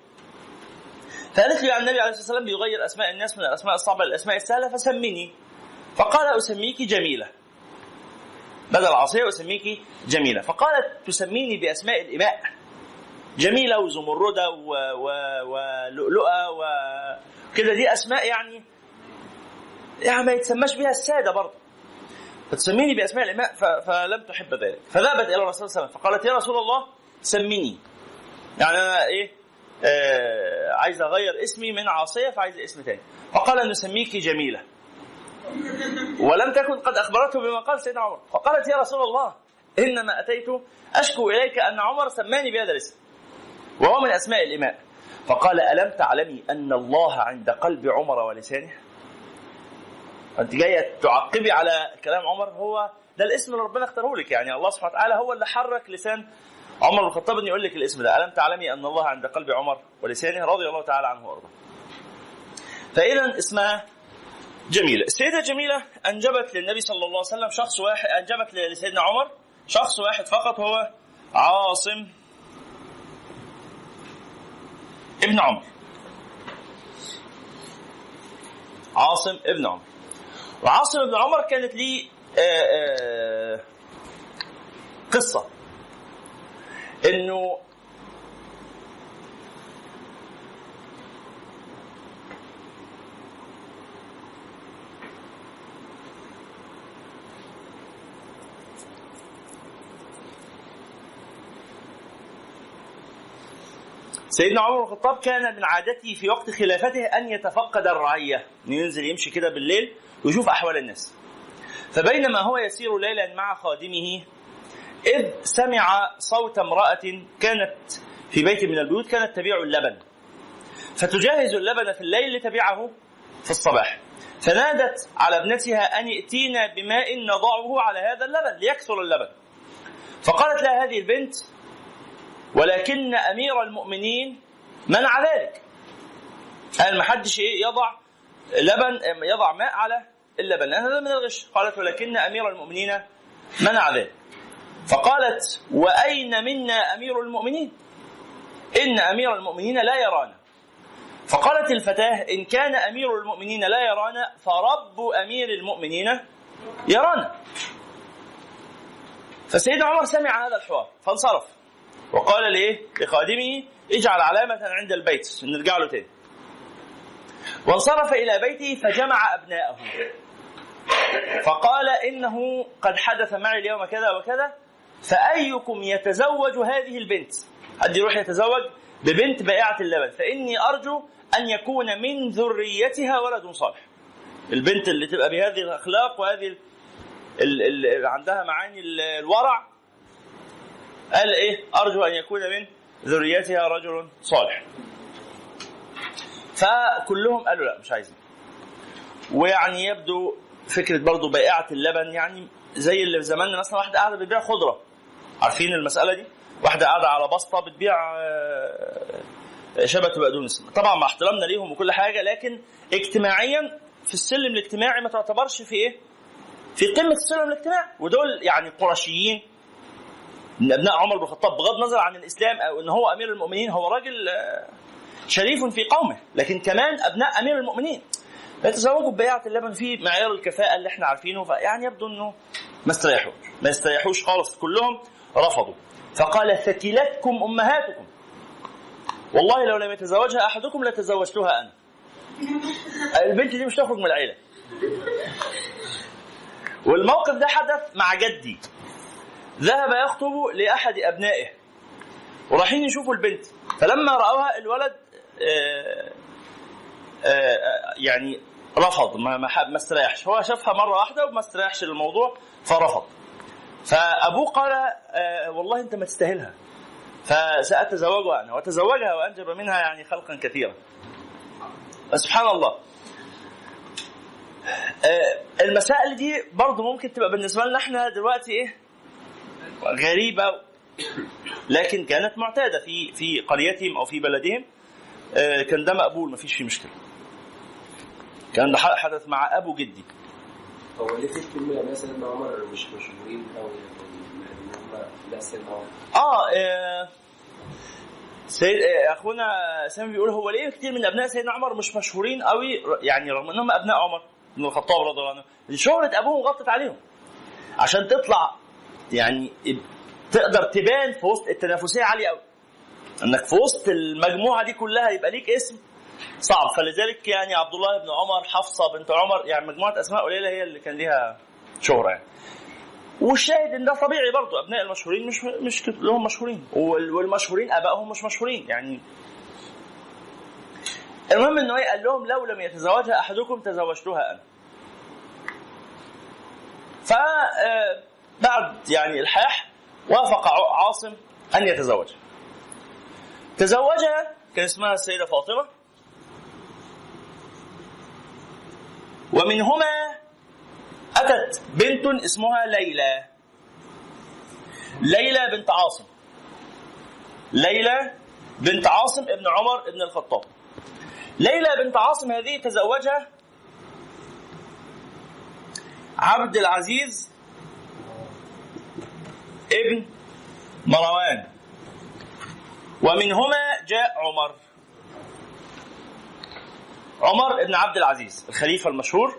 فقالت 1.33 1.63
لي 1.63 1.77
النبي 1.77 1.99
عليه 1.99 2.09
الصلاة 2.09 2.17
والسلام 2.17 2.45
بيغير 2.45 2.85
أسماء 2.85 3.11
الناس 3.11 3.37
من 3.37 3.43
الأسماء 3.43 3.75
الصعبة 3.75 4.05
للأسماء 4.05 4.35
السهلة 4.35 4.69
فسميني. 4.69 5.31
فقال 5.95 6.37
أسميك 6.37 6.81
جميلة. 6.81 7.27
بدل 8.71 8.85
عاصيه 8.85 9.27
أسميك 9.27 9.81
جميلة. 10.07 10.41
فقالت 10.41 11.07
تسميني 11.07 11.57
بأسماء 11.57 12.01
الاماء 12.01 12.41
جميلة 13.37 13.79
وزمردة 13.79 14.49
ولؤلؤة 15.45 16.49
وكده 16.51 17.73
دي 17.73 17.93
أسماء 17.93 18.27
يعني 18.27 18.63
يعني 20.01 20.23
ما 20.23 20.31
يتسماش 20.31 20.75
بها 20.75 20.89
السادة 20.89 21.31
برضه. 21.31 21.53
فتسميني 22.51 22.95
بأسماء 22.95 23.25
الاماء 23.25 23.53
فلم 23.81 24.23
تحب 24.23 24.53
ذلك. 24.53 24.79
فذهبت 24.89 25.27
إلى 25.27 25.35
الرسول 25.35 25.69
صلى 25.69 25.81
الله 25.83 25.87
عليه 25.87 25.87
وسلم 25.89 26.01
فقالت 26.01 26.25
يا 26.25 26.33
رسول 26.33 26.57
الله 26.57 26.87
سميني. 27.21 27.77
يعني 28.59 28.77
أنا 28.77 29.05
إيه؟ 29.05 29.40
عايز 30.71 31.01
أغير 31.01 31.43
اسمي 31.43 31.71
من 31.71 31.87
عاصية 31.87 32.29
فعايز 32.29 32.59
اسم 32.59 32.81
تاني. 32.83 32.99
فقال 33.33 33.69
نسميك 33.69 34.15
جميلة. 34.15 34.61
ولم 36.19 36.53
تكن 36.53 36.79
قد 36.79 36.97
أخبرته 36.97 37.39
بما 37.39 37.59
قال 37.59 37.81
سيدنا 37.81 38.01
عمر. 38.01 38.19
فقالت 38.33 38.67
يا 38.67 38.77
رسول 38.77 39.01
الله 39.01 39.35
إنما 39.79 40.19
أتيت 40.19 40.45
أشكو 40.95 41.29
إليك 41.29 41.59
أن 41.59 41.79
عمر 41.79 42.09
سماني 42.09 42.51
بهذا 42.51 42.71
الاسم 42.71 42.95
وهو 43.79 43.99
من 44.01 44.11
أسماء 44.11 44.43
الاماء 44.43 44.79
فقال 45.27 45.61
ألم 45.61 45.91
تعلمي 45.97 46.43
أن 46.49 46.73
الله 46.73 47.13
عند 47.21 47.49
قلب 47.49 47.87
عمر 47.89 48.19
ولسانه؟ 48.19 48.71
أنت 50.39 50.55
جاية 50.55 50.99
تعقبي 51.01 51.51
على 51.51 51.71
كلام 52.03 52.27
عمر 52.27 52.49
هو 52.49 52.89
ده 53.17 53.25
الاسم 53.25 53.53
اللي 53.53 53.63
ربنا 53.63 53.83
اختاره 53.83 54.15
لك 54.15 54.31
يعني. 54.31 54.53
الله 54.55 54.69
سبحانه 54.69 54.93
وتعالى 54.93 55.15
هو 55.15 55.33
اللي 55.33 55.45
حرك 55.45 55.89
لسان 55.89 56.27
عمر 56.81 57.01
بن 57.01 57.07
الخطاب 57.07 57.37
ان 57.37 57.47
يقول 57.47 57.63
لك 57.63 57.75
الاسم 57.75 58.03
ده. 58.03 58.17
ألم 58.17 58.31
تعلمي 58.33 58.73
أن 58.73 58.85
الله 58.85 59.07
عند 59.07 59.25
قلب 59.25 59.51
عمر 59.51 59.81
ولسانه 60.01 60.45
رضي 60.45 60.69
الله 60.69 60.81
تعالى 60.81 61.07
عنه 61.07 61.27
وأرضاه؟ 61.27 61.49
فإذا 62.95 63.37
اسمها 63.37 63.85
جميلة. 64.69 65.03
السيدة 65.03 65.39
جميلة 65.39 65.83
أنجبت 66.07 66.55
للنبي 66.55 66.81
صلى 66.81 66.95
الله 66.95 67.07
عليه 67.07 67.19
وسلم 67.19 67.49
شخص 67.49 67.79
واحد 67.79 68.07
أنجبت 68.09 68.53
لسيدنا 68.53 69.01
عمر 69.01 69.31
شخص 69.67 69.99
واحد 69.99 70.27
فقط 70.27 70.59
هو 70.59 70.91
عاصم 71.33 72.07
ابن 75.23 75.39
عمر. 75.39 75.63
عاصم 78.95 79.39
ابن 79.45 79.67
عمر. 79.67 79.81
وعاصم 80.63 80.99
ابن 80.99 81.15
عمر 81.15 81.41
كانت 81.41 81.75
ليه 81.75 82.09
آه، 82.37 82.41
آه، 82.41 83.59
قصة. 85.11 85.45
إنه 87.05 87.57
سيدنا 104.29 104.61
عمر 104.61 104.77
بن 104.77 104.83
الخطاب 104.83 105.17
كان 105.17 105.55
من 105.55 105.63
عادته 105.63 106.13
في 106.13 106.29
وقت 106.29 106.49
خلافته 106.49 107.05
أن 107.05 107.31
يتفقد 107.31 107.87
الرعية. 107.87 108.45
ينزل 108.65 109.05
يمشي 109.05 109.29
كده 109.29 109.49
بالليل 109.49 109.93
ويشوف 110.25 110.49
أحوال 110.49 110.77
الناس. 110.77 111.13
فبينما 111.91 112.39
هو 112.39 112.57
يسير 112.57 112.97
ليلا 112.97 113.35
مع 113.35 113.55
خادمه 113.55 114.23
إذ 115.05 115.31
سمع 115.43 116.15
صوت 116.19 116.59
امرأة 116.59 117.23
كانت 117.39 117.75
في 118.31 118.43
بيت 118.43 118.63
من 118.63 118.79
البيوت 118.79 119.07
كانت 119.07 119.35
تبيع 119.35 119.57
اللبن. 119.57 119.97
فتجهز 120.95 121.53
اللبن 121.55 121.93
في 121.93 122.01
الليل 122.01 122.37
لتبيعه 122.37 122.89
في 123.43 123.51
الصباح. 123.51 123.99
فنادت 124.41 125.09
على 125.17 125.37
ابنتها 125.37 125.99
أن 125.99 126.07
ائتينا 126.07 126.73
بماء 126.75 127.19
نضعه 127.19 127.81
على 127.81 127.99
هذا 127.99 128.25
اللبن 128.25 128.59
ليكثر 128.59 129.01
اللبن. 129.01 129.29
فقالت 130.23 130.61
لها 130.63 130.83
هذه 130.83 130.99
البنت 130.99 131.35
ولكن 132.55 133.15
أمير 133.15 133.61
المؤمنين 133.63 134.39
منع 134.87 135.19
ذلك. 135.19 135.61
قال 136.79 136.97
ما 136.97 137.03
حدش 137.03 137.39
إيه 137.39 137.61
يضع 137.61 137.91
لبن 138.61 138.99
يضع 139.23 139.53
ماء 139.53 139.73
على 139.73 140.05
اللبن 140.39 140.73
هذا 140.73 140.99
من 140.99 141.07
الغش. 141.07 141.45
قالت 141.55 141.77
ولكن 141.77 142.17
أمير 142.17 142.49
المؤمنين 142.49 143.01
منع 143.61 143.95
ذلك. 143.95 144.11
فقالت 144.87 145.61
وأين 145.71 146.43
منا 146.45 146.93
أمير 146.93 147.19
المؤمنين؟ 147.19 147.71
إن 148.81 148.99
أمير 148.99 149.35
المؤمنين 149.35 149.75
لا 149.75 149.95
يرانا. 149.95 150.35
فقالت 151.27 151.71
الفتاة 151.71 152.25
إن 152.31 152.45
كان 152.45 152.75
أمير 152.75 153.17
المؤمنين 153.21 153.61
لا 153.61 153.79
يرانا 153.79 154.33
فرب 154.45 154.99
أمير 155.23 155.49
المؤمنين 155.49 156.19
يرانا. 156.87 157.35
فسيدنا 159.47 159.85
عمر 159.85 160.05
سمع 160.05 160.47
هذا 160.47 160.55
الحوار 160.55 160.89
فانصرف. 161.01 161.43
وقال 162.13 162.53
لإيه؟ 162.53 162.81
لخادمه 163.01 163.63
اجعل 163.91 164.21
علامة 164.21 164.59
عند 164.63 164.91
البيت 164.91 165.39
نرجع 165.43 165.77
له 165.77 165.87
تاني. 165.87 166.07
وانصرف 167.67 168.13
إلى 168.13 168.39
بيته 168.39 168.81
فجمع 168.81 169.35
أبناءه. 169.35 169.77
فقال 171.43 171.89
إنه 171.89 172.65
قد 172.81 172.97
حدث 172.97 173.33
معي 173.33 173.59
اليوم 173.59 173.85
كذا 173.85 174.11
وكذا 174.11 174.53
فأيكم 175.03 175.83
يتزوج 175.83 176.57
هذه 176.57 176.97
البنت؟ 176.97 177.31
حد 177.81 177.97
يروح 177.97 178.17
يتزوج 178.17 178.61
ببنت 179.03 179.43
بائعة 179.43 179.77
اللبن. 179.81 180.09
فإني 180.09 180.59
أرجو 180.59 181.03
أن 181.37 181.49
يكون 181.49 182.01
من 182.01 182.29
ذريتها 182.29 183.19
ولد 183.19 183.51
صالح. 183.51 183.85
البنت 184.53 184.87
اللي 184.87 185.07
تبقى 185.07 185.29
بهذه 185.29 185.61
الأخلاق 185.61 186.19
وهذه 186.19 186.47
ال- 186.47 186.57
ال- 187.41 187.85
ال- 187.85 188.05
عندها 188.05 188.43
معاني 188.43 188.79
ال- 188.79 189.01
الورع 189.01 189.67
قال 191.13 191.33
إيه؟ 191.33 191.63
أرجو 191.75 192.03
أن 192.03 192.13
يكون 192.13 192.41
من 192.41 192.65
ذريتها 193.05 193.67
رجل 193.67 194.07
صالح. 194.21 194.63
فكلهم 196.55 197.43
قالوا 197.47 197.65
لا 197.65 197.79
مش 197.79 197.91
عايزين. 197.91 198.15
ويعني 199.33 199.85
يبدو 199.85 200.35
فكرة 200.67 200.97
برضو 200.97 201.29
بائعة 201.29 201.67
اللبن 201.71 202.11
يعني 202.13 202.47
زي 202.75 203.03
اللي 203.03 203.17
في 203.17 203.23
زماننا 203.23 203.59
مثلا 203.59 203.79
واحدة 203.79 203.99
قاعدة 203.99 204.15
بتبيع 204.15 204.39
خضرة. 204.39 204.79
عارفين 205.41 205.73
المسألة 205.73 206.13
دي؟ 206.13 206.23
واحدة 206.63 206.85
قاعدة 206.85 207.07
على 207.07 207.27
بسطة 207.35 207.59
بتبيع 207.59 207.93
آه، 208.17 209.85
شبت 209.85 210.17
وبقدونس 210.17 210.63
طبعا 210.75 210.95
مع 210.95 211.05
احترامنا 211.07 211.45
ليهم 211.45 211.71
وكل 211.71 211.91
حاجة 211.91 212.21
لكن 212.21 212.61
اجتماعيا 212.93 213.79
في 214.05 214.13
السلم 214.13 214.45
الاجتماعي 214.53 215.01
ما 215.01 215.09
تعتبرش 215.09 215.61
في 215.61 215.75
إيه؟ 215.75 215.97
في 216.75 216.85
قمة 216.87 217.11
السلم 217.11 217.51
الاجتماعي. 217.51 217.89
ودول 217.99 218.39
يعني 218.41 218.69
قرشيين. 218.69 219.41
من 220.59 220.71
أبناء 220.71 220.93
عمر 220.97 221.17
بن 221.17 221.23
الخطاب 221.23 221.51
بغض 221.51 221.75
النظر 221.75 221.97
عن 221.97 222.15
الإسلام 222.15 222.61
أو 222.61 222.81
إن 222.81 222.89
هو 222.89 223.09
أمير 223.09 223.29
المؤمنين 223.33 223.69
هو 223.69 223.87
راجل 223.87 224.29
آه، 224.29 224.67
شريف 225.27 225.63
في 225.63 225.83
قومه. 225.83 226.19
لكن 226.35 226.59
كمان 226.59 227.01
أبناء 227.03 227.39
أمير 227.39 227.57
المؤمنين. 227.57 228.01
يتزوجوا 228.65 229.11
ببيعة 229.11 229.41
اللبن 229.45 229.71
في 229.71 229.97
معيار 229.97 230.31
الكفاءة 230.31 230.75
اللي 230.75 230.89
إحنا 230.89 231.05
عارفينه. 231.05 231.43
فيعني 231.43 231.85
يبدو 231.85 232.07
إنه 232.07 232.33
ما 232.85 232.91
استريحوش. 232.91 233.33
ما 233.61 233.69
استريحوش 233.69 234.23
خالص 234.23 234.57
كلهم. 234.57 235.01
رفضوا. 235.37 235.73
فقال 236.15 236.57
ثكلتكم 236.57 237.43
أمهاتكم. 237.43 238.05
والله 239.33 239.65
لو 239.65 239.77
لم 239.77 239.91
يتزوجها 239.91 240.45
أحدكم 240.45 240.83
لتزوجتها 240.83 241.59
أنا. 241.61 241.71
البنت 243.25 243.55
دي 243.55 243.65
مش 243.65 243.75
تخرج 243.75 243.97
من 243.97 244.05
العيلة. 244.05 244.35
والموقف 246.85 247.33
ده 247.33 247.47
حدث 247.47 247.95
مع 247.95 248.13
جدي. 248.15 248.59
ذهب 249.59 249.89
يخطب 250.05 250.31
لأحد 250.53 250.99
أبنائه. 250.99 251.47
ورايحين 252.51 252.83
يشوفوا 252.83 253.13
البنت. 253.13 253.45
فلما 253.79 254.11
رأوها 254.11 254.57
الولد 254.57 254.93
آه، 255.41 256.11
آه، 257.25 257.93
يعني 257.97 258.39
رفض. 258.77 259.17
ما 259.17 259.37
ما 259.37 259.47
ما 259.69 259.77
استريحش. 259.77 260.27
هو 260.27 260.41
شافها 260.41 260.73
مرة 260.73 260.97
واحدة 260.97 261.25
وما 261.25 261.39
استريحش 261.39 261.83
للموضوع 261.83 262.37
فرفض. 262.65 263.03
فأبوه 263.85 264.45
قال 264.51 264.71
آه، 264.71 265.51
والله 265.51 265.79
أنت 265.79 265.95
ما 265.95 266.05
تستاهلها. 266.05 266.53
فسأتزوجها 267.25 268.41
أنا 268.43 268.53
وتزوجها 268.53 269.13
وأنجب 269.13 269.49
منها 269.49 269.79
يعني 269.79 270.03
خلقا 270.03 270.35
كثيرا. 270.35 270.73
سبحان 272.15 272.47
الله. 272.47 272.77
آه، 275.05 275.61
المسائل 275.61 276.15
دي 276.15 276.43
برضه 276.53 276.83
ممكن 276.83 277.13
تبقى 277.13 277.31
بالنسبة 277.31 277.63
لنا 277.65 277.77
إحنا 277.77 278.09
دلوقتي 278.09 278.51
إيه؟ 278.51 278.75
غريبة 279.83 280.43
لكن 281.69 282.05
كانت 282.05 282.37
معتادة 282.37 282.79
في 282.79 283.11
في 283.13 283.39
قريتهم 283.39 283.97
أو 283.97 284.05
في 284.05 284.19
بلدهم. 284.19 284.65
آه، 285.37 285.61
كان 285.61 285.83
ده 285.85 285.93
مقبول 285.93 286.31
ما 286.31 286.37
فيش 286.37 286.53
فيه 286.53 286.65
مشكلة. 286.65 286.91
كان 288.53 288.71
ده 288.71 288.77
حدث 288.77 289.27
مع 289.27 289.57
أبو 289.57 289.73
جدي. 289.73 290.03
هو 291.01 291.17
ليه 291.17 291.27
في 291.27 291.41
كلمة 291.53 291.81
مثلا 291.81 291.93
سيدنا 291.95 292.27
عمر 292.27 292.65
مش 292.73 292.85
مشهورين 292.87 293.45
يعني 293.55 293.67
إن 294.51 294.71
هم 294.75 295.01
لا 295.31 295.39
سيدنا 295.39 295.65
عمر 295.71 295.85
آه, 296.15 296.49
آه 296.55 297.09
سيد 298.47 298.81
آه، 298.81 299.13
أخونا 299.13 299.43
سامي 299.87 300.11
بيقول 300.11 300.29
هو 300.29 300.49
ليه 300.49 300.69
كتير 300.69 300.91
من 300.91 301.05
أبناء 301.05 301.27
سيدنا 301.27 301.51
عمر 301.51 301.73
مش 301.73 301.95
مشهورين 301.95 302.43
قوي 302.43 302.83
يعني 303.01 303.31
رغم 303.31 303.49
إنهم 303.49 303.71
أبناء 303.71 303.95
عمر 303.97 304.21
بن 304.57 304.65
الخطاب 304.65 305.01
رضي 305.01 305.19
الله 305.19 305.29
عنه. 305.29 305.43
شهرة 305.77 306.11
أبوهم 306.19 306.43
غطت 306.47 306.69
عليهم. 306.69 306.95
عشان 307.79 308.07
تطلع 308.07 308.55
يعني 309.11 309.51
تقدر 310.31 310.63
تبان 310.63 311.11
في 311.13 311.25
وسط 311.25 311.47
التنافسية 311.47 312.03
عالية 312.03 312.27
قوي 312.27 312.39
إنك 313.23 313.45
في 313.45 313.55
وسط 313.55 313.89
المجموعة 313.89 314.65
دي 314.65 314.73
كلها 314.73 315.09
يبقى 315.09 315.31
ليك 315.31 315.49
اسم 315.49 315.77
صعب. 316.39 316.67
فلذلك 316.77 317.27
يعني 317.27 317.55
عبد 317.55 317.73
الله 317.73 317.97
بن 317.97 318.07
عمر 318.09 318.43
حفصة 318.47 318.93
بنت 318.93 319.11
عمر 319.11 319.45
يعني 319.45 319.67
مجموعة 319.67 319.99
أسماء 319.99 320.23
قليلة 320.23 320.49
هي 320.49 320.63
اللي 320.63 320.79
كان 320.79 320.95
ليها 320.97 321.37
شهرة 321.81 322.09
يعني. 322.09 322.23
والشاهد 323.21 323.73
إن 323.73 323.85
ده 323.85 323.93
طبيعي 323.93 324.31
برضو 324.33 324.59
أبناء 324.59 324.81
المشهورين 324.81 325.27
مش 325.27 325.43
مش 325.61 325.87
لهم 325.89 326.23
مشهورين. 326.23 326.67
وال- 326.73 327.11
والمشهورين 327.11 327.71
آبائهم 327.71 328.09
مش 328.09 328.23
مشهورين 328.23 328.69
يعني. 328.69 329.01
المهم 331.31 331.57
إنه 331.57 331.77
إيه 331.77 331.89
قال 331.89 332.03
لهم 332.03 332.27
لو 332.27 332.45
لم 332.45 332.61
يتزوجها 332.61 333.19
أحدكم 333.19 333.59
تزوجتها 333.61 334.31
أنا. 334.31 334.39
ف 337.05 337.13
آه، 337.13 338.03
بعد 338.41 338.89
يعني 338.89 339.19
الحاح 339.19 339.69
وافق 340.09 340.47
عاصم 340.87 341.13
أن 341.55 341.67
يتزوجها 341.67 342.15
تزوجها 343.57 344.35
كان 344.55 344.65
اسمها 344.65 344.93
السيدة 344.93 345.25
فاطمة. 345.25 345.67
ومنهما 349.33 350.15
أتت 351.17 351.61
بنت 351.73 352.23
اسمها 352.23 352.65
ليلى. 352.65 353.25
ليلى 355.01 355.57
بنت 355.57 355.69
عاصم. 355.69 356.03
ليلى 357.53 358.11
بنت 358.59 358.87
عاصم 358.87 359.21
ابن 359.21 359.47
عمر 359.47 359.89
ابن 359.89 360.01
الخطاب. 360.01 360.43
ليلى 361.39 361.69
بنت 361.83 361.97
عاصم 361.97 362.31
هذه 362.31 362.57
تزوجها 362.57 363.27
عبد 366.19 366.57
العزيز 366.57 367.31
ابن 369.71 370.05
مروان. 370.85 371.47
ومنهما 373.01 373.85
جاء 373.87 374.11
عمر. 374.17 374.55
عمر 377.21 377.61
ابن 377.61 377.75
عبد 377.75 377.97
العزيز 377.97 378.45
الخليفة 378.49 378.89
المشهور 378.89 379.37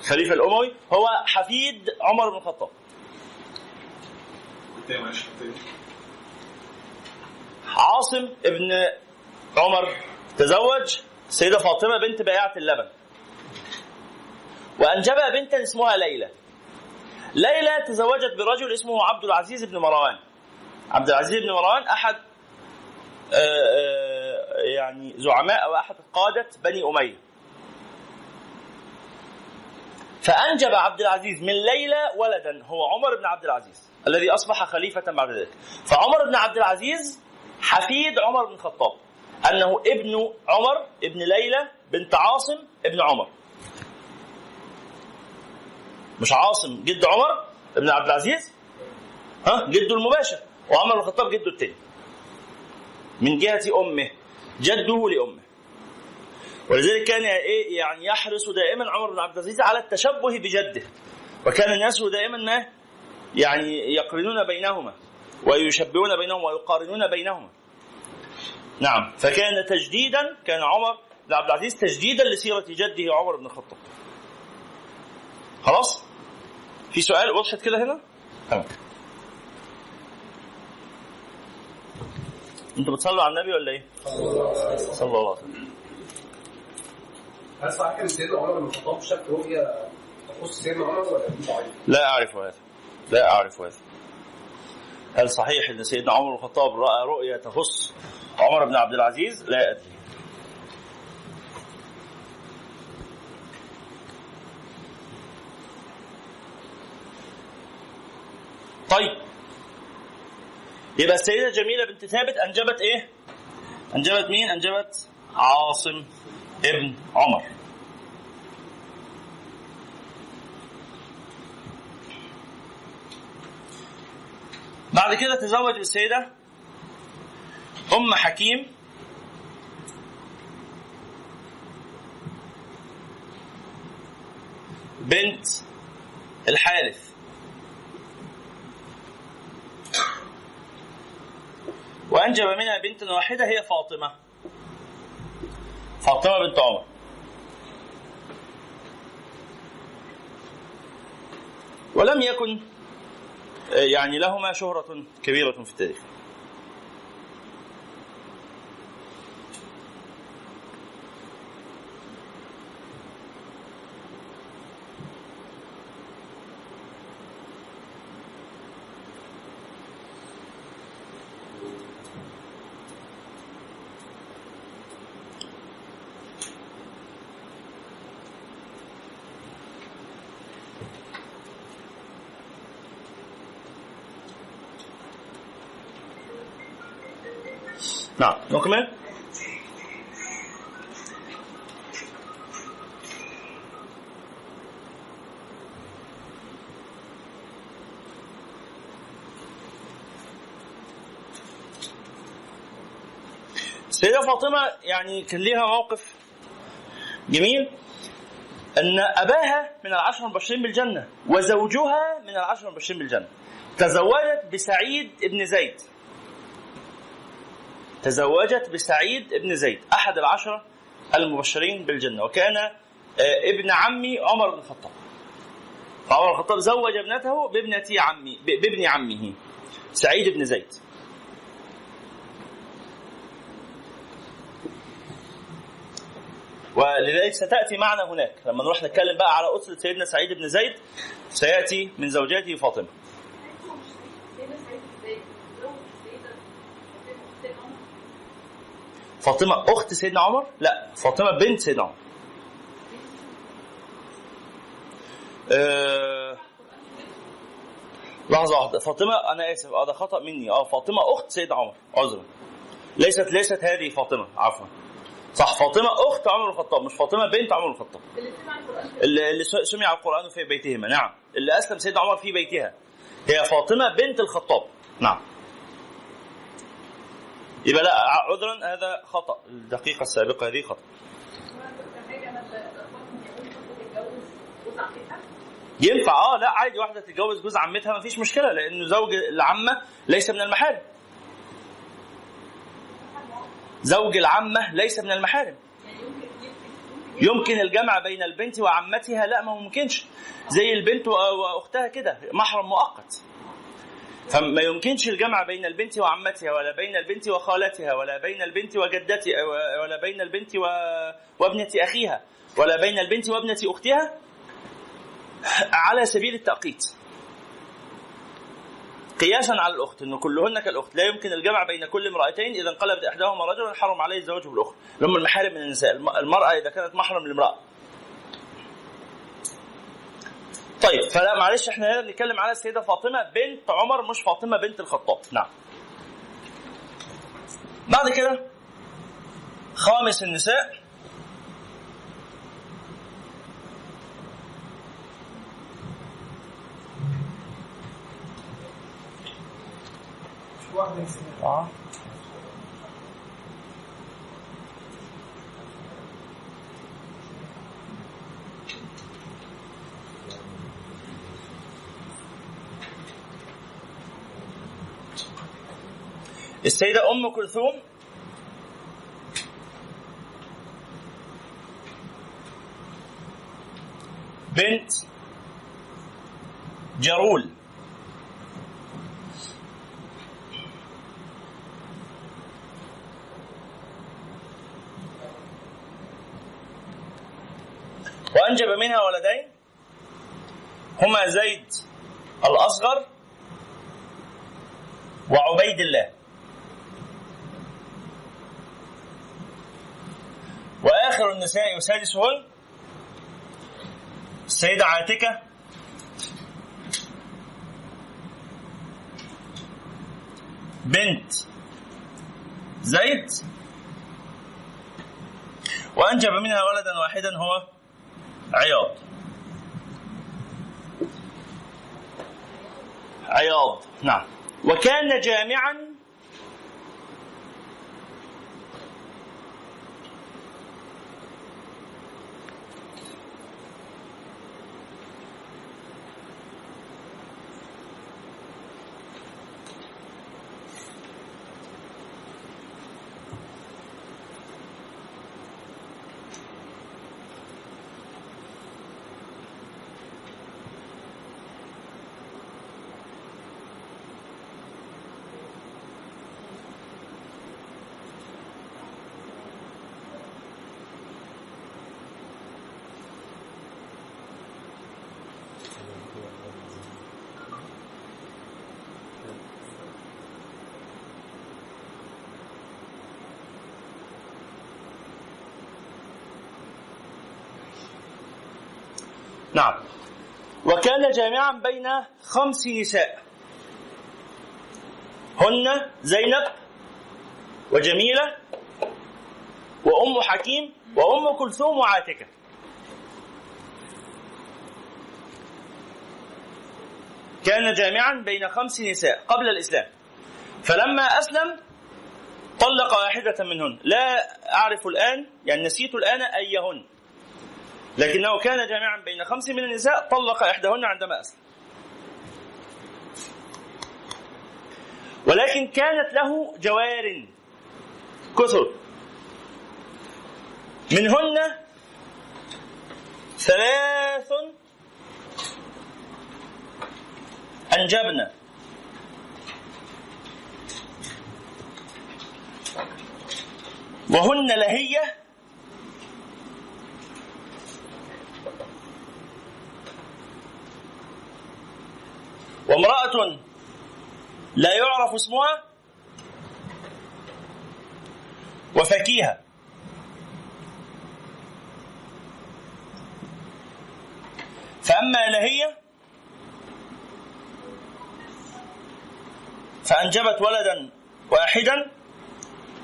الخليفة 0.00 0.34
الأموي 0.34 0.74
هو 0.92 1.08
حفيد 1.26 1.90
عمر 2.00 2.30
بن 2.30 2.36
الخطاب. 2.36 2.68
معلش؟ 4.90 5.26
التاني 5.26 5.54
عاصم 7.68 8.28
ابن 8.44 8.70
عمر 9.56 9.96
تزوج 10.38 10.98
السيدة 11.28 11.58
فاطمة 11.58 11.98
بنت 12.08 12.22
بياعة 12.22 12.52
اللبن. 12.56 12.88
وأنجبها 14.78 15.28
بنتا 15.28 15.62
اسمها 15.62 15.96
ليلى. 15.96 16.30
ليلى 17.34 17.84
تزوجت 17.86 18.36
برجل 18.38 18.72
اسمه 18.72 19.04
عبد 19.04 19.24
العزيز 19.24 19.64
بن 19.64 19.78
مروان. 19.78 20.18
عبد 20.90 21.08
العزيز 21.08 21.42
بن 21.42 21.50
مروان 21.50 21.82
أحد 21.82 22.16
يعني 24.76 25.14
زعماء 25.16 25.64
أو 25.64 25.74
أحد 25.76 25.94
قادة 26.12 26.46
بني 26.64 26.82
أمية. 26.82 27.16
فأنجب 30.22 30.74
عبد 30.74 31.00
العزيز 31.00 31.42
من 31.42 31.52
ليلى 31.52 32.10
ولدا 32.16 32.64
هو 32.64 32.86
عمر 32.86 33.16
بن 33.16 33.26
عبد 33.26 33.44
العزيز 33.44 33.90
الذي 34.06 34.30
أصبح 34.30 34.64
خليفة 34.64 35.12
بعد 35.12 35.30
ذلك. 35.30 35.48
فعمر 35.84 36.24
بن 36.24 36.34
عبد 36.34 36.56
العزيز 36.56 37.20
حفيد 37.60 38.18
عمر 38.18 38.44
بن 38.44 38.54
الخطاب 38.54 38.92
أنه 39.50 39.80
ابن 39.86 40.32
عمر 40.48 40.86
ابن 41.04 41.18
ليلى 41.18 41.70
بنت 41.92 42.14
عاصم 42.14 42.58
ابن 42.86 43.00
عمر. 43.00 43.28
مش 46.20 46.32
عاصم 46.32 46.84
جد 46.84 47.04
عمر 47.04 47.44
ابن 47.76 47.90
عبد 47.90 48.06
العزيز؟ 48.06 48.52
ها 49.46 49.66
جده 49.68 49.94
المباشر. 49.94 50.38
وعمر 50.70 50.92
بن 50.94 51.00
الخطاب 51.00 51.30
جده 51.30 51.46
الثاني 51.46 51.74
من 53.20 53.38
جهة 53.38 53.60
أمه 53.80 54.10
جده 54.60 55.08
لأمه. 55.08 55.42
ولذلك 56.70 57.04
كان 57.04 57.24
إيه 57.24 57.76
يعني 57.76 58.04
يحرص 58.04 58.48
دائما 58.48 58.90
عمر 58.90 59.10
بن 59.10 59.18
عبد 59.18 59.32
العزيز 59.32 59.60
على 59.60 59.78
التشبه 59.78 60.38
بجده. 60.38 60.82
وكان 61.46 61.72
الناس 61.72 62.02
دائما 62.02 62.38
ما 62.38 62.66
يعني 63.34 63.94
يقرنون 63.94 64.46
بينهما 64.46 64.94
ويشبهون 65.46 66.16
بينهما 66.16 66.44
ويقارنون 66.44 67.10
بينهما. 67.10 67.48
نعم 68.80 69.12
فكان 69.18 69.66
تجديدا 69.68 70.36
كان 70.44 70.62
عمر 70.62 70.98
بن 71.28 71.34
عبد 71.34 71.50
العزيز 71.50 71.76
تجديدا 71.76 72.24
لسيرة 72.24 72.64
جده 72.68 73.14
عمر 73.14 73.36
بن 73.36 73.46
الخطاب. 73.46 73.78
خلاص؟ 75.62 76.04
في 76.92 77.00
سؤال؟ 77.00 77.30
وضحت 77.30 77.62
كده 77.62 77.84
هنا؟ 77.84 78.00
تمام. 78.50 78.64
أنتوا 82.78 82.94
بتصلوا 82.94 83.22
على 83.22 83.40
النبي 83.40 83.54
ولا 83.54 83.72
إيه؟ 83.72 83.84
صلى 84.76 85.08
الله 85.08 85.30
عليه 85.30 85.38
وسلم. 85.38 85.68
هل 87.62 87.72
صحيح 87.72 87.98
ان 87.98 88.08
سيدنا 88.08 88.38
عمر 88.38 88.60
بن 88.60 88.66
الخطاب 88.66 89.00
شاف 89.00 89.30
رؤيا 89.30 89.88
تخص 90.28 90.50
سيدنا 90.50 90.84
عمر 90.86 90.98
ولا؟ 90.98 91.24
لا 91.86 92.04
أعرف 92.04 92.36
هذا. 92.36 92.54
لا 93.10 93.30
أعرف 93.30 93.60
هذا. 93.60 93.76
هل 95.14 95.30
صحيح 95.30 95.70
أن 95.70 95.84
سيدنا 95.84 96.12
عمر 96.12 96.30
بن 96.30 96.34
الخطاب 96.34 96.80
رأى 96.80 97.06
رؤيا 97.06 97.36
تخص 97.36 97.94
عمر 98.38 98.64
بن 98.64 98.76
عبد 98.76 98.94
العزيز؟ 98.94 99.44
لا 99.50 99.70
أدري. 99.70 99.96
طيب. 108.90 109.25
يبقى 110.98 111.14
السيدة 111.14 111.50
جميلة 111.50 111.84
بنت 111.84 112.04
ثابت 112.04 112.34
أنجبت 112.36 112.80
إيه؟ 112.80 113.08
أنجبت 113.94 114.30
مين؟ 114.30 114.50
أنجبت 114.50 115.08
عاصم 115.34 116.04
ابن 116.64 116.94
عمر 117.14 117.42
بعد 124.92 125.14
كده 125.14 125.34
تزوج 125.40 125.74
بالسيدة 125.74 126.28
أم 127.92 128.14
حكيم 128.14 128.66
بنت 135.00 135.46
الحارث 136.48 137.05
وأنجب 142.10 142.44
منها 142.44 142.78
بنت 142.78 143.02
واحدة 143.02 143.46
هي 143.46 143.62
فاطمة. 143.62 144.12
فاطمة 146.00 146.38
بنت 146.38 146.58
عمر. 146.58 146.84
ولم 151.94 152.22
يكن 152.22 152.60
يعني 153.72 154.18
لهما 154.18 154.52
شهرة 154.52 155.04
كبيرة 155.22 155.64
في 155.64 155.70
التاريخ. 155.70 155.98
نعم. 188.26 188.34
نكمل 188.50 188.88
السيدة 203.88 204.20
فاطمة 204.20 204.58
يعني 204.82 205.22
كان 205.22 205.40
ليها 205.40 205.66
موقف 205.66 206.14
جميل 207.28 207.70
أن 208.78 208.98
أباها 209.00 209.70
من 209.84 209.92
العشر 209.92 210.24
المبشرين 210.24 210.62
بالجنة 210.62 211.08
وزوجها 211.28 212.18
من 212.22 212.30
العشر 212.30 212.68
المبشرين 212.68 212.98
بالجنة 212.98 213.28
تزوجت 213.78 214.42
بسعيد 214.52 215.10
بن 215.22 215.44
زيد. 215.44 215.95
تزوجت 218.06 218.70
بسعيد 218.70 219.34
بن 219.34 219.54
زيد 219.54 219.78
أحد 219.92 220.18
العشرة 220.18 220.64
المبشرين 221.14 221.86
بالجنة 221.86 222.24
وكان 222.24 222.56
آه، 222.56 222.70
ابن 223.44 223.70
عمي 223.70 224.18
عمر 224.18 224.50
بن 224.50 224.58
الخطاب. 224.58 224.92
فعمر 226.08 226.26
بن 226.26 226.30
الخطاب 226.30 226.58
زوج 226.58 226.96
ابنته 226.96 227.48
بابنة 227.48 227.84
عمي 227.98 228.38
بابن 228.46 228.84
عمه 228.86 229.32
سعيد 229.92 230.28
بن 230.34 230.44
زيد. 230.44 230.66
ولذلك 236.76 237.32
ستأتي 237.34 237.76
معنا 237.76 238.04
هناك 238.12 238.34
لما 238.46 238.64
نروح 238.64 238.82
نتكلم 238.82 239.18
بقى 239.18 239.36
على 239.36 239.56
أسرة 239.56 239.74
سيدنا 239.74 240.04
سعيد 240.04 240.32
بن 240.32 240.48
زيد 240.48 240.72
سيأتي 241.30 241.90
من 241.98 242.10
زوجاته 242.10 242.56
فاطمة. 242.56 242.88
فاطمة 249.26 249.64
أخت 249.68 249.94
سيدنا 249.94 250.20
عمر؟ 250.20 250.46
لا 250.60 250.86
فاطمة 250.96 251.30
بنت 251.30 251.60
سيدنا 251.60 251.82
عمر. 251.82 251.94
أه... 255.52 256.36
لحظة 258.30 258.60
واحدة. 258.60 258.78
فاطمة 258.78 259.14
أنا 259.32 259.52
آسف 259.52 259.72
آه 259.72 259.86
ده 259.86 259.92
خطأ 259.92 260.20
مني. 260.20 260.50
آه 260.50 260.64
فاطمة 260.64 260.98
أخت 261.14 261.30
سيدنا 261.30 261.54
عمر. 261.54 261.74
عذرا. 261.94 262.22
ليست 262.96 263.32
ليست 263.32 263.64
هذه 263.64 263.88
فاطمة. 263.88 264.28
عفوا. 264.36 264.66
صح 265.34 265.58
فاطمة 265.58 265.88
أخت 266.08 266.28
عمر 266.28 266.50
الخطاب 266.50 266.82
مش 266.82 266.94
فاطمة 266.94 267.26
بنت 267.30 267.52
عمر 267.52 267.70
الخطاب. 267.70 268.00
اللي 269.02 269.30
اللي 269.30 269.44
سمع 269.44 269.92
القرآن 269.92 270.28
في 270.28 270.44
بيتهما. 270.44 270.88
نعم. 270.88 271.14
اللي 271.36 271.58
أسلم 271.58 271.78
سيدنا 271.78 272.00
عمر 272.00 272.16
في 272.16 272.32
بيتها. 272.32 272.74
هي 273.28 273.44
فاطمة 273.44 273.94
بنت 273.94 274.20
الخطاب. 274.20 274.62
نعم. 275.00 275.20
يبقى 277.66 277.82
لا 277.82 277.92
عذرا 278.00 278.74
هذا 278.74 279.02
خطأ. 279.04 279.38
الدقيقة 279.48 280.02
السابقة 280.02 280.48
هذه 280.48 280.62
خطأ. 280.62 280.82
ينفع 285.80 286.12
آه 286.12 286.38
لا 286.38 286.50
عادي 286.50 286.78
واحدة 286.78 287.00
تتجوز 287.00 287.42
جوز 287.42 287.56
عمتها 287.56 287.92
ما 287.92 288.00
فيش 288.00 288.18
مشكلة 288.18 288.52
لأنه 288.52 288.86
زوج 288.86 289.14
العمة 289.14 289.82
ليس 290.08 290.30
من 290.30 290.40
المحارم. 290.40 290.82
زوج 293.82 294.16
العمة 294.16 294.74
ليس 294.74 294.98
من 294.98 295.12
المحارم. 295.12 295.56
يمكن 297.22 297.60
الجمع 297.60 297.98
بين 297.98 298.22
البنت 298.22 298.60
وعمتها 298.60 299.26
لا 299.26 299.42
ما 299.42 299.54
ممكنش. 299.54 300.06
زي 300.48 300.72
البنت 300.72 301.08
وأختها 301.08 301.88
كده 301.88 302.18
محرم 302.32 302.66
مؤقت. 302.66 303.22
فما 304.30 304.62
يمكنش 304.62 305.08
الجمع 305.08 305.42
بين 305.42 305.66
البنت 305.66 305.98
وعمتها 305.98 306.52
ولا 306.52 306.76
بين 306.76 306.96
البنت 306.96 307.28
وخالتها 307.28 307.94
ولا 307.94 308.18
بين 308.18 308.42
البنت 308.42 308.76
وجدتها 308.76 309.42
ولا 309.82 310.00
بين 310.00 310.20
البنت. 310.20 310.56
وابنة 311.38 311.68
أخيها 311.76 312.22
ولا 312.58 312.80
بين 312.80 312.98
البنت 312.98 313.28
وابنة 313.30 313.58
أختها 313.64 314.14
على 315.72 316.06
سبيل 316.06 316.34
التأقيت. 316.34 316.84
قياسا 319.20 319.52
على 319.52 319.74
الأخت 319.74 320.02
أنه 320.02 320.18
كلهن 320.18 320.60
كالأخت. 320.60 320.94
لا 320.94 321.04
يمكن 321.04 321.32
الجمع 321.32 321.64
بين 321.66 321.86
كل 321.86 322.06
امرأتين 322.06 322.54
إذا 322.54 322.70
انقلبت 322.70 323.04
إحداهما 323.04 323.44
رجلا 323.44 323.74
حرم 323.74 324.00
عليه 324.00 324.16
الزواج 324.16 324.42
بالأخت 324.46 324.74
لهم 325.00 325.16
المحارم 325.16 325.54
من 325.54 325.62
النساء 325.62 325.92
المرأة 325.96 326.52
إذا 326.52 326.70
كانت 326.70 326.94
محرم 326.94 327.26
لامرأة. 327.26 327.58
طيب 330.82 331.10
فلا 331.10 331.38
معلش 331.38 331.68
إحنا 331.68 331.86
هنا 331.86 332.00
بنتكلم 332.00 332.40
على 332.40 332.52
السيدة 332.52 332.80
فاطمة 332.80 333.22
بنت 333.34 333.70
عمر 333.70 334.10
مش 334.10 334.20
فاطمة 334.20 334.56
بنت 334.56 334.80
الخطاب. 334.80 335.18
نعم. 335.32 335.46
بعد 337.88 338.08
كده 338.10 338.46
خامس 339.74 340.22
النساء. 340.22 340.86
آه. 351.42 351.68
السيدة 366.66 367.10
أم 367.10 367.30
كلثوم. 367.30 367.72
بنت 374.56 374.92
جرول 377.00 377.50
وأنجب 388.36 388.68
منها 388.80 389.00
ولدين. 389.02 389.48
هما 391.02 391.26
زيد 391.26 391.64
الأصغر 392.44 393.06
وعبيد 395.30 395.80
الله. 395.80 396.25
وآخر 400.86 401.32
النساء 401.32 401.76
وسادسهن 401.76 402.44
السيدة 404.46 404.84
عاتكة. 404.86 405.40
بنت 410.84 411.32
زيد. 412.82 413.26
وأنجب 415.96 416.30
منها 416.32 416.62
ولدا 416.62 416.98
واحدا 416.98 417.36
هو 417.36 417.66
عياض. 418.54 418.96
عياض. 423.28 423.82
نعم. 424.02 424.26
وكان 424.64 425.20
جامعا 425.20 425.85
نعم. 479.54 479.74
وكان 480.64 481.10
جامعا 481.10 481.52
بين 481.52 481.88
خمس 482.22 482.66
نساء. 482.66 483.22
هن 485.40 485.90
زينب 486.02 486.44
وجميلة 487.72 488.36
وأم 489.84 490.20
حكيم 490.20 490.72
وأم 490.96 491.36
كلثوم 491.36 491.78
وعاتكة. 491.78 492.26
كان 497.44 497.72
جامعا 497.72 498.22
بين 498.26 498.48
خمس 498.48 498.80
نساء 498.80 499.24
قبل 499.28 499.48
الإسلام. 499.48 499.86
فلما 500.64 501.02
أسلم 501.02 501.60
طلق 502.60 502.98
واحدة 502.98 503.44
منهن. 503.44 503.78
لا 503.84 504.28
أعرف 504.54 504.86
الآن 504.86 505.26
يعني 505.46 505.62
نسيت 505.62 505.94
الآن 505.94 506.22
أيهن. 506.22 506.86
لكنه 507.98 508.38
كان 508.38 508.68
جامعا 508.68 509.00
بين 509.04 509.24
خمس 509.24 509.48
من 509.48 509.64
النساء 509.64 510.08
طلق 510.10 510.42
إحداهن 510.42 510.84
عندما 510.84 511.20
أسلم 511.20 511.40
ولكن 515.26 515.66
كانت 515.66 516.12
له 516.12 516.56
جوار 516.58 517.26
كثر. 518.38 518.74
منهن 520.92 521.36
ثلاث 523.38 524.32
أنجبن. 527.78 528.26
وهن 534.10 534.48
لهية 534.48 535.25
وامرأة 542.68 543.38
لا 544.56 544.74
يعرف 544.74 545.14
اسمها 545.14 545.62
وفكيهة 548.74 549.38
فأما 554.82 555.26
لهية 555.30 555.76
فأنجبت 559.84 560.42
ولدا 560.42 560.90
واحدا 561.30 561.90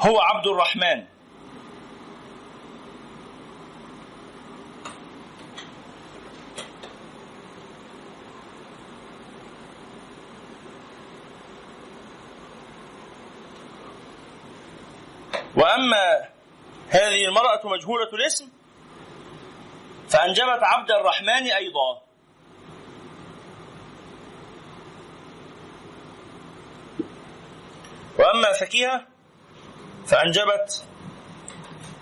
هو 0.00 0.20
عبد 0.20 0.46
الرحمن. 0.46 1.04
وأما 15.62 16.28
هذه 16.88 17.24
المرأة 17.24 17.60
مجهولة 17.64 18.08
الاسم 18.12 18.48
فأنجبت 20.08 20.62
عبد 20.62 20.90
الرحمن 20.90 21.46
أيضا. 21.52 22.02
وأما 28.18 28.52
فكيهة 28.52 29.06
فأنجبت 30.06 30.84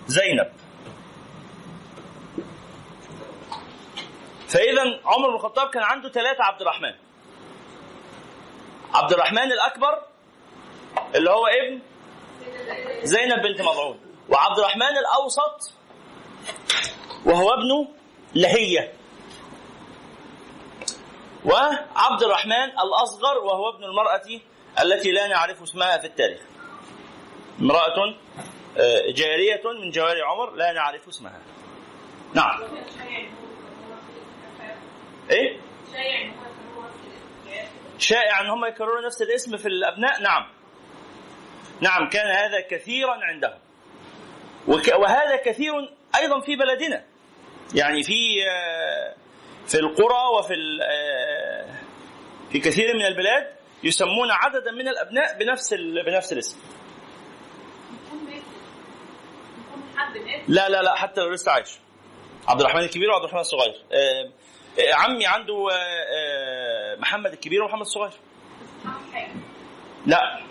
زينب. 0.07 0.51
فإذا 4.47 4.81
عمر 5.05 5.29
بن 5.29 5.35
الخطاب 5.35 5.69
كان 5.69 5.83
عنده 5.83 6.09
ثلاثة 6.09 6.43
عبد 6.43 6.61
الرحمن. 6.61 6.93
عبد 8.93 9.13
الرحمن 9.13 9.51
الأكبر 9.51 10.01
اللي 11.15 11.29
هو 11.29 11.47
ابن 11.47 11.79
زينب 13.03 13.41
بنت 13.41 13.61
مضعون. 13.61 13.99
وعبد 14.29 14.59
الرحمن 14.59 14.97
الأوسط 14.97 15.71
وهو 17.25 17.53
ابن 17.53 17.87
لهية. 18.35 18.93
وعبد 21.45 22.23
الرحمن 22.23 22.63
الأصغر 22.63 23.37
وهو 23.37 23.69
ابن 23.69 23.83
المرأة 23.83 24.39
التي 24.81 25.11
لا 25.11 25.27
نعرف 25.27 25.61
اسمها 25.61 25.97
في 25.97 26.07
التاريخ. 26.07 26.41
امرأة 27.59 28.15
آه، 28.77 29.11
جارية 29.11 29.61
من 29.81 29.91
جواري 29.91 30.21
عمر 30.21 30.51
لا 30.51 30.71
نعرف 30.71 31.07
اسمها. 31.07 31.39
نعم. 32.33 32.63
إيه؟ 35.31 35.59
شائع 37.97 38.41
ان 38.41 38.49
هم 38.49 38.65
يكررون 38.65 39.05
نفس 39.05 39.21
الاسم 39.21 39.57
في 39.57 39.67
الأبناء؟ 39.67 40.21
نعم. 40.21 40.60
نعم 41.81 42.09
كان 42.09 42.27
هذا 42.27 42.59
كثيرا 42.61 43.13
عندهم. 43.23 43.59
وك- 44.67 44.99
وهذا 44.99 45.35
كثير 45.45 45.73
أيضا 46.15 46.39
في 46.41 46.55
بلدنا. 46.55 47.03
يعني 47.75 48.03
في 48.03 48.49
آه، 48.49 49.15
في 49.67 49.75
القرى 49.79 50.27
وفي 50.39 50.53
آه، 50.83 51.65
في 52.51 52.59
كثير 52.59 52.95
من 52.95 53.05
البلاد 53.05 53.47
يسمون 53.83 54.31
عددا 54.31 54.71
من 54.71 54.87
الأبناء 54.87 55.37
بنفس 55.39 55.73
بنفس 56.05 56.33
الاسم. 56.33 56.57
لا 60.47 60.69
لا 60.69 60.81
لا 60.81 60.95
حتى 60.95 61.21
لو 61.21 61.29
لسه 61.29 61.51
عايش. 61.51 61.69
عبد 62.47 62.61
الرحمن 62.61 62.81
الكبير 62.81 63.09
وعبد 63.09 63.23
الرحمن 63.23 63.39
الصغير. 63.41 63.75
آه، 63.91 64.29
عمي 64.93 65.25
عنده 65.27 65.67
محمد 66.99 67.31
الكبير 67.33 67.63
ومحمد 67.63 67.81
الصغير. 67.81 68.11
لا. 70.05 70.41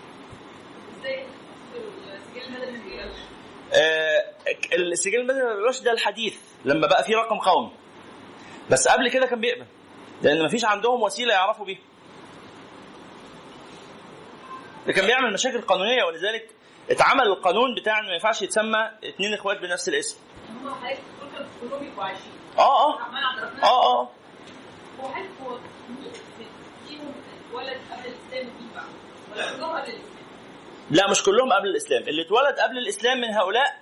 السجل 4.73 5.19
المدني 5.19 5.43
ما 5.43 5.55
بيبقاش 5.55 5.81
ده 5.81 5.91
الحديث 5.91 6.35
لما 6.65 6.87
بقى 6.87 7.03
في 7.03 7.15
رقم 7.15 7.37
قومي 7.39 7.71
بس 8.71 8.87
قبل 8.87 9.09
كده 9.09 9.25
كان 9.25 9.41
بيقبل 9.41 9.65
لأن 10.21 10.41
ما 10.41 10.47
فيش 10.47 10.65
عندهم 10.65 11.01
وسيلة 11.03 11.33
يعرفوا 11.33 11.65
بيها. 11.65 11.79
ده 14.87 14.93
كان 14.93 15.05
بيعمل 15.05 15.33
مشاكل 15.33 15.61
قانونية 15.61 16.03
ولذلك 16.03 16.49
اتعمل 16.89 17.23
القانون 17.27 17.75
بتاع 17.75 17.99
ان 17.99 18.05
ما 18.05 18.13
ينفعش 18.13 18.41
يتسمى 18.41 18.91
اتنين 19.03 19.33
إخوات 19.33 19.57
بنفس 19.59 19.89
الاسم. 19.89 20.17
آه 22.57 22.85
آه. 22.87 22.99
آه 23.63 24.01
آه. 24.01 24.09
هو 24.99 25.07
هل 25.07 25.25
هو 25.43 25.57
مين؟ 25.89 26.11
فيهم 26.87 27.13
اتولد 27.49 27.77
قبل 27.91 28.05
الإسلام 28.05 28.55
ومين 28.55 28.69
بعد؟ 28.75 28.85
ولا 29.35 29.51
كلهم 29.57 29.69
قبل 29.69 29.89
الإسلام؟ 29.89 30.10
لا 30.91 31.09
مش 31.09 31.23
كلهم 31.23 31.53
قبل 31.53 31.67
الإسلام. 31.67 32.03
اللي 32.03 32.21
اتولد 32.21 32.59
قبل 32.59 32.77
الإسلام 32.77 33.17
من 33.17 33.33
هؤلاء 33.33 33.81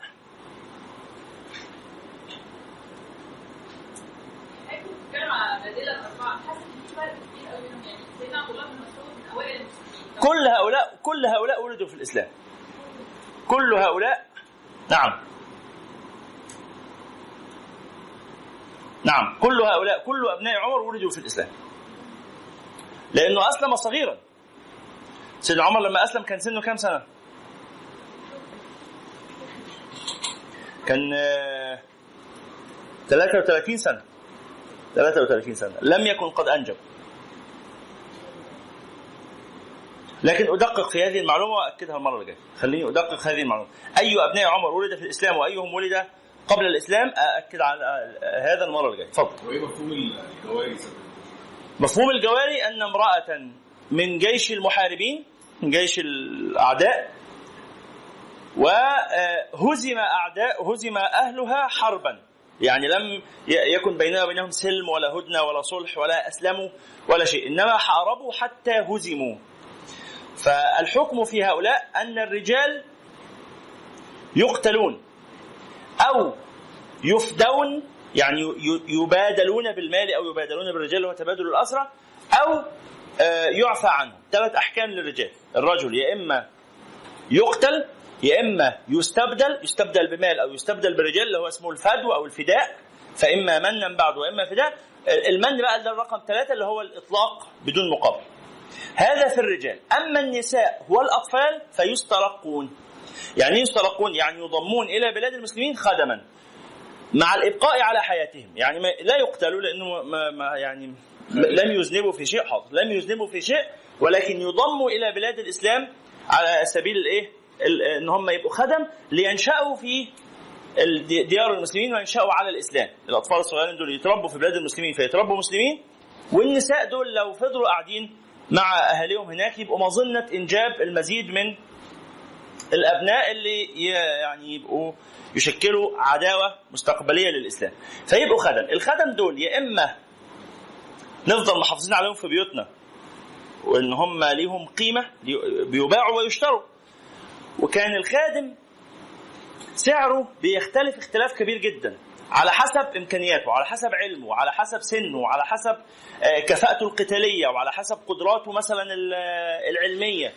كل 10.19 10.47
هؤلاء 10.47 10.99
كل 11.03 11.25
هؤلاء 11.25 11.63
ولدوا 11.63 11.87
في 11.87 11.93
الإسلام. 11.93 12.27
كل 13.47 13.73
هؤلاء 13.73 14.25
نعم. 14.89 15.19
نعم 19.03 19.39
كل 19.39 19.61
هؤلاء 19.61 20.05
كل 20.05 20.27
أبناء 20.27 20.55
عمر 20.59 20.81
ولدوا 20.81 21.09
في 21.09 21.17
الإسلام. 21.17 21.49
لأنه 23.13 23.49
أسلم 23.49 23.75
صغيرا. 23.75 24.17
سيدنا 25.41 25.63
عمر 25.63 25.79
لما 25.79 26.03
أسلم 26.03 26.23
كان 26.23 26.39
سنه 26.39 26.61
كام 26.61 26.77
سنة؟ 26.77 27.01
كان 30.85 31.13
آه، 31.13 31.79
33 33.09 33.77
سنة. 33.77 34.01
33 34.95 35.55
سنة. 35.55 35.73
لم 35.81 36.07
يكن 36.07 36.29
قد 36.29 36.47
أنجب. 36.47 36.75
لكن 40.23 40.53
أدقق 40.53 40.89
في 40.89 41.03
هذه 41.03 41.19
المعلومة 41.19 41.53
واكدها 41.53 41.97
المرة 41.97 42.21
الجايه 42.21 42.37
خليني 42.59 42.89
أدقق 42.89 43.27
هذه 43.27 43.41
المعلومة. 43.41 43.69
أي 43.99 44.15
أبناء 44.29 44.45
عمر 44.45 44.71
ولد 44.71 44.95
في 44.95 45.03
الإسلام 45.05 45.37
وايهم 45.37 45.73
ولد 45.73 46.05
قبل 46.47 46.65
الإسلام 46.65 47.07
ااكد 47.17 47.61
على 47.61 47.83
هذا 48.41 48.65
المرة 48.65 48.89
الجايه 48.91 49.07
اتفضل 49.07 49.47
وإيه 49.47 49.59
مفهوم 49.59 49.91
الجوائز؟ 49.91 50.93
مفهوم 51.79 52.09
الجواري 52.09 52.67
أن 52.67 52.81
امرأة 52.81 53.51
من 53.91 54.17
جيش 54.17 54.51
المحاربين 54.51 55.23
من 55.61 55.69
جيش 55.69 55.99
الأعداء 55.99 57.11
وهزم 58.57 59.97
أعداء 59.97 60.73
هزم 60.73 60.97
أهلها 60.97 61.67
حربا. 61.67 62.21
يعني 62.61 62.87
لم 62.87 63.21
يكن 63.47 63.97
بيننا 63.97 64.23
وبينهم 64.23 64.51
سلم 64.51 64.89
ولا 64.89 65.13
هدنة 65.13 65.43
ولا 65.43 65.61
صلح 65.61 65.97
ولا 65.97 66.27
أسلموا 66.27 66.69
ولا 67.09 67.25
شيء 67.25 67.47
إنما 67.47 67.77
حاربوا 67.77 68.33
حتى 68.33 68.71
هزموا. 68.71 69.35
فالحكم 70.35 71.23
في 71.23 71.43
هؤلاء 71.43 71.89
أن 71.95 72.19
الرجال 72.19 72.83
يقتلون 74.35 75.01
أو 76.01 76.33
يفدون 77.03 77.83
يعني 78.15 78.41
يبادلون 78.87 79.71
بالمال 79.71 80.13
أو 80.13 80.31
يبادلون 80.31 80.71
بالرجال 80.71 81.05
هو 81.05 81.13
تبادل 81.13 81.55
آه، 81.55 82.65
يعفى 83.51 83.87
عنهم 83.87 84.19
ثلاث 84.31 84.55
أحكام 84.55 84.89
للرجال. 84.89 85.29
الرجل 85.55 85.95
يا 85.95 86.13
إما 86.13 86.47
يقتل 87.31 87.85
يا 88.23 88.39
إما 88.39 88.77
يستبدل 88.89 89.59
يستبدل 89.63 90.17
بمال 90.17 90.39
أو 90.39 90.53
يستبدل 90.53 90.97
برجال 90.97 91.27
اللي 91.27 91.37
هو 91.37 91.47
اسمه 91.47 91.71
الفدو 91.71 92.13
أو 92.13 92.25
الفداء 92.25 92.75
فإما 93.15 93.59
منا 93.59 93.97
بعد 93.97 94.17
وإما 94.17 94.45
فداء. 94.45 94.73
المن 95.07 95.61
بقى 95.61 95.83
ده 95.83 95.91
الرقم 95.91 96.21
ثلاثة 96.27 96.53
اللي 96.53 96.65
هو 96.65 96.81
الإطلاق 96.81 97.47
بدون 97.65 97.89
مقابل. 97.91 98.23
هذا 98.95 99.27
في 99.27 99.37
الرجال. 99.37 99.79
أما 99.97 100.19
النساء 100.19 100.85
والأطفال 100.89 101.61
فيسترقون. 101.71 102.75
يعني 103.37 103.59
يسترقون 103.59 104.15
يعني 104.15 104.37
يضمون 104.39 104.85
إلى 104.87 105.11
بلاد 105.11 105.33
المسلمين 105.33 105.75
خدما 105.75 106.21
مع 107.13 107.35
الإبقاء 107.35 107.81
على 107.81 108.01
حياتهم. 108.01 108.51
يعني 108.55 108.79
لا 108.79 109.17
يقتلوا 109.17 109.61
لأنه 109.61 110.01
ما 110.31 110.57
يعني 110.57 110.93
لم 111.33 111.71
يذنبوا 111.71 112.11
في 112.11 112.25
شيء 112.25 112.43
حاضر. 112.43 112.67
لم 112.71 112.91
يذنبوا 112.91 113.27
في 113.27 113.41
شيء 113.41 113.63
ولكن 114.01 114.41
يضموا 114.41 114.89
إلى 114.89 115.11
بلاد 115.15 115.39
الإسلام 115.39 115.93
على 116.29 116.65
سبيل 116.65 116.97
الإيه؟ 116.97 117.29
ال- 117.65 117.81
إن 117.81 118.09
هم 118.09 118.29
يبقوا 118.29 118.51
خدم 118.51 118.87
لينشأوا 119.11 119.75
في 119.75 120.07
ديار 121.27 121.53
المسلمين 121.53 121.93
وينشأوا 121.95 122.33
على 122.33 122.49
الإسلام. 122.49 122.89
الأطفال 123.09 123.37
الصغيرين 123.39 123.77
دول 123.77 123.95
يتربوا 123.95 124.27
في 124.29 124.37
بلاد 124.37 124.53
المسلمين 124.53 124.93
فيتربوا 124.93 125.37
مسلمين 125.37 125.81
والنساء 126.31 126.89
دول 126.89 127.13
لو 127.15 127.33
فضلوا 127.33 127.65
قاعدين 127.67 128.15
مع 128.51 128.79
أهاليهم 128.79 129.31
هناك 129.31 129.59
يبقوا 129.59 129.79
مظنة 129.79 130.25
إنجاب 130.33 130.81
المزيد 130.81 131.25
من 131.25 131.55
الأبناء 132.73 133.31
اللي 133.31 133.79
يعني 133.89 134.55
يبقوا 134.55 134.91
يشكلوا 135.35 135.91
عداوة 135.97 136.55
مستقبلية 136.71 137.29
للإسلام. 137.29 137.71
فيبقوا 138.07 138.37
خدم. 138.39 138.67
الخدم 138.73 139.11
دول 139.17 139.41
يا 139.41 139.57
إما 139.57 139.95
نفضل 141.27 141.59
محافظين 141.59 141.93
عليهم 141.93 142.13
في 142.13 142.27
بيوتنا. 142.27 142.67
وإن 143.65 143.93
هم 143.93 144.23
ليهم 144.23 144.65
قيمة 144.65 145.05
بيباعوا 145.63 146.17
ويشتروا. 146.17 146.61
وكان 147.59 147.95
الخادم 147.95 148.55
سعره 149.75 150.27
بيختلف 150.41 150.97
اختلاف 150.97 151.33
كبير 151.33 151.57
جدا. 151.57 151.97
على 152.31 152.51
حسب 152.51 152.95
إمكانياته 152.97 153.51
على 153.51 153.65
حسب 153.65 153.89
علمه 153.95 154.27
وعلى 154.27 154.51
حسب 154.51 154.81
سنه 154.81 155.17
وعلى 155.17 155.45
حسب 155.45 155.77
آه، 156.23 156.39
كفاءته 156.39 156.83
القتالية 156.83 157.47
وعلى 157.47 157.71
حسب 157.71 157.97
قدراته 158.07 158.51
مثلا 158.51 158.83
آه، 159.15 159.69
العلمية. 159.69 160.33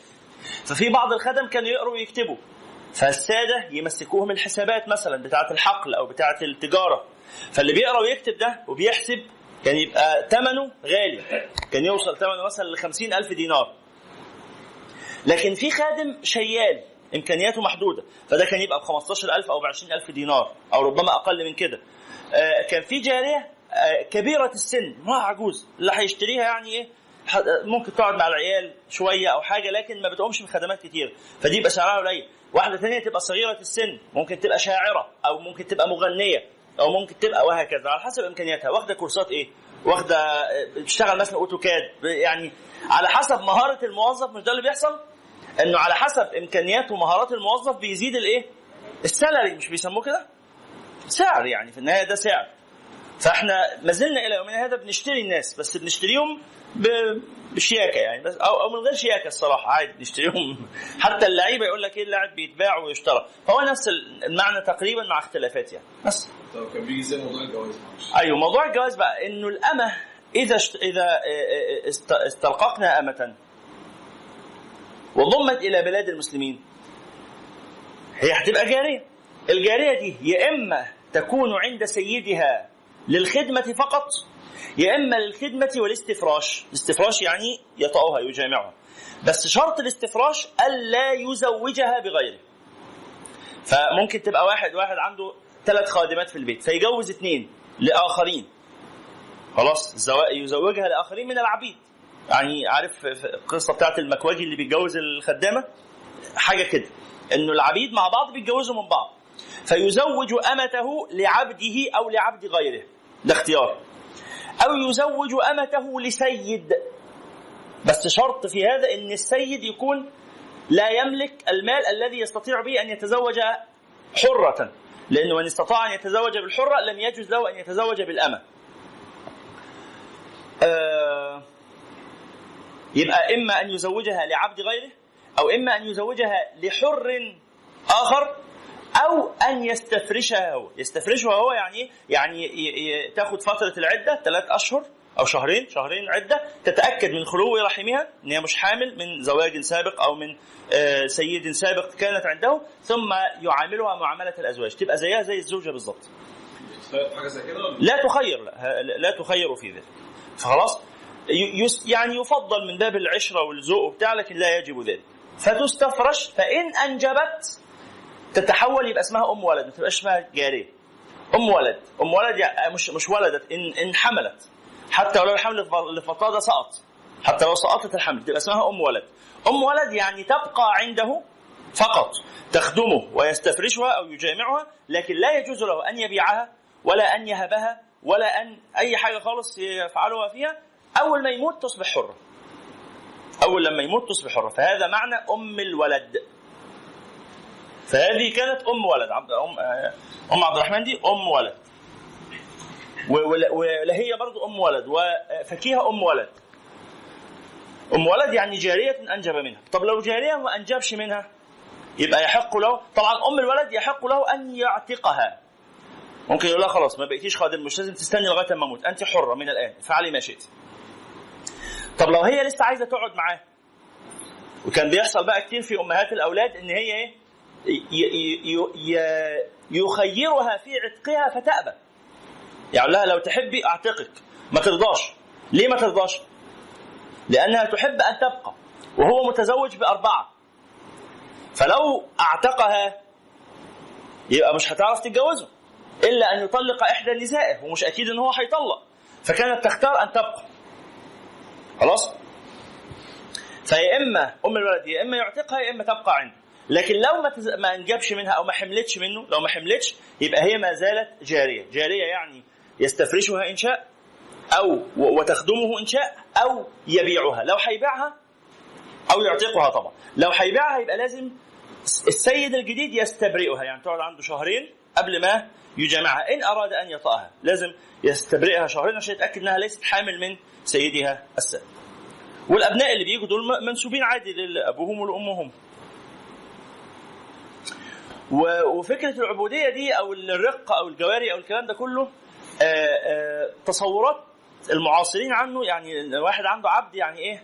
ففي 0.64 0.88
بعض 0.88 1.12
الخدم 1.12 1.46
كانوا 1.46 1.68
يقروا 1.68 1.92
ويكتبوا. 1.92 2.36
فالسادة 2.94 3.68
يمسكوهم 3.70 4.30
الحسابات 4.30 4.88
مثلا 4.88 5.22
بتاعة 5.22 5.50
الحقل 5.50 5.94
أو 5.94 6.06
بتاعة 6.06 6.38
التجارة. 6.42 7.04
فاللي 7.52 7.72
بيقرأ 7.72 8.00
ويكتب 8.00 8.38
ده 8.38 8.60
وبيحسب 8.68 9.22
كان 9.64 9.76
يبقى 9.76 10.28
ثمنه 10.30 10.70
غالي. 10.84 11.46
كان 11.72 11.84
يوصل 11.84 12.16
ثمنه 12.18 12.44
مثلا 12.44 12.64
ل 12.64 12.76
50 12.78 13.12
ألف 13.12 13.32
دينار. 13.32 13.74
لكن 15.26 15.54
في 15.54 15.70
خادم 15.70 16.18
شيال 16.22 16.80
إمكانياته 17.14 17.60
محدودة. 17.62 18.02
فده 18.28 18.44
كان 18.44 18.60
يبقى 18.60 18.78
ب 18.80 18.82
15000 18.82 19.50
أو 19.50 19.60
ب 19.60 19.66
20000 19.66 20.10
دينار 20.10 20.52
أو 20.74 20.82
ربما 20.82 21.14
أقل 21.14 21.44
من 21.44 21.54
كده. 21.54 21.80
آه، 22.34 22.62
كان 22.70 22.82
في 22.82 23.00
جارية 23.00 23.48
آه، 23.72 24.02
كبيرة 24.02 24.50
السن 24.54 24.94
امراه 25.02 25.22
عجوز. 25.22 25.66
اللي 25.78 25.92
هيشتريها 25.94 26.42
يعني 26.42 26.68
إيه؟ 26.68 26.88
ممكن 27.64 27.94
تقعد 27.94 28.14
مع 28.14 28.26
العيال 28.28 28.74
شوية 28.90 29.28
أو 29.28 29.42
حاجة 29.42 29.70
لكن 29.70 30.02
ما 30.02 30.08
بتقومش 30.08 30.42
بخدمات 30.42 30.82
كتير. 30.82 31.14
فدي 31.40 31.56
يبقى 31.56 31.70
سعرها 31.70 31.98
قليل. 32.00 32.28
واحدة 32.52 32.76
ثانية 32.76 32.98
تبقى 32.98 33.20
صغيرة 33.20 33.60
السن 33.60 33.98
ممكن 34.14 34.40
تبقى 34.40 34.58
شاعرة 34.58 35.08
أو 35.26 35.38
ممكن 35.38 35.66
تبقى 35.66 35.88
مغنية. 35.88 36.44
أو 36.82 37.00
ممكن 37.00 37.18
تبقى 37.18 37.46
وهكذا 37.46 37.90
على 37.90 38.00
حسب 38.00 38.24
إمكانياتها. 38.24 38.70
واخدة 38.70 38.94
كورسات 38.94 39.30
إيه؟ 39.30 39.48
واخدة 39.84 40.16
آه، 40.16 40.66
بتشتغل 40.76 41.18
مثلا 41.18 41.38
أوتوكاد. 41.38 41.82
يعني 42.02 42.52
على 42.90 43.08
حسب 43.08 43.40
مهارة 43.40 43.84
الموظف 43.84 44.30
مش 44.30 44.42
ده 44.42 44.52
اللي 44.52 44.62
بيحصل؟ 44.62 45.00
إنه 45.60 45.78
على 45.78 45.94
حسب 45.94 46.34
إمكانيات 46.38 46.90
ومهارات 46.90 47.32
الموظف 47.32 47.76
بيزيد 47.76 48.16
الإيه؟ 48.16 48.46
السالري 49.04 49.54
مش 49.54 49.68
بيسموه 49.68 50.02
كده؟ 50.02 50.26
سعر 51.08 51.46
يعني 51.46 51.72
في 51.72 51.78
النهاية 51.78 52.04
ده 52.04 52.14
سعر. 52.14 52.48
فإحنا 53.20 53.78
ما 53.82 53.92
زلنا 53.92 54.26
إلى 54.26 54.34
يومنا 54.34 54.64
هذا 54.64 54.76
بنشتري 54.76 55.20
الناس 55.20 55.54
بس 55.58 55.76
بنشتريهم 55.76 56.42
بشياكة 57.52 57.98
يعني 57.98 58.22
بس 58.22 58.36
أو 58.36 58.60
أو 58.60 58.70
من 58.70 58.86
غير 58.86 58.94
شياكة 58.94 59.26
الصراحة 59.26 59.70
عادي 59.70 59.92
بنشتريهم. 59.92 60.68
حتى 61.00 61.26
اللعيبة 61.26 61.66
يقول 61.66 61.82
لك 61.82 61.96
إيه 61.96 62.02
اللاعب 62.02 62.34
بيتباع 62.34 62.76
ويشترى. 62.78 63.26
فهو 63.46 63.60
نفس 63.60 63.88
المعنى 64.26 64.60
تقريبا 64.60 65.02
مع 65.06 65.18
اختلافات 65.18 65.72
يعني 65.72 65.84
بس. 66.06 66.28
طب 66.54 66.72
كان 66.74 66.84
بيجي 66.84 67.02
زي 67.02 67.16
موضوع 67.16 67.42
الجواز. 67.42 67.74
أيوه 68.16 68.36
موضوع 68.38 68.66
الجواز 68.66 68.96
بقى 68.96 69.26
إنه 69.26 69.48
الأمة 69.48 69.96
إذا 70.36 70.56
اشت... 70.56 70.76
إذا 70.76 71.02
آه، 71.04 71.88
است- 71.88 72.12
استرققنا 72.12 72.98
أمة 72.98 73.34
وضمت 75.16 75.58
إلى 75.62 75.82
بلاد 75.82 76.08
المسلمين 76.08 76.60
هي 78.18 78.32
هتبقى 78.32 78.70
جارية. 78.70 79.04
الجارية 79.50 79.98
دي 80.00 80.30
يا 80.30 80.48
إما 80.48 80.86
تكون 81.12 81.50
عند 81.64 81.84
سيدها 81.84 82.68
للخدمة 83.08 83.72
فقط 83.78 84.08
يا 84.78 84.94
إما 84.96 85.16
للخدمة 85.16 85.70
والاستفراش. 85.76 86.64
الاستفراش 86.68 87.22
يعني 87.22 87.60
يطأها 87.78 88.18
يجامعها. 88.20 88.72
بس 89.26 89.46
شرط 89.46 89.80
الاستفراش 89.80 90.48
ألا 90.66 91.12
يزوجها 91.12 91.98
بغيره. 92.00 92.38
فممكن 93.64 94.22
تبقى 94.22 94.46
واحد 94.46 94.74
واحد 94.74 94.96
عنده 94.98 95.34
ثلاث 95.66 95.90
خادمات 95.90 96.30
في 96.30 96.36
البيت 96.36 96.62
فيجوز 96.62 97.10
اثنين 97.10 97.50
لآخرين. 97.78 98.46
خلاص 99.56 100.08
يزوجها 100.32 100.88
لآخرين 100.88 101.28
من 101.28 101.38
العبيد. 101.38 101.76
يعني 102.28 102.68
عارف 102.68 103.06
القصة 103.06 103.72
بتاعت 103.72 103.98
المكواجي 103.98 104.44
اللي 104.44 104.56
بيتجوز 104.56 104.96
الخدامة؟ 104.96 105.64
حاجة 106.36 106.62
كده 106.62 106.86
إنه 107.32 107.52
العبيد 107.52 107.92
مع 107.92 108.08
بعض 108.08 108.32
بيتجوزوا 108.32 108.82
من 108.82 108.88
بعض. 108.88 109.14
فيزوج 109.66 110.32
أمته 110.52 111.08
لعبده 111.12 111.90
أو 111.96 112.10
لعبد 112.10 112.46
غيره. 112.46 112.82
ده 113.24 113.34
اختيار. 113.34 113.78
أو 114.66 114.74
يزوج 114.74 115.30
أمته 115.50 116.00
لسيد. 116.00 116.74
بس 117.86 118.08
شرط 118.08 118.46
في 118.46 118.66
هذا 118.66 118.94
إن 118.94 119.12
السيد 119.12 119.64
يكون 119.64 120.10
لا 120.70 120.88
يملك 120.88 121.44
المال 121.48 121.86
الذي 121.86 122.20
يستطيع 122.20 122.60
به 122.60 122.80
أن 122.82 122.90
يتزوج 122.90 123.40
حرة. 124.16 124.72
لأنه 125.10 125.36
من 125.36 125.46
استطاع 125.46 125.86
أن 125.86 125.92
يتزوج 125.92 126.38
بالحرة 126.38 126.80
لم 126.80 127.00
يجوز 127.00 127.30
له 127.30 127.50
أن 127.50 127.56
يتزوج 127.56 128.02
بالأمة 128.02 128.42
آه، 130.62 131.42
يبقى 132.94 133.34
إما 133.34 133.60
أن 133.60 133.70
يزوجها 133.70 134.26
لعبد 134.26 134.60
غيره 134.60 134.90
أو 135.38 135.50
إما 135.50 135.76
أن 135.76 135.86
يزوجها 135.86 136.50
لحر 136.62 137.34
آخر 137.90 138.36
أو 139.04 139.30
أن 139.48 139.64
يستفرشها 139.64 140.54
هو 140.54 140.70
يستفرشها 140.76 141.34
هو 141.34 141.52
يعني؟ 141.52 141.90
يعني 142.08 142.48
تاخد 143.16 143.42
فترة 143.42 143.72
العدة 143.78 144.20
ثلاث 144.24 144.44
أشهر 144.50 144.84
أو 145.18 145.24
شهرين 145.24 145.68
شهرين 145.68 146.08
عدة 146.10 146.40
تتأكد 146.64 147.10
من 147.10 147.24
خلو 147.24 147.56
رحمها 147.56 148.08
أن 148.24 148.32
هي 148.32 148.40
مش 148.40 148.56
حامل 148.56 148.98
من 148.98 149.22
زواج 149.22 149.60
سابق 149.60 150.02
أو 150.02 150.14
من 150.14 150.36
آه، 150.72 151.06
سيد 151.06 151.50
سابق 151.50 151.94
كانت 151.94 152.26
عنده 152.26 152.60
ثم 152.82 153.12
يعاملها 153.42 153.96
معاملة 153.96 154.34
الأزواج. 154.38 154.74
تبقى 154.76 154.96
زيها 154.96 155.22
زي 155.22 155.36
كده 157.46 157.58
ولا 157.64 157.76
لا 157.78 158.02
تخير 158.02 158.44
لا, 158.62 158.82
لا 158.98 159.10
تخير 159.10 159.54
في 159.54 159.70
ذلك. 159.70 159.84
فخلاص 160.38 160.80
يعني 161.86 162.16
يفضل 162.16 162.66
من 162.72 162.78
باب 162.78 162.96
العشرة 162.96 163.42
والذوق 163.42 163.82
وبتاع 163.82 164.12
لكن 164.14 164.36
لا 164.36 164.56
يجب 164.58 164.80
ذلك. 164.80 165.00
فتستفرش 165.38 166.30
فإن 166.30 166.76
أنجبت 166.76 167.60
تتحول 168.34 168.88
يبقى 168.88 169.00
اسمها 169.00 169.32
أم 169.32 169.44
ولد 169.44 169.64
ما 169.64 169.70
تبقاش 169.70 169.98
اسمها 169.98 170.28
جارية. 170.34 170.68
أم 171.34 171.48
ولد 171.48 171.80
أم 172.02 172.14
ولد 172.14 172.38
يعني 172.38 172.74
مش 172.74 172.90
مش 172.90 173.08
ولدت 173.08 173.52
إن 173.52 173.72
إن 173.72 173.94
حملت. 173.94 174.48
حتى 174.92 175.20
ولو 175.20 175.32
الحمل 175.32 175.64
بطنها 176.08 176.30
ده 176.30 176.40
سقط 176.40 176.74
حتى 177.24 177.44
لو 177.44 177.54
سقطت 177.54 177.94
الحمل. 177.94 178.24
تبقى 178.24 178.36
اسمها 178.36 178.68
أم 178.68 178.80
ولد. 178.80 179.04
أم 179.48 179.62
ولد 179.62 179.92
يعني 179.92 180.22
تبقى 180.24 180.72
عنده 180.74 181.22
فقط 181.74 182.10
تخدمه 182.52 183.08
ويستفرشها 183.14 183.90
أو 183.90 184.06
يجامعها 184.06 184.66
لكن 184.88 185.14
لا 185.14 185.38
يجوز 185.38 185.62
له 185.62 185.88
أن 185.88 185.98
يبيعها 185.98 186.52
ولا 186.84 187.16
أن 187.16 187.28
يهبها 187.28 187.80
ولا 188.02 188.42
أن 188.42 188.58
أي 188.78 188.96
حاجة 188.96 189.18
خالص 189.18 189.58
يفعلها 189.58 190.28
فيها. 190.28 190.58
أول 191.00 191.22
ما 191.22 191.30
يموت 191.30 191.62
تصبح 191.62 191.86
حرة. 191.86 192.14
أول 193.42 193.64
لما 193.64 193.82
يموت 193.82 194.08
تصبح 194.08 194.34
حرة. 194.34 194.48
فهذا 194.48 194.86
معنى 194.86 195.14
أم 195.30 195.60
الولد. 195.60 196.22
فهذه 197.86 198.32
كانت 198.36 198.62
أم 198.62 198.86
ولد. 198.86 199.10
أم 200.32 200.44
عبد 200.44 200.56
الرحمن 200.56 200.84
دي 200.84 201.00
أم 201.06 201.28
ولد. 201.28 201.54
و- 203.12 203.28
ول- 203.30 203.48
ولهي 203.50 204.16
برضو 204.20 204.46
أم 204.46 204.60
ولد 204.60 204.84
وفكيها 204.88 205.88
أم 205.88 206.02
ولد. 206.02 206.28
أم 207.94 208.06
ولد 208.06 208.34
يعني 208.34 208.56
جارية 208.58 209.14
أنجب 209.14 209.34
منها. 209.34 209.60
طب 209.72 209.82
لو 209.84 210.00
جارية 210.00 210.36
ما 210.36 210.56
أنجبش 210.56 210.94
منها 210.94 211.28
يبقى 211.98 212.22
يحق 212.24 212.56
له 212.56 212.80
طبعا 212.96 213.12
أم 213.28 213.38
الولد 213.38 213.72
يحق 213.72 214.06
له 214.06 214.34
أن 214.34 214.56
يعتقها. 214.56 215.38
ممكن 216.28 216.48
يقول 216.48 216.60
لها 216.60 216.68
خلاص 216.68 216.98
ما 216.98 217.04
بقيتيش 217.04 217.36
خادم 217.36 217.64
مش 217.64 217.78
لازم 217.78 217.94
تستني 217.94 218.26
لغاية 218.26 218.54
ما 218.54 218.64
أموت. 218.66 218.84
انت 218.84 219.04
حرة 219.04 219.34
من 219.34 219.48
الآن 219.48 219.72
فعلي 219.80 220.10
ما 220.10 220.20
شئت. 220.20 220.44
طب 221.98 222.08
لو 222.08 222.20
هي 222.22 222.42
لسه 222.42 222.64
عايزة 222.64 222.84
تقعد 222.84 223.14
معاه 223.14 223.40
وكان 224.66 224.90
بيحصل 224.90 225.26
بقى 225.26 225.42
كتير 225.42 225.62
في 225.62 225.80
أمهات 225.80 226.12
الأولاد 226.12 226.56
إن 226.56 226.70
هي 226.70 226.92
إيه 226.92 227.14
يخيرها 229.70 230.56
في 230.56 230.70
عتقها 230.78 231.40
فتأبى. 231.40 231.76
يعني 232.72 232.92
لها 232.92 233.06
لو 233.06 233.18
تحبي 233.18 233.66
أعتقك. 233.66 234.10
ما 234.52 234.60
ترضاش. 234.60 235.12
ليه 235.52 235.68
ما 235.68 235.76
ترضاش؟ 235.76 236.20
لأنها 237.28 237.64
تحب 237.64 238.00
أن 238.00 238.16
تبقى 238.20 238.52
وهو 238.98 239.28
متزوج 239.28 239.76
بأربعة. 239.76 240.32
فلو 241.54 242.04
أعتقها 242.20 243.00
يبقى 244.30 244.54
مش 244.54 244.72
هتعرف 244.72 245.00
تتجوزه 245.00 245.48
إلا 246.04 246.32
أن 246.34 246.44
يطلق 246.44 246.82
إحدى 246.82 247.10
نسائه 247.12 247.64
ومش 247.64 247.84
أكيد 247.84 248.08
إن 248.08 248.18
هو 248.18 248.30
هيطلق. 248.30 248.82
فكانت 249.24 249.64
تختار 249.64 250.02
أن 250.02 250.12
تبقى. 250.12 250.42
خلاص؟ 251.80 252.14
فيا 253.64 253.96
إما 253.96 254.34
أم 254.46 254.56
الولد 254.56 254.86
يا 254.86 255.02
إما 255.02 255.16
يعتقها 255.16 255.60
يا 255.60 255.70
إما 255.70 255.84
تبقى 255.84 256.16
عنده. 256.16 256.34
لكن 256.70 256.94
لو 256.94 257.22
ما 257.22 257.28
تز... 257.30 257.48
ما 257.48 257.74
انجبش 257.74 258.12
منها 258.12 258.32
أو 258.32 258.44
ما 258.44 258.52
حملتش 258.52 258.98
منه 258.98 259.26
لو 259.28 259.40
ما 259.40 259.48
حملتش 259.48 259.94
يبقى 260.20 260.42
هي 260.42 260.58
ما 260.58 260.72
زالت 260.72 261.08
جارية. 261.22 261.70
جارية 261.72 262.04
يعني 262.04 262.42
يستفرشها 262.82 263.50
إن 263.50 263.56
شاء 263.56 263.86
أو 264.58 264.72
و- 264.96 265.18
وتخدمه 265.20 265.80
إن 265.80 265.86
شاء 265.86 266.16
أو 266.42 266.66
يبيعها. 266.86 267.44
لو 267.44 267.56
هيبيعها 267.68 268.16
أو 269.14 269.20
يعتقها 269.22 269.68
طبعا. 269.70 269.92
لو 270.16 270.30
هيبيعها 270.30 270.78
يبقى 270.78 270.96
لازم 270.96 271.30
السيد 272.08 272.54
الجديد 272.54 272.94
يستبرئها. 272.94 273.62
يعني 273.64 273.82
تقعد 273.82 274.00
عنده 274.00 274.22
شهرين 274.22 274.70
قبل 274.96 275.20
ما 275.20 275.48
يجامعها. 275.78 276.34
إن 276.34 276.42
أراد 276.44 276.72
أن 276.72 276.90
يطأها 276.90 277.30
لازم 277.42 277.72
يستبرئها 278.04 278.66
شهرين 278.66 278.96
عشان 278.96 279.14
يتأكد 279.14 279.40
إنها 279.40 279.58
ليست 279.58 279.82
حامل 279.84 280.20
من 280.20 280.36
سيدها 280.64 281.24
السابق 281.38 281.64
والأبناء 282.48 282.92
اللي 282.92 283.04
بيجوا 283.04 283.26
دول 283.26 283.66
منسوبين 283.66 284.02
عادي 284.02 284.32
لأبوهم 284.32 285.00
ولأمهم. 285.00 285.50
و- 288.30 288.62
وفكرة 288.78 289.10
العبودية 289.10 289.68
دي 289.68 289.92
أو 289.92 290.12
الرق 290.12 290.72
أو 290.72 290.88
الجواري 290.88 291.32
أو 291.32 291.38
الكلام 291.38 291.66
ده 291.66 291.74
كله 291.74 292.08
تصورات 293.66 294.16
المعاصرين 294.70 295.32
عنه 295.32 295.64
يعني 295.64 296.16
واحد 296.16 296.44
عنده 296.44 296.70
عبد 296.70 296.94
يعني 296.94 297.18
إيه 297.18 297.42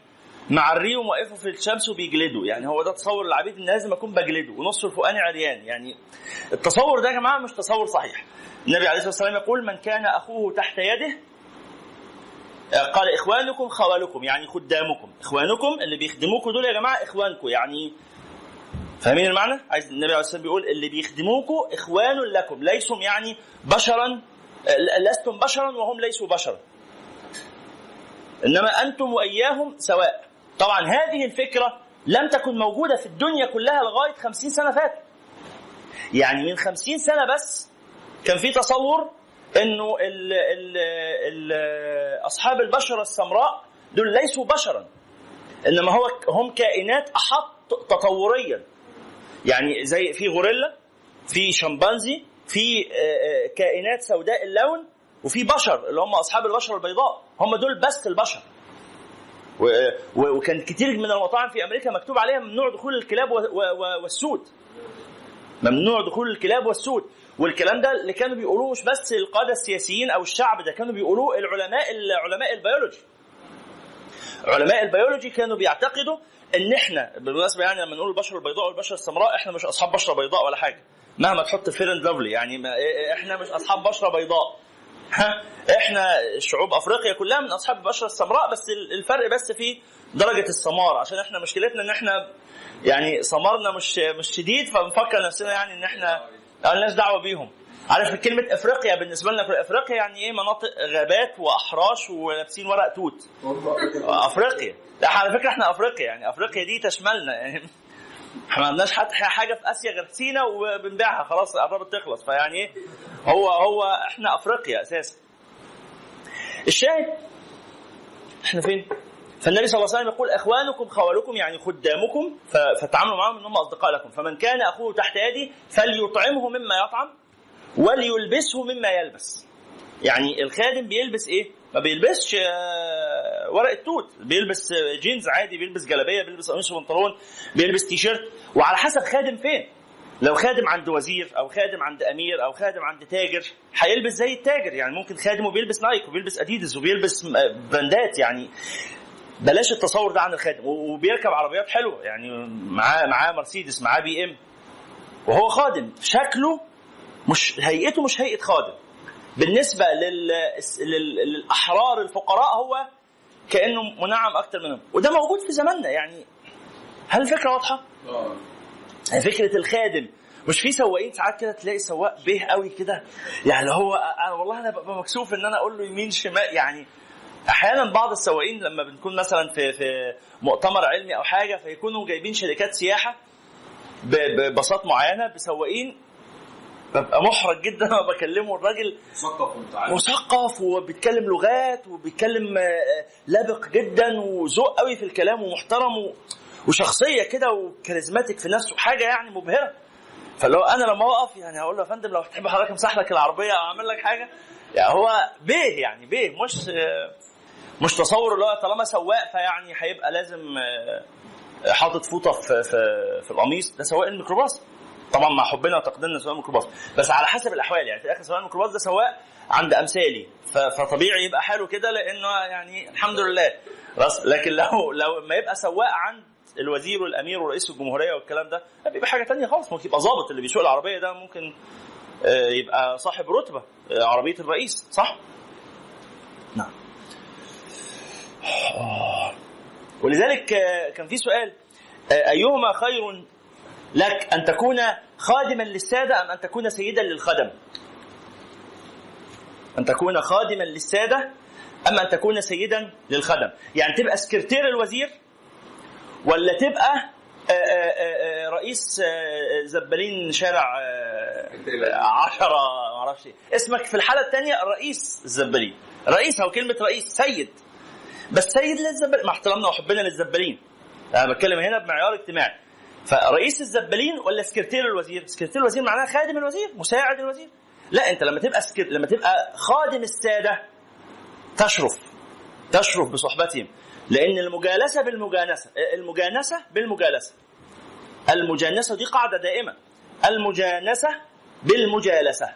معريه 0.51 0.97
وموقفه 0.97 1.35
في 1.35 1.49
الشمس 1.49 1.89
وبيجلده 1.89 2.45
يعني 2.45 2.69
هو 2.69 2.83
ده 2.83 2.93
تصور 2.93 3.27
العبيد 3.27 3.57
إن 3.57 3.65
لازم 3.65 3.93
أكون 3.93 4.11
بجلده. 4.15 4.53
ونص 4.53 4.85
الفوقاني 4.85 5.19
عريان. 5.21 5.65
يعني 5.65 5.97
التصور 6.53 7.01
ده 7.01 7.09
يا 7.11 7.15
جماعة 7.21 7.39
مش 7.39 7.53
تصور 7.53 7.87
صحيح. 7.87 8.25
النبي 8.67 8.89
عليه 8.89 8.99
الصلاة 8.99 9.07
والسلام 9.07 9.35
يقول 9.35 9.67
من 9.67 9.77
كان 9.77 10.07
أخوه 10.07 10.53
تحت 10.53 10.79
يده 10.79 11.17
قال 12.95 13.15
إخوانكم 13.15 13.69
خوالكم. 13.69 14.25
يعني 14.25 14.47
خدامكم. 14.47 15.11
إخوانكم 15.21 15.81
اللي 15.81 15.97
بيخدموكم 15.97 16.51
دول 16.51 16.65
يا 16.65 16.73
جماعة 16.73 17.03
إخوانكم. 17.03 17.49
يعني 17.49 17.93
فاهمين 19.01 19.27
المعنى؟ 19.27 19.61
عايز 19.71 19.87
النبي 19.91 20.13
عليه 20.13 20.21
الصلاة 20.21 20.21
والسلام 20.21 20.43
بيقول 20.43 20.69
اللي 20.69 20.89
بيخدموكم 20.89 21.55
إخوان 21.73 22.17
لكم. 22.19 22.63
ليسوا 22.63 22.97
يعني 23.03 23.37
بشرا 23.65 24.21
لستم 25.01 25.39
بشرا 25.39 25.71
وهم 25.71 26.01
ليسوا 26.01 26.27
بشرا. 26.27 26.59
إنما 28.47 28.83
أنتم 28.83 29.13
وإياهم 29.15 29.75
سواء. 29.79 30.25
طبعا 30.59 30.81
هذه 30.81 31.25
الفكرة 31.25 31.81
لم 32.07 32.29
تكن 32.29 32.59
موجودة 32.59 32.97
في 32.97 33.07
الدنيا 33.07 33.47
كلها 33.47 33.83
لغاية 33.83 34.15
خمسين 34.15 34.51
سنة 34.51 34.71
فاتوا 34.71 35.03
يعني 36.15 36.51
من 36.51 36.57
خمسين 36.57 36.99
سنة 36.99 37.35
بس 37.35 37.71
كان 38.25 38.39
في 38.39 38.53
تصور 38.53 39.11
إنه 39.57 39.97
ال 40.01 40.33
ال 40.33 40.77
ال 41.29 41.53
أصحاب 42.27 42.61
البشره 42.61 43.03
السمراء 43.03 43.65
دول 43.93 44.13
ليسوا 44.13 44.45
بشرا. 44.45 44.87
إنما 45.67 45.93
هو 45.93 46.09
هم 46.29 46.55
كائنات 46.55 47.11
أحط 47.11 47.75
تطوريا. 47.91 48.63
يعني 49.45 49.85
زي 49.85 50.13
في 50.13 50.29
غوريلا 50.29 50.77
في 51.29 51.53
شمبانزي 51.53 52.25
في 52.49 52.89
آه، 52.93 52.95
آه، 52.95 53.47
كائنات 53.57 54.03
سوداء 54.03 54.45
اللون 54.45 54.85
وفي 55.25 55.45
بشر 55.45 55.89
اللي 55.89 56.01
هم 56.01 56.15
أصحاب 56.15 56.47
البشره 56.47 56.75
البيضاء. 56.77 57.23
هم 57.41 57.57
دول 57.57 57.81
بس 57.81 58.07
البشر. 58.07 58.41
وكان 60.17 60.61
كتير 60.61 60.89
من 60.89 61.11
المطاعم 61.11 61.49
في 61.51 61.65
أمريكا 61.65 61.91
مكتوب 61.91 62.19
عليها 62.19 62.39
ممنوع 62.39 62.69
دخول 62.71 62.95
الكلاب 62.95 63.31
والسود. 64.03 64.49
ممنوع 65.63 66.07
دخول 66.07 66.31
الكلاب 66.31 66.67
والسود. 66.67 67.05
والكلام 67.39 67.81
ده 67.81 67.93
اللي 67.93 68.13
كانوا 68.13 68.37
بيقولوه 68.37 68.71
مش 68.71 68.83
بس 68.83 69.13
القادة 69.13 69.53
السياسيين 69.53 70.11
أو 70.11 70.23
الشعب 70.23 70.65
ده 70.65 70.73
كانوا 70.73 70.93
بيقولوه 70.93 71.39
العلماء 71.39 71.85
علماء 72.25 72.53
البيولوجي. 72.55 72.99
علماء 74.45 74.83
البيولوجي 74.85 75.31
كانوا 75.31 75.57
بيعتقدوا 75.57 76.17
إن 76.55 76.73
إحنا 76.73 77.13
بالمناسبة 77.19 77.65
يعني 77.65 77.81
لما 77.83 77.97
نقول 77.97 78.09
البشره 78.09 78.39
البيضاء 78.39 78.67
والبشره 78.67 78.95
السمراء 78.95 79.35
إحنا 79.35 79.53
مش 79.53 79.65
أصحاب 79.65 79.93
بشرة 79.93 80.15
بيضاء 80.15 80.47
ولا 80.47 80.57
حاجة. 80.57 80.83
مهما 81.19 81.43
تحط 81.43 81.71
Fair 81.71 81.93
and 81.93 82.05
Lovely 82.05 82.31
يعني 82.31 82.59
ما 82.59 82.75
إحنا 83.13 83.37
مش 83.37 83.49
أصحاب 83.49 83.83
بشرة 83.83 84.09
بيضاء. 84.09 84.59
ها؟ 85.13 85.43
إحنا 85.77 86.17
شعوب 86.39 86.73
أفريقيا 86.75 87.13
كلها 87.13 87.41
من 87.41 87.53
أصحاب 87.53 87.77
البشرة 87.77 88.07
السمراء 88.07 88.51
بس 88.51 88.65
الفرق 88.99 89.31
بس 89.31 89.53
في 89.53 89.79
درجة 90.15 90.49
السمار 90.49 90.97
عشان 90.97 91.19
إحنا 91.19 91.39
مشكلتنا 91.39 91.83
إن 91.83 91.91
إحنا 91.91 92.29
يعني 92.85 93.23
سمرنا 93.23 93.71
مش 93.77 93.99
مش 93.99 94.31
شديد 94.31 94.69
فبنفكر 94.69 95.27
نفسنا 95.27 95.53
يعني 95.53 95.75
إن 95.75 95.85
إحنا 95.85 96.25
مالناش 96.65 96.93
دعوة 96.93 97.23
بيهم. 97.23 97.51
عارف 97.91 98.15
كلمة 98.21 98.55
أفريقيا 98.55 98.95
بالنسبة 98.95 99.31
لنا 99.33 99.47
في 99.47 99.61
أفريقيا 99.61 99.97
يعني 99.97 100.19
إيه؟ 100.25 100.33
مناطق 100.33 100.69
غابات 100.79 101.35
وأحراش 101.39 102.11
ولابسين 102.11 102.67
ورق 102.67 102.95
توت. 102.95 103.29
أفريقيا. 104.05 104.75
لا 105.01 105.09
على 105.09 105.39
فكرة 105.39 105.49
إحنا 105.49 105.71
أفريقيا 105.71 106.07
يعني 106.07 106.29
أفريقيا 106.29 106.65
دي 106.65 106.79
تشملنا 106.79 107.35
يعني. 107.35 107.69
إحنا 108.51 108.63
ما 108.63 108.69
عندناش 108.69 108.93
حتى 108.93 109.15
حاجة 109.15 109.55
في 109.55 109.71
آسيا 109.71 109.93
غير 109.93 110.07
سينا 110.11 110.45
وبنبيعها. 110.45 111.25
خلاص 111.25 111.57
قربت 111.57 111.93
تخلص 111.93 112.25
فيعني 112.25 112.55
إيه 112.59 112.71
هو 113.27 113.49
هو 113.51 113.83
إحنا 114.09 114.35
أفريقيا 114.35 114.83
أساسا. 114.83 115.17
الشاهد 116.67 117.07
إحنا 118.45 118.61
فين؟ 118.61 118.89
فالنبي 119.41 119.67
صلى 119.67 119.79
الله 119.85 119.97
عليه 119.97 119.99
وسلم 120.01 120.15
يقول 120.15 120.31
إخوانكم 120.31 120.85
خوالكم 120.89 121.37
يعني 121.37 121.59
خدامكم 121.59 122.37
فتعاملوا 122.81 123.17
معهم 123.17 123.39
إنهم 123.39 123.57
أصدقاء 123.57 123.91
لكم. 123.91 124.09
فمن 124.11 124.37
كان 124.37 124.63
أخوه 124.63 124.93
تحت 124.95 125.17
يدي 125.17 125.53
فليطعمه 125.71 126.49
مما 126.49 126.75
يطعم 126.87 127.11
وليلبسه 127.77 128.63
مما 128.65 128.89
يلبس. 128.89 129.47
يعني 130.03 130.43
الخادم 130.43 130.89
بيلبس 130.89 131.29
إيه؟ 131.29 131.51
ما 131.75 131.81
بيلبسش 131.81 132.35
آه، 132.35 133.51
ورق 133.51 133.71
التوت. 133.71 134.11
بيلبس 134.21 134.73
آه، 134.73 135.01
جينز 135.01 135.29
عادي 135.29 135.59
بيلبس 135.59 135.87
جلابية 135.87 136.23
بيلبس 136.23 136.51
قميص 136.51 136.73
وبنطلون 136.73 137.17
بيلبس 137.57 137.87
تيشيرت. 137.87 138.33
وعلى 138.55 138.77
حسب 138.77 139.01
خادم 139.01 139.37
فين. 139.37 139.69
لو 140.23 140.35
خادم 140.35 140.69
عند 140.69 140.89
وزير 140.89 141.33
أو 141.37 141.49
خادم 141.49 141.83
عند 141.83 142.03
أمير 142.03 142.45
أو 142.45 142.53
خادم 142.53 142.83
عند 142.83 143.07
تاجر 143.07 143.47
هيلبس 143.81 144.13
زي 144.13 144.33
التاجر. 144.33 144.73
يعني 144.73 144.95
ممكن 144.95 145.17
خادمه 145.17 145.51
بيلبس 145.51 145.83
Nike 145.83 146.09
وبيلبس 146.09 146.39
اديدس 146.39 146.77
وبيلبس 146.77 147.25
آه، 147.25 147.57
براندات. 147.73 148.19
يعني 148.19 148.49
بلاش 149.41 149.73
التصور 149.73 150.13
ده 150.13 150.21
عن 150.21 150.33
الخادم. 150.35 150.67
وبيركب 150.67 151.31
عربيات 151.31 151.69
حلوة. 151.69 152.03
يعني 152.05 152.47
معاه 152.49 153.07
معاه 153.07 153.33
مرسيدس 153.33 153.83
معاه 153.83 154.01
BM. 154.01 154.37
وهو 155.27 155.49
خادم. 155.49 155.91
شكله 156.03 156.61
مش 157.29 157.61
هيئته 157.61 158.03
مش 158.03 158.21
هيئة 158.21 158.41
خادم. 158.41 158.75
بالنسبة 159.39 159.85
لل... 159.85 160.29
لل... 160.81 161.29
للأحرار 161.29 162.01
الفقراء 162.03 162.57
هو 162.57 162.89
كأنه 163.51 163.83
منعم 163.83 164.37
أكتر 164.37 164.59
منهم. 164.59 164.81
وده 164.93 165.11
موجود 165.11 165.41
في 165.47 165.53
زماننا. 165.53 165.89
يعني 165.89 166.25
هل 167.09 167.21
الفكرة 167.23 167.53
واضحة؟ 167.53 167.83
آه. 168.09 168.37
يعني 169.11 169.23
فكرة 169.23 169.57
الخادم. 169.57 170.09
مش 170.49 170.61
في 170.61 170.73
سواقين 170.73 171.13
ساعات 171.13 171.41
كده 171.41 171.53
تلاقي 171.53 171.79
سواق 171.79 172.25
به 172.27 172.45
قوي 172.51 172.69
كده؟ 172.69 173.05
يعني 173.47 173.71
هو 173.71 173.95
أنا 173.95 174.33
والله 174.35 174.61
أنا 174.61 174.71
ببقى 174.71 174.99
مكسوف 174.99 175.35
إن 175.35 175.45
أنا 175.45 175.57
أقول 175.57 175.79
له 175.79 175.85
يمين 175.85 176.11
شمال. 176.11 176.55
يعني 176.55 176.87
أحيانا 177.49 177.93
بعض 177.93 178.11
السواقين 178.11 178.63
لما 178.63 178.83
بنكون 178.83 179.17
مثلا 179.17 179.49
في 179.49 179.73
في 179.73 180.15
مؤتمر 180.43 180.85
علمي 180.85 181.17
أو 181.17 181.23
حاجة 181.23 181.57
فيكونوا 181.57 182.07
جايبين 182.07 182.33
شركات 182.33 182.75
سياحة 182.75 183.17
بباصات 184.05 184.87
معينة 184.87 185.27
بسواقين 185.35 185.97
ببقى 186.95 187.23
محرج 187.23 187.61
جدا 187.63 187.87
لما 187.87 188.07
بكلمه 188.17 188.55
الراجل. 188.55 188.99
مثقف 189.13 189.77
عارف 189.77 189.93
مثقف 189.93 190.61
وبيتكلم 190.61 191.25
لغات 191.25 191.87
وبيتكلم 191.89 192.59
آه، 192.59 193.05
لبق 193.29 193.69
جدا 193.69 194.21
وذوق 194.21 194.81
قوي 194.81 194.97
في 194.97 195.05
الكلام 195.05 195.43
ومحترم 195.43 196.13
وشخصية 196.69 197.23
كده 197.23 197.53
وكاريزماتيك 197.53 198.39
في 198.39 198.49
نفسه 198.49 198.77
حاجة 198.77 199.05
يعني 199.05 199.31
مبهرة. 199.31 199.73
فلو 200.39 200.61
أنا 200.61 200.85
لما 200.85 201.05
أقف 201.07 201.37
يعني 201.37 201.61
هقول 201.61 201.77
له 201.77 201.83
يا 201.83 201.89
فندم 201.89 202.11
لو 202.11 202.23
تحب 202.23 202.47
حضرتك 202.49 202.71
أمسح 202.71 202.99
لك 202.99 203.13
العربية 203.13 203.53
أو 203.53 203.67
أعمل 203.67 203.89
لك 203.89 204.01
حاجة. 204.05 204.29
يعني 204.75 204.95
هو 204.95 205.31
بيه 205.43 205.81
يعني 205.83 206.07
بيه 206.07 206.31
مش 206.45 206.69
آه، 206.69 207.11
مش 207.83 207.97
تصور 207.97 208.35
اللي 208.35 208.45
هو 208.45 208.59
طالما 208.63 208.85
سواق 208.85 209.31
فيعني 209.33 209.75
هيبقى 209.77 210.13
لازم 210.13 210.59
آه، 210.59 211.73
حاطط 211.73 212.05
فوطة 212.07 212.33
في 212.33 212.63
في 212.63 212.71
في 213.25 213.31
القميص. 213.31 213.77
ده 213.77 213.85
سواق 213.85 214.07
الميكروباص. 214.09 214.63
طبعا 215.13 215.29
مع 215.29 215.45
حبنا 215.45 215.77
وتقديرنا 215.77 216.19
سواق 216.19 216.31
الميكروباص 216.33 216.69
بس 216.99 217.11
على 217.11 217.27
حسب 217.27 217.53
الأحوال 217.53 217.89
يعني 217.89 218.01
في 218.01 218.07
الآخر 218.07 218.23
سواق 218.23 218.39
الميكروباص 218.39 218.73
ده 218.73 218.79
سواق 218.79 219.19
عند 219.51 219.75
أمثالي. 219.75 220.27
فطبيعي 220.79 221.25
يبقى 221.25 221.43
حاله 221.43 221.67
كده 221.67 221.91
لأنه 221.91 222.29
يعني 222.51 222.91
الحمد 222.91 223.19
لله. 223.21 223.53
بس 223.99 224.27
لكن 224.27 224.51
لو 224.53 224.93
لو 224.93 225.27
ما 225.27 225.35
يبقى 225.35 225.55
سواق 225.55 225.91
عند 225.93 226.23
الوزير 226.59 227.03
والأمير 227.03 227.41
ورئيس 227.43 227.71
الجمهورية 227.71 228.13
والكلام 228.13 228.49
ده 228.49 228.63
بيبقى 228.93 229.09
حاجة 229.09 229.25
تانية 229.25 229.47
خالص. 229.47 229.73
ممكن 229.73 229.87
يبقى 229.89 230.01
ظابط 230.01 230.31
اللي 230.31 230.43
بيسوق 230.43 230.63
العربية 230.63 230.99
ده 230.99 231.13
ممكن 231.13 231.55
آه، 232.25 232.49
يبقى 232.49 232.99
صاحب 232.99 233.25
رتبة 233.31 233.63
آه، 233.91 234.05
عربية 234.05 234.35
الرئيس 234.41 234.89
صح؟ 234.91 235.17
نعم. 236.57 236.71
آه. 238.77 239.33
ولذلك 240.03 240.45
كان 240.95 241.07
في 241.09 241.17
سؤال 241.17 241.53
أيهما 242.13 242.73
خير 242.73 243.25
لك 243.95 244.29
أن 244.33 244.45
تكون 244.45 244.77
خادما 245.19 245.63
للسادة 245.63 246.23
أم 246.23 246.31
أن 246.31 246.41
تكون 246.41 246.71
سيدا 246.71 247.03
للخدم؟ 247.03 247.51
أن 249.79 249.85
تكون 249.85 250.21
خادما 250.21 250.65
للسادة 250.65 251.31
أم 251.89 251.99
أن 251.99 252.09
تكون 252.09 252.41
سيدا 252.41 252.91
للخدم؟ 253.11 253.51
يعني 253.75 253.95
تبقى 253.95 254.17
سكرتير 254.17 254.69
الوزير 254.69 255.11
ولا 256.25 256.53
تبقى 256.59 257.11
آه، 257.51 257.53
آه، 257.53 258.47
آه، 258.47 258.49
رئيس 258.49 259.03
زبالين 259.65 260.33
شارع 260.33 260.65
عشرة 261.95 262.57
معرفش 262.97 263.27
إيه 263.27 263.35
اسمك 263.57 263.85
في 263.85 263.95
الحالة 263.95 264.21
الثانية 264.21 264.55
رئيس 264.65 265.23
الزبالين. 265.25 265.75
رئيس 266.09 266.41
أو 266.41 266.51
كلمة 266.51 266.77
رئيس 266.81 267.05
سيد. 267.05 267.49
بس 268.33 268.45
سيد 268.45 268.81
للزبالين 268.81 269.27
مع 269.27 269.33
احترامنا 269.33 269.69
وحبنا 269.69 270.01
للزبالين. 270.01 270.59
أنا 271.15 271.33
بتكلم 271.33 271.59
هنا 271.59 271.79
بمعيار 271.79 272.15
اجتماعي. 272.15 272.68
فرئيس 273.07 273.61
الزبالين 273.61 274.19
ولا 274.19 274.43
سكرتير 274.43 274.87
الوزير؟ 274.87 275.27
سكرتير 275.27 275.63
الوزير 275.63 275.83
معناها 275.83 276.07
خادم 276.07 276.39
الوزير 276.39 276.69
مساعد 276.75 277.21
الوزير. 277.21 277.49
لا 277.91 278.11
انت 278.11 278.23
لما 278.23 278.41
تبقى 278.41 278.61
سكر... 278.61 278.87
لما 278.87 279.07
تبقى 279.07 279.53
خادم 279.55 280.03
السادة 280.03 280.63
تشرف 281.57 281.99
تشرف 282.73 283.11
بصحبتهم. 283.11 283.69
لأن 284.11 284.39
المجالسة 284.39 285.03
بالمجانسة 285.03 285.71
المجانسة 285.95 286.65
بالمجالسة. 286.75 287.35
المجانسة 288.31 288.97
دي 288.97 289.05
قاعدة 289.05 289.39
دائمة. 289.39 289.75
المجانسة 290.29 291.09
بالمجالسة. 291.63 292.49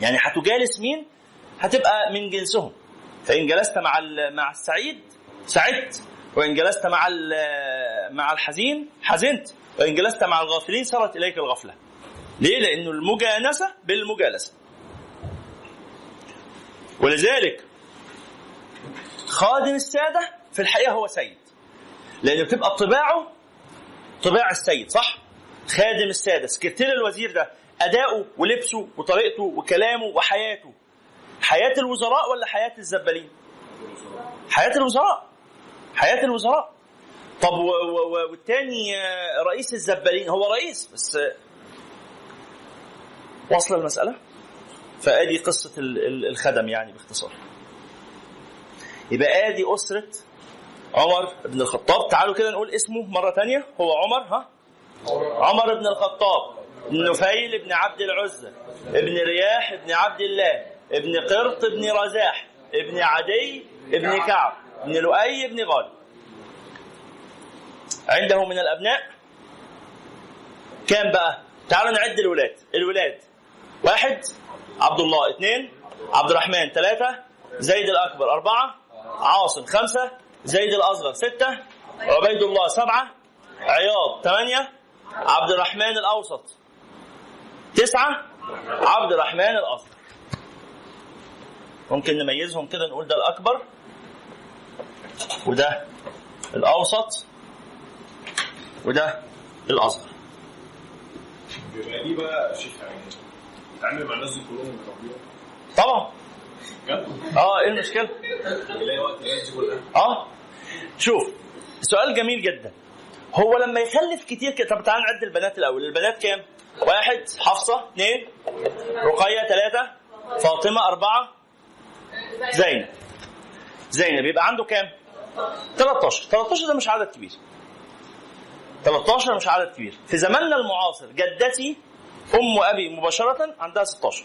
يعني 0.00 0.18
هتجالس 0.20 0.80
مين؟ 0.80 1.06
هتبقى 1.60 2.12
من 2.12 2.30
جنسهم. 2.30 2.72
فإن 3.24 3.46
جلست 3.46 3.78
مع 3.78 4.00
مع 4.32 4.50
السعيد 4.50 5.00
سعدت. 5.46 6.02
وإن 6.36 6.54
جلست 6.54 6.86
مع 6.86 7.08
مع 8.10 8.32
الحزين 8.32 8.90
حزنت. 9.02 9.48
وإن 9.78 9.94
جلست 9.94 10.24
مع 10.24 10.40
الغافلين 10.42 10.84
سرت 10.84 11.16
إليك 11.16 11.38
الغفلة. 11.38 11.74
ليه؟ 12.40 12.58
لأنه 12.58 12.90
المجانسة 12.90 13.74
بالمجالسة. 13.84 14.52
ولذلك 17.00 17.64
خادم 19.26 19.74
السادة 19.74 20.30
في 20.52 20.62
الحقيقة 20.62 20.92
هو 20.92 21.06
سيد. 21.06 21.38
لأن 22.22 22.44
بتبقى 22.44 22.76
طباعه 22.76 23.32
طباع 24.22 24.50
السيد 24.50 24.90
صح؟ 24.90 25.18
خادم 25.68 26.08
السادة 26.08 26.46
سكرتير 26.46 26.92
الوزير 26.92 27.32
ده 27.32 27.50
أداؤه 27.80 28.26
ولبسه 28.38 28.88
وطريقته 28.96 29.42
وكلامه 29.42 30.04
وحياته. 30.04 30.72
حياة 31.42 31.74
الوزراء 31.78 32.30
ولا 32.30 32.46
حياة 32.46 32.72
الزبالين؟ 32.78 33.28
حياة 34.50 34.76
الوزراء. 34.76 35.33
حياة 35.94 36.24
الوزراء. 36.24 36.70
طب 37.42 37.52
والتاني 38.30 38.96
آه، 38.96 39.42
رئيس 39.42 39.74
الزبالين. 39.74 40.28
هو 40.28 40.52
رئيس 40.52 40.90
بس 40.94 41.16
آه، 41.16 41.32
واصله 43.50 43.78
المسألة؟ 43.78 44.14
فآدي 45.02 45.38
قصة 45.38 45.80
ال- 45.80 46.06
ال- 46.06 46.26
الخدم 46.26 46.68
يعني 46.68 46.92
باختصار. 46.92 47.32
يبقى 49.10 49.48
آدي 49.48 49.64
أسرة 49.74 50.04
عمر 50.94 51.32
بن 51.44 51.60
الخطاب. 51.60 52.08
تعالوا 52.10 52.34
كده 52.34 52.50
نقول 52.50 52.70
اسمه 52.70 53.02
مرة 53.02 53.30
تانية. 53.30 53.64
هو 53.80 53.92
عمر 53.92 54.22
ها؟ 54.22 54.48
عمر 55.44 55.74
بن 55.74 55.86
الخطاب 55.86 56.54
نفيل 56.90 57.64
بن 57.64 57.72
عبد 57.72 58.00
العزى 58.00 58.48
ابن 58.88 59.16
رياح 59.18 59.74
بن 59.74 59.92
عبد 59.92 60.20
الله 60.20 60.66
ابن 60.92 61.16
قرط 61.34 61.64
بن 61.64 61.90
رزاح 61.90 62.46
ابن 62.74 62.98
عدي 62.98 63.66
ابن 63.92 64.26
كعب. 64.26 64.52
بن 64.84 64.92
لؤي 64.92 65.48
بن 65.48 65.64
غالب. 65.64 65.92
عنده 68.08 68.44
من 68.44 68.58
الأبناء 68.58 69.00
كام 70.86 71.12
بقى؟ 71.12 71.40
تعالوا 71.68 71.92
نعد 71.92 72.18
الولاد. 72.18 72.56
الولاد. 72.74 73.20
واحد 73.84 74.20
عبد 74.80 75.00
الله. 75.00 75.30
اثنين 75.30 75.72
عبد 76.12 76.30
الرحمن. 76.30 76.70
ثلاثة 76.70 77.24
زيد 77.58 77.88
الأكبر. 77.88 78.32
أربعة 78.32 78.74
عاصم. 79.18 79.64
خمسة 79.64 80.10
زيد 80.44 80.72
الأصغر. 80.74 81.12
ستة 81.12 81.48
عبيد 82.00 82.42
الله. 82.42 82.68
سبعة 82.68 83.10
عياض. 83.60 84.22
ثمانية 84.24 84.72
عبد 85.12 85.50
الرحمن 85.50 85.98
الأوسط. 85.98 86.56
تسعة 87.74 88.26
عبد 88.68 89.12
الرحمن 89.12 89.56
الأصغر. 89.56 89.94
ممكن 91.90 92.18
نميزهم 92.18 92.66
كده 92.66 92.86
نقول 92.86 93.06
ده 93.06 93.16
الأكبر. 93.16 93.62
وده 95.46 95.84
الأوسط 96.54 97.26
وده 98.84 99.20
الأصغر. 99.70 100.08
بيبقى 101.74 102.04
ليه 102.04 102.16
بقى 102.16 102.54
شيخ 102.58 102.72
يعني؟ 102.82 103.00
تتعامل 103.78 104.04
مع 104.06 104.14
الناس 104.14 104.34
دي 104.34 104.40
كلهم 104.50 104.78
طبعا. 105.76 106.10
آه 107.36 107.60
إيه 107.60 107.68
المشكلة؟ 107.68 108.02
دي 108.04 109.82
آه. 109.96 110.26
شوف 110.98 111.30
سؤال 111.82 112.14
جميل 112.14 112.42
جدا. 112.42 112.72
هو 113.34 113.58
لما 113.58 113.80
يخلف 113.80 114.24
كتير 114.24 114.50
كده 114.52 114.68
طب 114.68 114.82
تعال 114.82 115.02
نعد 115.02 115.22
البنات 115.22 115.58
الأول. 115.58 115.84
البنات 115.84 116.22
كام؟ 116.22 116.42
واحد 116.82 117.24
حفصة 117.38 117.88
اثنين 117.92 118.28
رقية 119.04 119.48
ثلاثة 119.48 119.90
فاطمة 120.42 120.86
أربعة 120.88 121.32
زينب. 122.52 122.86
زينب 123.90 124.24
يبقى 124.24 124.46
عنده 124.46 124.64
كام؟ 124.64 124.90
13 125.76 126.24
13 126.30 126.66
ده 126.66 126.74
مش 126.74 126.88
عدد 126.88 127.06
كبير. 127.06 127.30
13 128.84 129.34
مش 129.36 129.48
عدد 129.48 129.72
كبير. 129.74 129.94
في 130.06 130.16
زماننا 130.16 130.56
المعاصر 130.56 131.06
جدتي 131.06 131.76
أم 132.34 132.58
أبي 132.62 132.88
مباشرة 132.88 133.54
عندها 133.60 133.84
16 133.84 134.24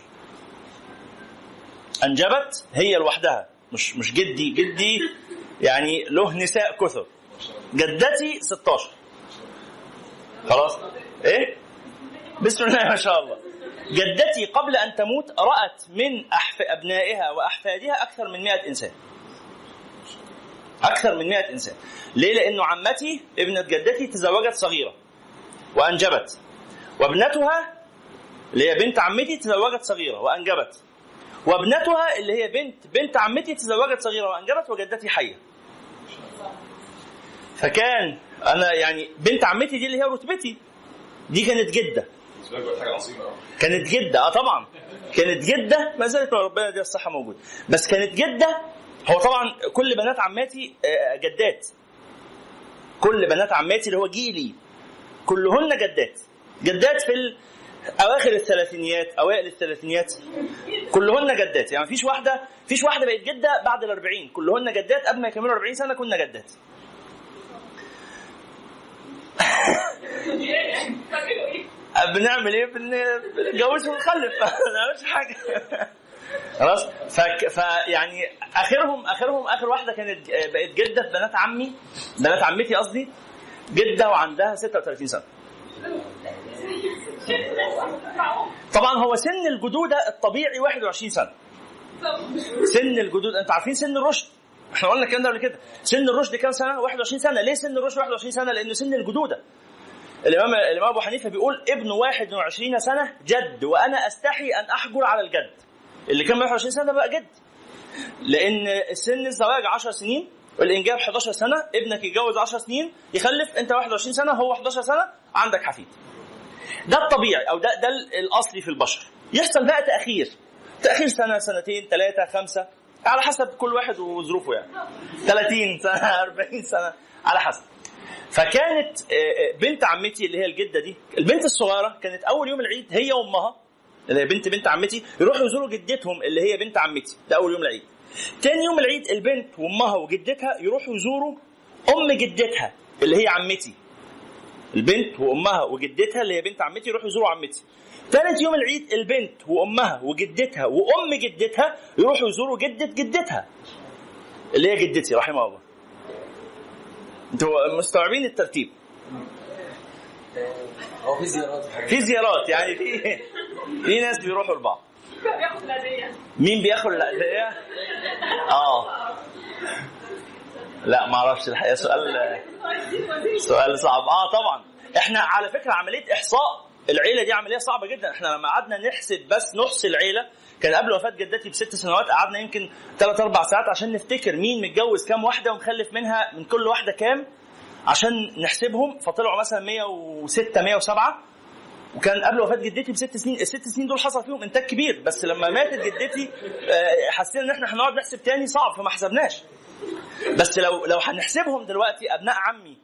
أنجبت 2.04 2.66
هي 2.74 2.96
لوحدها. 2.96 3.50
مش 3.72 3.96
مش 3.96 4.14
جدي 4.14 4.50
جدي 4.50 5.00
يعني 5.62 6.04
له 6.04 6.34
نساء 6.34 6.78
كثر. 6.78 7.06
جدتي 7.74 8.40
16 8.42 8.90
خلاص؟ 10.50 10.78
إيه؟ 11.26 11.56
بسم 12.42 12.64
الله 12.64 12.84
ما 12.90 12.96
شاء 12.96 13.20
الله. 13.20 13.38
جدتي 13.92 14.46
قبل 14.46 14.76
أن 14.76 14.96
تموت 14.96 15.32
رأت 15.40 15.84
من 15.90 16.32
أحف 16.34 16.62
أبنائها 16.62 17.32
وأحفادها 17.32 18.04
أكثر 18.04 18.28
من 18.28 18.44
100 18.44 18.68
إنسان. 18.68 18.92
أكثر 20.84 21.16
من 21.16 21.30
100 21.30 21.38
إنسان. 21.38 21.76
ليه؟ 22.16 22.34
لأنه 22.34 22.64
عمتي 22.66 23.22
ابنة 23.40 23.62
جدتي 23.62 24.08
تزوجت 24.08 24.54
صغيرة 24.54 24.94
وأنجبت. 25.76 26.38
وابنتها 27.00 27.74
اللي 28.54 28.70
هي 28.70 28.76
بنت 28.76 29.00
عمتي 29.00 29.38
تزوجت 29.38 29.84
صغيرة 29.84 30.20
وأنجبت. 30.20 30.84
وابنتها 31.46 32.18
اللي 32.18 32.44
هي 32.44 32.48
بنت 32.48 32.88
بنت 32.94 33.18
عمتي 33.18 33.56
تزوجت 33.56 34.02
صغيرة 34.02 34.30
وأنجبت 34.30 34.70
وجدتي 34.70 35.10
حية. 35.10 35.36
فكان 37.56 38.18
أنا 38.46 38.74
يعني 38.74 39.10
بنت 39.20 39.44
عمتي 39.44 39.78
دي 39.80 39.86
اللي 39.86 39.98
هي 39.98 40.04
رتبتي 40.04 40.58
دي 41.30 41.46
كانت 41.46 41.70
جدة. 41.70 42.06
كانت 43.60 43.88
جدة 43.88 44.20
آه 44.28 44.30
طبعا. 44.30 44.68
كانت 45.16 45.46
جدة 45.46 45.94
ما 45.98 46.08
زالت 46.08 46.34
ربنا 46.34 46.70
دي 46.70 46.82
الصحة 46.82 47.12
موجود. 47.12 47.38
بس 47.70 47.88
كانت 47.88 48.14
جدة 48.14 48.62
هو 49.08 49.20
طبعا 49.20 49.56
كل 49.74 49.96
بنات 49.96 50.20
عماتي 50.20 50.76
آه، 50.86 51.16
جدات. 51.16 51.68
كل 53.02 53.26
بنات 53.30 53.54
عماتي 53.54 53.88
اللي 53.90 53.98
هو 53.98 54.08
جيلي 54.08 54.54
كلهن 55.26 55.78
جدات. 55.78 56.20
جدات 56.64 57.02
في 57.02 57.36
أواخر 58.02 58.32
الثلاثينيات 58.32 59.14
أوائل 59.20 59.48
الثلاثينيات 59.48 60.14
كلهن 60.92 61.36
جدات. 61.36 61.72
يعني 61.72 61.86
مفيش 61.86 62.04
واحدة 62.04 62.42
فيش 62.68 62.84
واحدة 62.84 63.06
بقت 63.06 63.20
جدة 63.22 63.62
بعد 63.66 63.84
ال 63.84 63.92
40 63.92 64.28
كلهن 64.34 64.74
جدات 64.74 65.08
قبل 65.08 65.22
ما 65.22 65.28
يكملوا 65.28 65.54
40 65.54 65.74
سنة 65.74 65.94
كنا 65.94 66.18
جدات؟ 66.26 66.52
بنعمل 72.16 72.54
إيه؟ 72.54 72.66
بن- 72.66 73.22
بنتجوز 73.36 73.88
ونخلف. 73.88 74.34
ما 74.44 74.48
حاجة. 75.06 75.36
خلاص. 76.60 76.86
فيعني 77.50 78.22
اخرهم 78.56 79.06
آخرهم 79.06 79.48
آخر 79.48 79.70
واحدة 79.70 79.94
كانت 79.94 80.28
بقت 80.30 80.70
جدة 80.70 81.02
في 81.02 81.10
بنات 81.10 81.36
عمي 81.36 81.72
بنات 82.20 82.44
عمتي 82.44 82.76
قصدي 82.76 83.10
جدة 83.74 84.10
وعندها 84.10 84.56
36 84.56 85.08
سنة. 85.08 85.24
طبعا 88.74 88.98
هو 89.06 89.16
سن 89.16 89.48
الجدودة 89.48 89.98
الطبيعي 90.08 90.60
21 90.60 91.10
سنة. 91.10 91.32
سن 92.74 92.88
الجدود 93.00 93.36
أنتوا 93.42 93.54
عارفين 93.54 93.74
سن 93.74 93.98
الرشد؟ 93.98 94.28
إحنا 94.74 94.90
قلنا 94.90 95.04
الكلام 95.04 95.24
ده 95.24 95.30
قبل 95.30 95.40
كده. 95.40 95.60
سن 95.84 96.10
الرشد 96.10 96.36
كام 96.36 96.52
سنة؟ 96.52 96.80
21 96.82 97.20
سنة. 97.20 97.42
ليه 97.42 97.54
سن 97.54 97.78
الرشد 97.78 97.98
21 97.98 98.32
سنة؟ 98.32 98.52
لأنه 98.52 98.74
سن 98.74 98.94
الجدودة. 98.94 99.40
الامام 100.26 100.54
الإمام 100.54 100.90
أبو 100.90 101.00
حنيفة 101.00 101.30
بيقول 101.30 101.64
ابن 101.70 101.92
21 101.92 102.80
سنة 102.80 103.14
جد 103.26 103.64
وأنا 103.64 104.08
أستحي 104.08 104.46
أن 104.60 104.66
أحجر 104.70 105.04
على 105.04 105.22
الجد. 105.22 105.69
اللي 106.10 106.24
كان 106.24 106.38
21 106.38 106.72
سنة 106.72 106.92
بقى 106.92 107.10
جد. 107.10 107.28
لأن 108.22 108.66
سن 108.94 109.26
الزواج 109.28 109.66
10 109.66 109.92
سنين 109.92 110.30
والإنجاب 110.60 110.98
11 110.98 111.32
سنة 111.32 111.56
ابنك 111.76 112.04
يتجوز 112.04 112.38
10 112.38 112.58
سنين 112.58 112.94
يخلف 113.14 113.58
أنت 113.58 113.72
21 113.72 114.14
سنة 114.14 114.32
هو 114.32 114.54
11 114.54 114.82
سنة 114.82 115.06
عندك 115.36 115.64
حفيد. 115.64 115.88
ده 116.88 116.98
الطبيعي 117.04 117.44
أو 117.44 117.58
ده 117.58 117.70
ده 117.82 117.88
الأصلي 118.20 118.62
في 118.62 118.68
البشر. 118.68 119.08
يحصل 119.34 119.66
بقى 119.66 119.84
تأخير. 119.84 120.30
تأخير 120.84 121.08
سنة 121.08 121.40
سنتين 121.40 121.88
ثلاثة 121.92 122.26
خمسة 122.34 122.68
على 123.06 123.22
حسب 123.22 123.48
كل 123.48 123.74
واحد 123.74 124.00
وظروفه 124.00 124.54
يعني. 124.54 124.68
30 125.28 125.80
سنة 125.80 126.08
40 126.24 126.64
سنة 126.64 126.94
على 127.26 127.40
حسب. 127.40 127.64
فكانت 128.32 129.02
آه، 129.02 129.16
آه، 129.16 129.58
بنت 129.58 129.84
عمتي 129.84 130.26
اللي 130.26 130.38
هي 130.38 130.46
الجدة 130.46 130.80
دي 130.80 130.96
البنت 131.18 131.46
الصغيرة 131.46 131.98
كانت 132.04 132.24
أول 132.24 132.50
يوم 132.50 132.60
العيد 132.60 132.88
هي 132.92 133.14
وأمها 133.14 133.56
اللي 134.10 134.22
هي 134.22 134.26
بنت 134.26 134.48
بنت 134.48 134.68
عمتي 134.68 135.04
يروحوا 135.22 135.46
يزوروا 135.46 135.70
جدتهم 135.70 136.24
اللي 136.24 136.42
هي 136.42 136.58
بنت 136.58 136.78
عمتي. 136.78 137.16
ده 137.30 137.36
أول 137.36 137.52
يوم 137.52 137.62
العيد. 137.62 137.82
تاني 138.42 138.66
يوم 138.66 138.80
العيد 138.80 139.08
البنت 139.12 139.60
وأمها 139.60 139.96
وجدتها 139.96 140.58
يروحوا 140.62 140.96
يزوروا 140.96 141.36
أم 141.90 142.12
جدتها 142.12 142.74
اللي 143.04 143.24
هي 143.24 143.28
عمتي. 143.28 143.74
البنت 144.76 145.20
وأمها 145.20 145.64
وجدتها 145.64 146.22
اللي 146.22 146.34
هي 146.36 146.42
بنت 146.42 146.62
عمتي 146.62 146.90
يروحوا 146.90 147.08
يزوروا 147.08 147.30
عمتي. 147.30 147.64
ثالث 148.12 148.42
يوم 148.42 148.56
العيد 148.56 148.94
البنت 148.94 149.34
وأمها 149.48 150.02
وجدتها 150.04 150.66
وأم 150.66 151.14
جدتها 151.14 151.76
يروحوا 151.98 152.30
يزوروا 152.30 152.58
جدة 152.58 152.86
جدتها. 152.86 153.48
اللي 154.56 154.72
هي 154.72 154.76
جدتي 154.76 155.16
رحمها 155.16 155.46
الله. 155.48 155.60
أنتوا 157.34 157.78
مستوعبين 157.78 158.26
الترتيب. 158.26 158.70
هو 161.04 161.16
في 161.16 161.26
زيارات 161.26 161.66
في 161.66 162.02
زيارات 162.02 162.50
يعني 162.50 162.76
في 162.76 163.20
في 163.86 164.00
ناس 164.00 164.20
بيروحوا 164.20 164.56
لبعض. 164.56 164.82
مين 166.40 166.64
بياخد 166.64 166.92
الأدوية؟ 166.92 167.50
آه. 168.52 168.86
لا 170.86 171.08
ما 171.08 171.16
أعرفش 171.16 171.50
الحقيقة. 171.50 171.76
سؤال 171.76 172.40
سؤال 173.38 173.80
صعب. 173.80 174.04
آه 174.04 174.32
طبعا. 174.32 174.64
إحنا 174.98 175.20
على 175.20 175.50
فكرة 175.50 175.74
عملية 175.74 176.14
إحصاء 176.14 176.70
العيلة 176.90 177.24
دي 177.24 177.34
عملية 177.34 177.58
صعبة 177.58 177.88
جدا. 177.88 178.12
إحنا 178.12 178.28
لما 178.28 178.50
قعدنا 178.50 178.88
نحسب 178.88 179.28
بس 179.28 179.56
نحصي 179.56 179.88
العيلة 179.88 180.30
كان 180.62 180.76
قبل 180.76 180.94
وفاة 180.94 181.10
جدتي 181.10 181.50
بست 181.50 181.76
سنوات 181.76 182.06
قعدنا 182.06 182.40
يمكن 182.40 182.70
ثلاث 183.00 183.20
أربع 183.20 183.44
ساعات 183.44 183.70
عشان 183.70 183.94
نفتكر 183.94 184.36
مين 184.36 184.62
متجوز 184.62 185.08
كام 185.08 185.24
واحدة 185.24 185.52
ومخلف 185.52 185.94
منها 185.94 186.32
من 186.34 186.46
كل 186.46 186.68
واحدة 186.68 186.92
كام. 186.92 187.28
عشان 187.90 188.42
نحسبهم 188.42 189.00
فطلعوا 189.00 189.40
مثلا 189.40 189.60
106 189.60 190.62
107 190.62 191.24
وكان 191.96 192.24
قبل 192.24 192.42
وفاة 192.42 192.56
جدتي 192.56 192.92
بست 192.92 193.18
سنين 193.18 193.36
الست 193.42 193.68
سنين 193.68 193.88
دول 193.88 194.00
حصل 194.00 194.24
فيهم 194.24 194.44
إنتاج 194.44 194.64
كبير 194.66 195.02
بس 195.06 195.26
لما 195.26 195.50
ماتت 195.50 195.74
جدتي 195.82 196.30
آه، 196.70 197.12
حسينا 197.12 197.44
إن 197.44 197.50
إحنا 197.50 197.74
هنقعد 197.74 197.94
نحسب 197.94 198.24
تاني 198.24 198.48
صعب 198.48 198.74
فما 198.78 198.90
حسبناش. 198.90 199.44
بس 200.38 200.60
لو 200.60 200.86
لو 200.86 200.98
هنحسبهم 201.04 201.66
دلوقتي 201.66 202.14
أبناء 202.14 202.36
عمي 202.38 202.78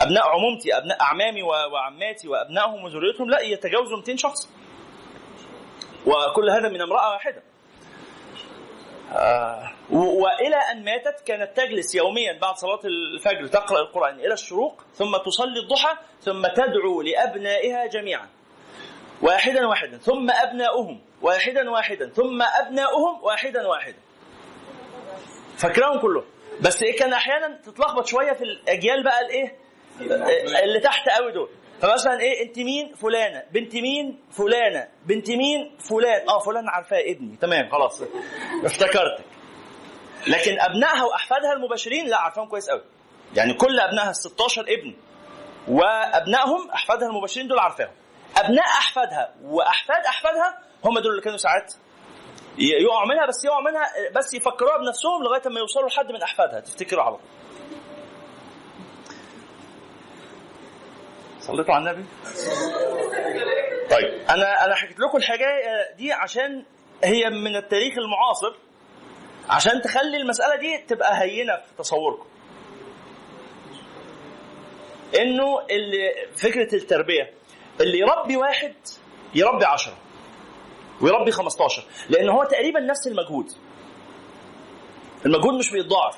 أبناء 0.00 0.28
عمومتي 0.28 0.76
أبناء 0.76 1.00
أعمامي 1.00 1.42
وعماتي 1.42 2.28
وأبنائهم 2.28 2.84
وذريتهم 2.84 3.30
لا 3.30 3.40
يتجاوزوا 3.40 3.96
200 3.96 4.16
شخص. 4.16 4.48
وكل 6.06 6.50
هذا 6.50 6.68
من 6.68 6.82
امرأة 6.82 7.10
واحدة. 7.12 7.42
آه، 9.12 9.72
و- 9.90 10.22
وإلى 10.22 10.56
أن 10.56 10.84
ماتت 10.84 11.20
كانت 11.26 11.56
تجلس 11.56 11.94
يوميا 11.94 12.38
بعد 12.38 12.56
صلاة 12.56 12.80
الفجر 12.84 13.46
تقرأ 13.46 13.80
القرآن 13.80 14.14
إلى 14.20 14.32
الشروق 14.34 14.84
ثم 14.94 15.16
تصلي 15.16 15.60
الضحى 15.60 15.96
ثم 16.22 16.46
تدعو 16.46 17.02
لأبنائها 17.02 17.86
جميعا. 17.86 18.28
واحدا 19.22 19.66
واحدا 19.66 19.98
ثم 19.98 20.30
أبناؤهم. 20.30 21.00
واحدا 21.22 21.70
واحدا 21.70 22.08
ثم 22.08 22.42
أبناؤهم. 22.42 23.24
واحدا 23.24 23.66
واحدا. 23.66 23.96
فاكراهم 25.58 25.98
كلهم. 26.00 26.24
بس 26.60 26.82
إيه 26.82 26.98
كان 26.98 27.12
أحيانا 27.12 27.60
تتلخبط 27.64 28.06
شوية 28.06 28.32
في 28.32 28.44
الأجيال 28.44 29.04
بقى 29.04 29.20
الإيه؟ 29.20 29.56
اللي 30.64 30.80
تحت 30.80 31.08
قوي 31.08 31.32
دول. 31.32 31.48
فمثلا 31.80 32.20
إيه؟ 32.20 32.42
أنت 32.48 32.58
مين؟ 32.58 32.94
فلانة. 32.94 33.42
بنت 33.52 33.74
مين؟ 33.74 34.20
فلانة. 34.30 34.88
بنت 35.06 35.30
مين؟ 35.30 35.76
فلان. 35.78 36.28
آه 36.28 36.38
فلان 36.38 36.68
عارفاه 36.68 37.00
ابني. 37.00 37.36
تمام 37.36 37.68
خلاص. 37.70 38.02
افتكرتك. 38.64 39.24
لكن 40.26 40.60
أبنائها 40.60 41.04
وأحفادها 41.04 41.52
المباشرين 41.52 42.06
لا 42.06 42.16
عارفاهم 42.16 42.48
كويس 42.48 42.70
قوي 42.70 42.82
يعني 43.34 43.54
كل 43.54 43.80
أبنائها 43.80 44.10
ال 44.10 44.16
16 44.16 44.60
ابن. 44.68 44.94
وأبنائهم 45.68 46.70
أحفادها 46.70 47.08
المباشرين 47.08 47.48
دول 47.48 47.58
عارفاهم. 47.58 47.92
أبناء 48.36 48.64
أحفادها 48.66 49.34
وأحفاد 49.44 50.04
أحفادها 50.06 50.58
هم 50.84 50.98
دول 50.98 51.10
اللي 51.10 51.22
كانوا 51.22 51.38
ساعات 51.38 51.74
يقعوا 52.58 53.06
منها 53.08 53.26
بس 53.26 53.44
يقعوا 53.44 53.62
منها 53.70 53.86
بس 54.16 54.34
يفكروها 54.34 54.76
بنفسهم 54.78 55.22
لغاية 55.24 55.48
ما 55.48 55.60
يوصلوا 55.60 55.88
لحد 55.88 56.12
من 56.12 56.22
أحفادها. 56.22 56.60
تفتكروا 56.60 57.02
على 57.02 57.16
طول. 57.16 57.24
صليتوا 61.46 61.74
على 61.74 61.90
النبي؟ 61.90 62.04
طيب. 63.90 64.14
أنا 64.30 64.64
أنا 64.64 64.74
حكيت 64.74 64.96
لكم 65.00 65.18
الحكاية 65.18 65.94
دي 65.96 66.12
عشان 66.12 66.64
هي 67.04 67.30
من 67.30 67.56
التاريخ 67.56 67.94
المعاصر 67.98 68.56
عشان 69.48 69.82
تخلي 69.82 70.16
المسألة 70.16 70.56
دي 70.56 70.78
تبقى 70.88 71.22
هينة 71.22 71.56
في 71.56 71.74
تصوركم. 71.78 72.26
إنه 75.20 75.60
اللي 75.70 76.26
فكرة 76.36 76.74
التربية 76.74 77.30
اللي 77.80 77.98
يربي 77.98 78.36
واحد 78.36 78.74
يربي 79.34 79.64
عشرة 79.64 79.96
ويربي 81.00 81.30
15 81.30 81.84
لأن 82.08 82.28
هو 82.28 82.44
تقريبا 82.44 82.80
نفس 82.80 83.06
المجهود. 83.06 83.46
المجهود 85.26 85.54
مش 85.54 85.70
بيتضاعف. 85.70 86.16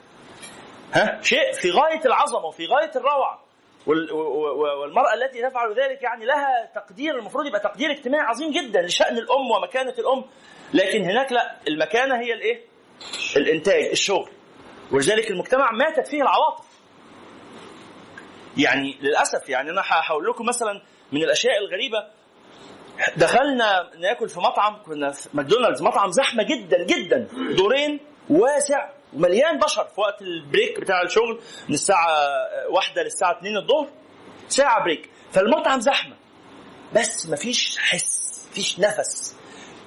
ها؟ 0.93 1.21
شيء 1.21 1.51
في 1.53 1.71
غاية 1.71 2.05
العظمة 2.05 2.45
وفي 2.45 2.65
غاية 2.65 2.91
الروعة. 2.95 3.43
وال- 3.87 4.13
و- 4.13 4.17
و- 4.17 4.81
والمرأة 4.81 5.13
التي 5.13 5.41
تفعل 5.49 5.73
ذلك 5.73 6.03
يعني 6.03 6.25
لها 6.25 6.71
تقدير 6.75 7.15
المفروض 7.19 7.45
يبقى 7.45 7.59
تقدير 7.59 7.91
اجتماعي 7.91 8.25
عظيم 8.25 8.51
جدا 8.51 8.81
لشأن 8.81 9.17
الأم 9.17 9.51
ومكانة 9.51 9.93
الأم. 9.99 10.25
لكن 10.73 11.03
هناك 11.03 11.31
لا 11.31 11.55
المكانة 11.67 12.15
هي 12.19 12.33
الإيه؟ 12.33 12.61
الإنتاج 13.37 13.83
الشغل. 13.85 14.29
ولذلك 14.91 15.31
المجتمع 15.31 15.71
ماتت 15.71 16.07
فيه 16.07 16.21
العواطف. 16.21 16.65
يعني 18.57 18.97
للأسف 19.01 19.49
يعني 19.49 19.69
أنا 19.69 19.81
هقول 19.85 20.25
لكم 20.25 20.45
مثلا 20.45 20.81
من 21.11 21.23
الأشياء 21.23 21.57
الغريبة 21.57 22.07
دخلنا 23.17 23.89
ناكل 23.99 24.29
في 24.29 24.39
مطعم 24.39 24.83
كنا 24.85 25.11
في 25.11 25.29
ماكدونالدز 25.33 25.81
مطعم 25.81 26.11
زحمة 26.11 26.43
جدا 26.43 26.83
جدا. 26.83 27.27
دورين 27.57 27.99
واسع 28.29 28.89
ومليان 29.13 29.59
بشر 29.59 29.83
في 29.83 30.01
وقت 30.01 30.21
ال 30.21 30.31
break 30.31 30.79
بتاع 30.79 31.01
الشغل 31.01 31.39
من 31.67 31.73
الساعة 31.73 32.17
واحدة 32.69 33.03
للساعة 33.03 33.37
2 33.37 33.57
الظهر 33.57 33.87
ساعة 34.47 34.83
break. 34.83 35.09
فالمطعم 35.31 35.79
زحمة. 35.79 36.15
بس 36.95 37.29
مفيش 37.29 37.77
حس 37.77 38.47
مفيش 38.51 38.79
نفس. 38.79 39.35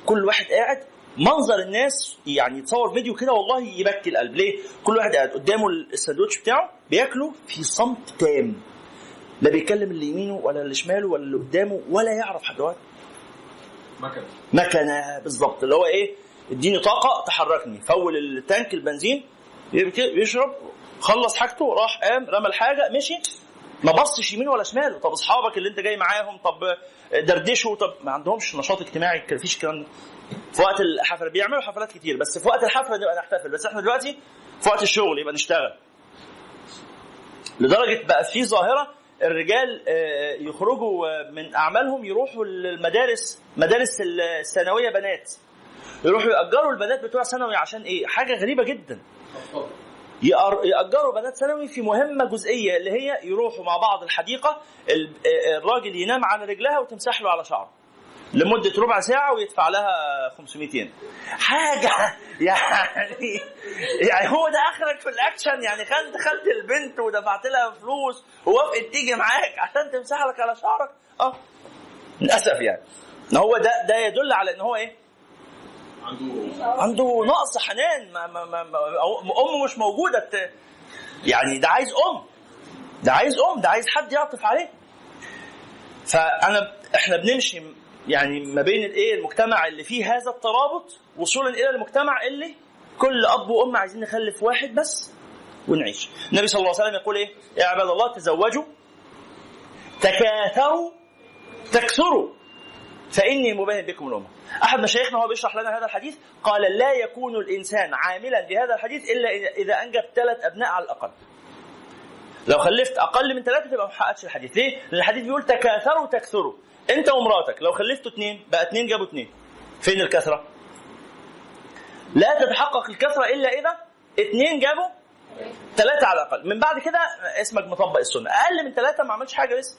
كل 0.07 0.25
واحد 0.25 0.47
قاعد 0.47 0.85
منظر 1.19 1.59
الناس 1.59 2.17
يعني 2.27 2.59
يتصور 2.59 2.95
فيديو 2.95 3.15
كده 3.15 3.33
والله 3.33 3.61
يبكي 3.61 4.11
القلب. 4.11 4.35
ليه؟ 4.35 4.59
كل 4.85 4.97
واحد 4.97 5.15
قاعد 5.17 5.29
قدامه 5.29 5.69
الساندوتش 5.69 6.39
بتاعه 6.39 6.71
بياكله 6.91 7.33
في 7.49 7.63
صمت 7.65 8.11
تام. 8.19 8.63
لا 9.43 9.51
بيكلم 9.51 9.91
اللي 9.91 10.07
يمينه 10.07 10.35
ولا 10.35 10.63
اللي 10.63 10.75
شماله 10.75 11.09
ولا 11.09 11.23
اللي 11.23 11.37
قدامه 11.37 11.81
ولا 11.91 12.13
يعرف 12.13 12.43
حاجات 12.43 12.77
مكنة. 14.53 15.19
بالظبط 15.19 15.63
اللي 15.63 15.75
هو 15.75 15.87
إيه؟ 15.87 16.15
اديني 16.51 16.79
طاقة 16.79 17.25
تحركني. 17.27 17.81
فول 17.81 18.17
التانك 18.17 18.75
البنزين 18.75 19.25
يشرب 19.99 20.55
خلص 21.01 21.37
حاجته 21.37 21.75
راح 21.75 22.01
قام 22.03 22.27
رمى 22.31 22.47
الحاجة 22.47 22.89
مشي. 22.97 23.15
ما 23.85 23.93
بصش 23.93 24.33
يمين 24.33 24.49
ولا 24.49 24.63
شمال. 24.63 25.01
طب 25.01 25.11
أصحابك 25.11 25.59
اللي 25.59 25.69
أنت 25.69 25.81
جاي 25.81 25.97
معاهم 25.97 26.39
طب 26.39 26.77
دردشوا 27.13 27.77
طب 27.77 27.95
ما 28.05 28.13
عندهمش 28.13 28.55
نشاط 28.57 28.81
اجتماعي 28.81 29.23
مفيش 29.33 29.55
الكلام 29.55 29.83
ده 29.83 29.89
في 30.53 30.63
وقت 30.63 30.81
الحفلة 30.81 31.29
بيعملوا 31.31 31.61
حفلات 31.63 31.93
كتير 31.93 32.17
بس 32.17 32.39
في 32.39 32.49
وقت 32.49 32.65
الحفلة 32.65 32.97
نبقى 32.97 33.17
نحتفل. 33.17 33.51
بس 33.51 33.67
إحنا 33.67 33.81
دلوقتي 33.81 34.19
في 34.61 34.69
وقت 34.69 34.83
الشغل 34.83 35.19
يبقى 35.19 35.35
نشتغل. 35.35 35.75
لدرجة 37.61 38.07
بقى 38.07 38.25
في 38.25 38.45
ظاهرة 38.45 38.95
الرجال 39.23 39.83
آه، 39.89 40.33
يخرجوا 40.35 41.07
آه، 41.09 41.31
من 41.31 41.55
أعمالهم 41.55 42.05
يروحوا 42.05 42.45
المدارس 42.45 43.43
مدارس 43.57 44.01
الثانوية 44.41 44.91
بنات 44.91 45.33
يروحوا 46.05 46.31
يأجروا 46.31 46.73
البنات 46.73 47.05
بتوع 47.05 47.23
ثانوي 47.23 47.57
عشان 47.57 47.83
إيه؟ 47.83 48.07
حاجة 48.07 48.35
غريبة 48.41 48.63
جدا. 48.65 48.99
يأجروا 50.65 51.13
بنات 51.21 51.37
ثانوي 51.37 51.69
في 51.69 51.81
مهمة 51.83 52.25
جزئية 52.25 52.77
اللي 52.77 52.91
هي 52.91 53.19
يروحوا 53.25 53.65
مع 53.65 53.77
بعض 53.77 54.03
الحديقة 54.03 54.61
ال- 54.91 55.11
آه، 55.27 55.59
الراجل 55.59 55.97
ينام 55.97 56.25
على 56.25 56.45
رجلها 56.45 56.79
وتمسح 56.79 57.23
له 57.23 57.31
على 57.31 57.45
شعره. 57.45 57.71
لمدة 58.35 58.73
ربع 58.79 59.01
ساعة 59.01 59.35
ويدفع 59.35 59.69
لها 59.69 59.89
500 60.39 60.77
ين 60.77 60.93
حاجة 61.27 61.91
يعني 62.41 63.41
يعني 64.01 64.29
هو 64.29 64.49
ده 64.49 64.59
اخرك 64.73 65.01
في 65.01 65.09
الاكشن 65.09 65.63
يعني 65.63 65.85
خدت 65.85 66.17
خدت 66.17 66.47
البنت 66.61 67.01
ودفعت 67.01 67.47
لها 67.47 67.71
فلوس 67.71 68.25
ووافقت 68.47 68.93
تيجي 68.93 69.15
معاك 69.15 69.59
عشان 69.59 69.91
تمسح 69.93 70.17
لك 70.27 70.41
على 70.41 70.57
شعرك. 70.57 70.91
أه. 71.21 71.35
للأسف 72.21 72.61
يعني. 72.61 72.83
هو 73.37 73.57
ده 73.57 73.71
ده 73.89 73.97
يدل 73.97 74.33
على 74.33 74.55
إن 74.55 74.61
هو 74.61 74.77
إيه؟ 74.77 74.97
عنده 76.03 76.65
عنده 76.65 77.25
نقص 77.25 77.59
حنان. 77.59 78.13
ما 78.13 78.27
ما 78.27 78.45
ما 78.45 78.63
أمه 79.43 79.65
مش 79.65 79.79
موجودة. 79.79 80.51
يعني 81.25 81.59
ده 81.59 81.69
عايز 81.69 81.89
أم. 81.89 82.23
ده 83.03 83.13
عايز 83.13 83.39
أم. 83.39 83.61
ده 83.61 83.69
عايز 83.69 83.89
حد 83.89 84.13
يعطف 84.13 84.45
عليه. 84.45 84.71
فانا 86.07 86.73
إحنا 86.95 87.17
بنمشي 87.17 87.63
يعني 88.09 88.41
ما 88.41 88.63
بين 88.63 88.85
الايه 88.85 89.15
المجتمع 89.15 89.67
اللي 89.67 89.85
فيه 89.85 90.05
هذا 90.07 90.31
الترابط 90.31 90.99
وصولا 91.17 91.49
إلى 91.49 91.71
المجتمع 91.71 92.27
اللي 92.27 92.55
كل 92.99 93.27
أب 93.27 93.51
وأم 93.51 93.77
عايزين 93.77 94.01
نخلف 94.01 94.43
واحد 94.43 94.75
بس 94.75 95.13
ونعيش. 95.69 96.09
النبي 96.33 96.47
صلى 96.47 96.59
الله 96.61 96.73
عليه 96.75 96.83
وسلم 96.85 97.01
يقول 97.01 97.17
إيه؟ 97.17 97.29
يا 97.57 97.65
عباد 97.65 97.89
الله 97.89 98.13
تزوجوا 98.13 98.65
تكاثروا 100.01 100.91
تكثروا 101.73 102.29
فإني 103.11 103.53
مباهن 103.53 103.87
بكم 103.87 104.09
الأمة. 104.09 104.27
أحد 104.63 104.81
مشايخنا 104.81 105.19
وهو 105.19 105.29
بيشرح 105.29 105.57
لنا 105.57 105.79
هذا 105.79 105.85
الحديث 105.85 106.17
قال 106.43 106.79
لا 106.79 106.93
يكون 106.93 107.37
الإنسان 107.37 107.95
عاملا 107.95 108.41
بهذا 108.49 108.75
الحديث 108.75 109.11
إلا 109.11 109.31
إذا 109.57 109.83
أنجب 109.83 110.03
ثلاث 110.15 110.45
أبناء 110.45 110.69
على 110.69 110.85
الأقل. 110.85 111.11
لو 112.49 112.59
خلفت 112.59 112.99
أقل 112.99 113.35
من 113.37 113.43
ثلاثة 113.43 113.71
تبقى 113.71 113.87
ما 114.01 114.15
الحديث. 114.25 114.57
ليه؟ 114.57 114.71
لأن 114.71 115.01
الحديث 115.01 115.25
بيقول 115.25 115.43
تكاثروا 115.43 116.07
تكثروا. 116.07 116.55
انت 116.91 117.09
ومراتك 117.13 117.63
لو 117.63 117.73
خلفتوا 117.73 118.13
اثنين 118.13 118.45
بقى 118.53 118.63
اثنين 118.63 118.87
جابوا 118.87 119.07
اثنين 119.07 119.31
فين 119.81 120.01
الكثره 120.01 120.45
لا 122.15 122.39
تتحقق 122.41 122.91
الكثره 122.91 123.25
إلا 123.25 123.49
إذا 123.49 123.77
اثنين 124.21 124.59
جابوا 124.61 124.87
ثلاثة 125.77 126.07
على 126.07 126.23
الأقل. 126.23 126.49
من 126.49 126.59
بعد 126.61 126.79
كده 126.79 126.99
اسمك 127.41 127.65
مطبق 127.67 127.99
السنة. 127.99 128.31
أقل 128.31 128.65
من 128.65 128.75
ثلاثة 128.75 129.05
ما 129.05 129.13
عملش 129.13 129.35
حاجة 129.35 129.55
لسه. 129.59 129.77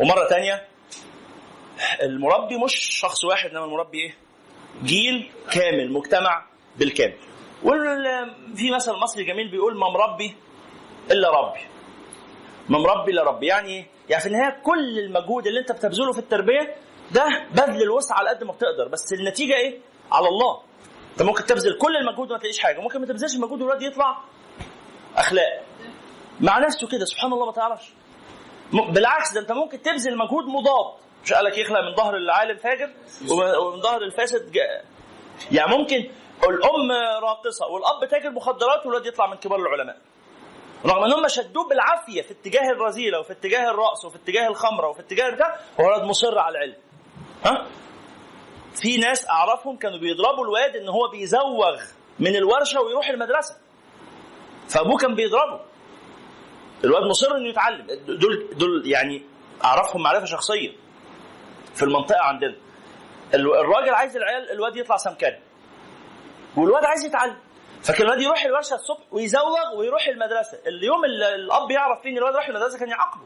ومرة 0.00 0.28
تانية 0.28 0.68
المربي 2.02 2.56
مش 2.56 2.74
شخص 2.74 3.24
واحد 3.24 3.50
إنما 3.50 3.64
المربي 3.64 3.98
إيه؟ 4.00 4.14
جيل 4.84 5.30
كامل 5.52 5.92
مجتمع 5.92 6.44
بالكامل. 6.76 7.16
وفي 7.64 8.70
مثل 8.70 8.92
مصري 8.92 9.24
جميل 9.24 9.48
بيقول 9.50 9.78
ما 9.78 9.88
مربي 9.90 10.36
إلا 11.10 11.30
ربي. 11.30 11.60
من 12.68 12.86
ربي. 12.86 13.12
لربي 13.12 13.46
يعني 13.46 13.68
إيه؟ 13.68 13.86
يعني 14.08 14.22
في 14.22 14.28
النهاية 14.28 14.60
كل 14.62 14.98
المجهود 14.98 15.46
اللي 15.46 15.60
أنت 15.60 15.72
بتبذله 15.72 16.12
في 16.12 16.18
التربية 16.18 16.74
ده 17.10 17.24
بذل 17.50 17.82
الوسع 17.82 18.14
على 18.14 18.28
قد 18.28 18.44
ما 18.44 18.52
بتقدر. 18.52 18.88
بس 18.88 19.12
النتيجة 19.12 19.54
إيه؟ 19.54 19.78
على 20.12 20.28
الله. 20.28 20.67
انت 21.18 21.22
ممكن 21.26 21.44
تبذل 21.46 21.78
كل 21.78 21.96
المجهود 21.96 22.30
وما 22.30 22.38
تلاقيش 22.38 22.58
حاجة. 22.58 22.80
ممكن 22.80 23.00
ما 23.00 23.06
تبذلش 23.06 23.34
المجهود 23.34 23.62
والولد 23.62 23.82
يطلع 23.82 24.18
أخلاق. 25.16 25.62
مع 26.40 26.58
نفسه 26.58 26.88
كده 26.88 27.04
سبحان 27.04 27.32
الله 27.32 27.46
ما 27.46 27.52
تعرفش. 27.52 27.92
بالعكس 28.72 29.32
ده 29.34 29.40
انت 29.40 29.52
ممكن 29.52 29.82
تبذل 29.82 30.16
مجهود 30.18 30.44
مضاد. 30.44 30.94
مش 31.24 31.32
قال 31.32 31.44
لك 31.44 31.58
يخلق 31.58 31.80
من 31.80 31.94
ظهر 31.94 32.16
العالم 32.16 32.56
فاجر 32.56 32.90
ومن- 33.30 33.80
ظهر 33.80 34.02
الفاسد 34.02 34.52
جا- 34.52 34.82
يعني 35.52 35.76
ممكن 35.78 35.96
الأم 36.48 36.92
راقصة 37.22 37.66
والأب 37.66 38.08
تاجر 38.10 38.30
مخدرات 38.30 38.86
والولد 38.86 39.06
يطلع 39.06 39.26
من 39.26 39.36
كبار 39.36 39.58
العلماء. 39.58 39.96
رغم 40.86 41.04
إن 41.04 41.12
هم 41.12 41.28
شدوه 41.28 41.68
بالعافية 41.68 42.22
في 42.22 42.30
اتجاه 42.30 42.70
الرذيلة 42.70 43.20
وفي 43.20 43.32
اتجاه 43.32 43.70
الرقص 43.70 44.04
وفي 44.04 44.16
اتجاه 44.16 44.48
الخمرة 44.48 44.88
وفي 44.88 45.00
اتجاه 45.00 45.30
ده 45.30 45.54
هو 45.80 46.06
مصر 46.06 46.38
على 46.38 46.58
العلم. 46.58 46.74
ها؟ 47.44 47.66
في 48.74 48.96
ناس 48.96 49.28
أعرفهم 49.30 49.76
كانوا 49.76 49.98
بيضربوا 49.98 50.44
الواد 50.44 50.76
إن 50.76 50.88
هو 50.88 51.08
بيزوغ 51.08 51.80
من 52.18 52.36
الورشة 52.36 52.80
ويروح 52.80 53.08
المدرسة. 53.08 53.56
فأبوه 54.68 54.96
كان 54.98 55.14
بيضربه. 55.14 55.60
الواد 56.84 57.02
مصر 57.02 57.36
إنه 57.36 57.48
يتعلم. 57.48 57.86
دول 58.08 58.48
دول 58.52 58.86
يعني 58.86 59.22
أعرفهم 59.64 60.02
معرفة 60.02 60.24
شخصية 60.26 60.72
في 61.74 61.82
المنطقة 61.82 62.22
عندنا. 62.22 62.54
ال- 63.34 63.54
الراجل 63.56 63.94
عايز 63.94 64.16
العيال 64.16 64.50
الواد 64.50 64.76
يطلع 64.76 64.96
سمكري 64.96 65.38
والواد 66.56 66.84
عايز 66.84 67.04
يتعلم. 67.04 67.36
فكان 67.82 68.02
الواد 68.06 68.20
يروح 68.20 68.44
الورشة 68.44 68.74
الصبح 68.74 69.00
ويزوغ 69.12 69.76
ويروح 69.76 70.08
المدرسة. 70.08 70.58
اليوم 70.66 71.04
اللي 71.04 71.34
الأب 71.34 71.70
يعرف 71.70 72.00
فيه 72.02 72.10
ان 72.10 72.18
الواد 72.18 72.36
راح 72.36 72.48
المدرسة 72.48 72.78
كان 72.78 72.88
يعاقبه. 72.88 73.24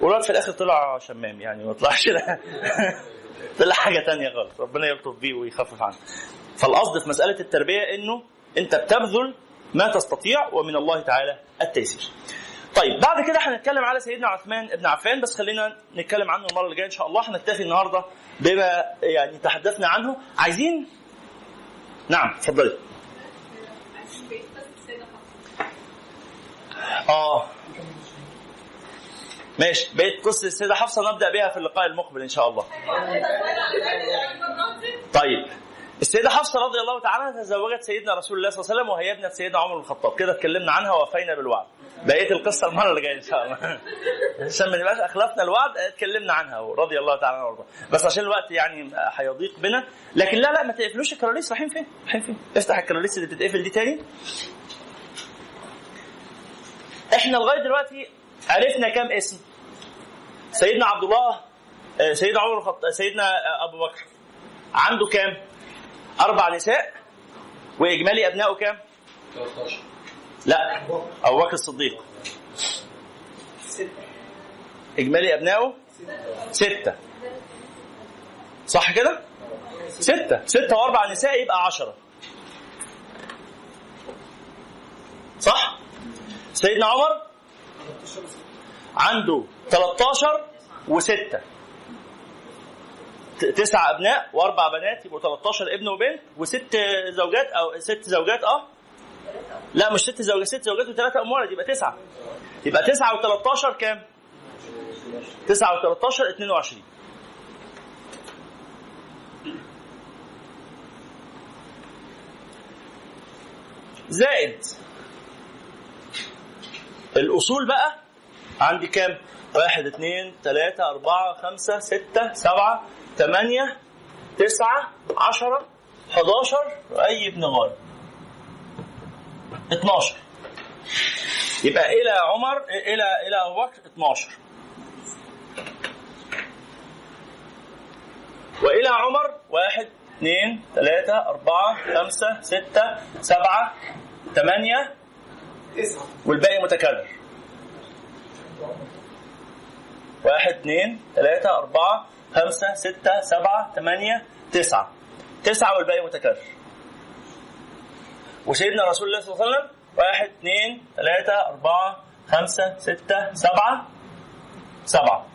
والواد 0.00 0.22
في 0.22 0.30
الآخر 0.30 0.52
طلع 0.52 0.98
شمام 0.98 1.40
يعني 1.40 1.64
ما 1.64 1.72
طلعش. 1.72 2.08
طلع 3.58 3.74
حاجة 3.74 4.00
تانية 4.00 4.30
خالص. 4.34 4.60
ربنا 4.60 4.86
يلطف 4.86 5.14
بيه 5.18 5.34
ويخفف 5.34 5.82
عنه. 5.82 5.96
فالقصد 6.56 7.02
في 7.02 7.08
مسألة 7.08 7.40
التربية 7.40 7.80
إنه 7.94 8.22
أنت 8.58 8.74
بتبذل 8.74 9.34
ما 9.74 9.88
تستطيع 9.88 10.48
ومن 10.52 10.76
الله 10.76 11.00
تعالى 11.00 11.38
التيسير. 11.62 12.10
طيب 12.74 13.00
بعد 13.00 13.24
كده 13.26 13.38
هنتكلم 13.40 13.84
على 13.84 14.00
سيدنا 14.00 14.28
عثمان 14.28 14.66
بن 14.66 14.86
عفان 14.86 15.20
بس 15.20 15.38
خلينا 15.38 15.76
نتكلم 15.96 16.30
عنه 16.30 16.46
المرة 16.50 16.64
اللي 16.64 16.76
جاية 16.76 16.86
إن 16.86 16.90
شاء 16.90 17.06
الله. 17.06 17.30
هنكتفي 17.30 17.62
النهارده 17.62 18.04
بما 18.40 18.84
يعني 19.02 19.38
تحدثنا 19.38 19.88
عنه. 19.88 20.16
عايزين؟ 20.38 20.86
نعم 22.08 22.34
اتفضلي. 22.34 22.78
آه. 27.08 27.46
ماشي. 29.58 29.96
بقيت 29.96 30.24
قصه 30.24 30.46
السيدة 30.46 30.74
حفصة 30.74 31.12
نبدأ 31.12 31.30
بها 31.30 31.48
في 31.48 31.56
اللقاء 31.56 31.86
المقبل 31.86 32.22
إن 32.22 32.28
شاء 32.28 32.48
الله. 32.48 32.64
طيب. 35.14 35.46
السيدة 36.00 36.30
حفصة 36.30 36.60
رضي 36.60 36.80
الله 36.80 37.00
تعالى 37.00 37.42
تزوجت 37.42 37.82
سيدنا 37.82 38.14
رسول 38.14 38.38
الله 38.38 38.50
صلى 38.50 38.60
الله 38.60 38.70
عليه 38.70 38.82
وسلم 38.82 38.88
وهي 38.90 39.12
ابنة 39.12 39.28
سيدنا 39.28 39.58
عمر 39.58 39.74
بن 39.74 39.80
الخطاب. 39.80 40.18
كده 40.18 40.32
اتكلمنا 40.32 40.72
عنها 40.72 40.92
ووفينا 40.92 41.34
بالوعد. 41.34 41.66
بقية 42.04 42.30
القصة 42.30 42.68
المرة 42.68 42.90
اللي 42.90 43.00
جاية 43.00 43.16
إن 43.16 43.22
شاء 43.22 43.44
الله. 43.44 43.80
عشان 44.40 44.70
ما 44.70 44.76
نبقاش 44.76 44.98
أخلفنا 44.98 45.42
الوعد 45.42 45.78
اتكلمنا 45.78 46.32
عنها 46.32 46.60
رضي 46.60 46.98
الله 46.98 47.16
تعالى 47.16 47.36
عنها 47.36 47.46
وارضاها 47.46 47.66
بس 47.92 48.06
عشان 48.06 48.24
الوقت 48.24 48.50
يعني 48.50 48.90
هيضيق 48.94 49.58
بنا. 49.58 49.84
لكن 50.16 50.36
لا 50.38 50.52
لا 50.52 50.62
ما 50.62 50.72
تقفلوش 50.72 51.12
الكراريس 51.12 51.52
رايحين 51.52 51.68
فين؟ 51.68 51.86
رايحين 52.02 52.20
فين؟ 52.20 52.38
افتح 52.56 52.78
الكراريس 52.78 53.18
اللي 53.18 53.28
بتتقفل 53.28 53.62
دي 53.62 53.70
تاني. 53.70 54.04
إحنا 57.14 57.36
لغاية 57.36 57.62
دلوقتي 57.62 58.08
عرفنا 58.48 58.88
كام 58.88 59.12
اسم؟ 59.12 59.40
سيدنا 60.52 60.86
عبد 60.86 61.04
الله 61.04 61.40
آه، 62.00 62.12
سيدنا 62.12 62.40
عمر 62.40 62.58
الخطاب 62.58 62.90
سيدنا 62.90 63.22
آه، 63.30 63.68
أبو 63.68 63.78
بكر. 63.86 64.04
عنده 64.74 65.06
كام؟ 65.06 65.36
أربع 66.20 66.54
نساء. 66.54 66.94
وإجمالي 67.78 68.26
أبنائه 68.26 68.54
كام؟ 68.54 68.78
13 69.34 69.78
لا 70.46 70.82
أبو 71.24 71.38
بكر 71.38 71.52
الصديق. 71.52 72.02
إجمالي 74.98 75.34
أبنائه؟ 75.34 75.74
ستة. 76.52 76.94
صح 78.66 78.92
كده؟ 78.92 79.20
ستة. 79.88 80.46
ستة 80.46 80.76
وأربع 80.76 81.10
نساء 81.12 81.42
يبقى 81.42 81.64
عشرة. 81.66 81.94
صح؟ 85.40 85.78
سيدنا 86.52 86.86
عمر؟ 86.86 87.22
عنده 88.96 89.44
13 89.70 90.44
وستة. 90.88 91.40
ت- 93.40 93.44
تسع 93.44 93.90
أبناء 93.90 94.30
وأربع 94.32 94.68
بنات 94.68 95.06
يبقوا 95.06 95.20
13 95.20 95.74
ابن 95.74 95.88
وبنت 95.88 96.20
وست 96.38 96.76
زوجات 97.08 97.46
أو 97.46 97.78
ست 97.78 98.02
زوجات 98.02 98.44
آه. 98.44 98.66
لا 99.74 99.92
مش 99.92 100.00
ست 100.00 100.22
زوجات 100.22 100.46
ست 100.46 100.62
زوجات 100.62 100.88
وثلاثة 100.88 101.20
ام 101.20 101.32
ولد 101.32 101.52
يبقى 101.52 101.64
تسعة. 101.64 101.96
يبقى 102.66 102.82
تسعة 102.82 103.20
و13 103.22 103.76
كام؟ 103.76 104.02
تسعة 105.48 105.82
و13 105.82 106.20
22 106.34 106.82
زائد 114.08 114.58
الأصول 117.16 117.66
بقى 117.68 117.98
عندي 118.60 118.86
كام؟ 118.86 119.18
واحد 119.54 119.86
اثنين 119.86 120.34
ثلاثة 120.44 120.88
أربعة 120.90 121.34
خمسة 121.42 121.78
ستة 121.78 122.32
سبعة 122.32 122.82
ثمانية 123.16 123.76
تسعة 124.38 124.90
عشرة 125.16 125.66
11 126.10 126.56
وأي 126.90 127.28
ابن 127.28 127.44
غالب 127.44 127.74
12 129.72 130.16
يبقى 131.64 131.86
إلى 131.92 132.10
عمر 132.10 132.56
إلى 132.68 133.04
إلى 133.26 133.36
أبو 133.46 133.54
بكر 133.66 133.86
12 133.86 134.28
وإلى 138.62 138.88
عمر 138.88 139.34
واحد 139.50 139.88
اثنين 140.16 140.62
ثلاثة 140.74 141.18
أربعة 141.28 141.76
خمسة 141.94 142.40
ستة 142.40 142.96
سبعة 143.20 143.74
ثمانية 144.34 144.94
والباقي 146.26 146.62
متكرر. 146.62 147.08
واحد 150.24 150.52
اثنين 150.52 151.00
ثلاثة 151.16 151.58
أربعة 151.58 152.06
خمسة 152.34 152.74
ستة 152.74 153.20
سبعة 153.20 153.72
ثمانية 153.74 154.26
تسعة. 154.52 154.92
تسعة 155.44 155.76
والباقي 155.76 156.04
متكرر. 156.04 156.36
وسيدنا 158.46 158.84
رسول 158.90 159.08
الله 159.08 159.20
صلى 159.20 159.34
الله 159.34 159.44
عليه 159.44 159.56
وسلم 159.56 159.70
واحد 159.96 160.30
اثنين 160.38 160.84
ثلاثة 160.96 161.46
أربعة 161.48 162.04
خمسة 162.28 162.78
ستة 162.78 163.34
سبعة 163.34 163.88
سبعة. 164.84 165.26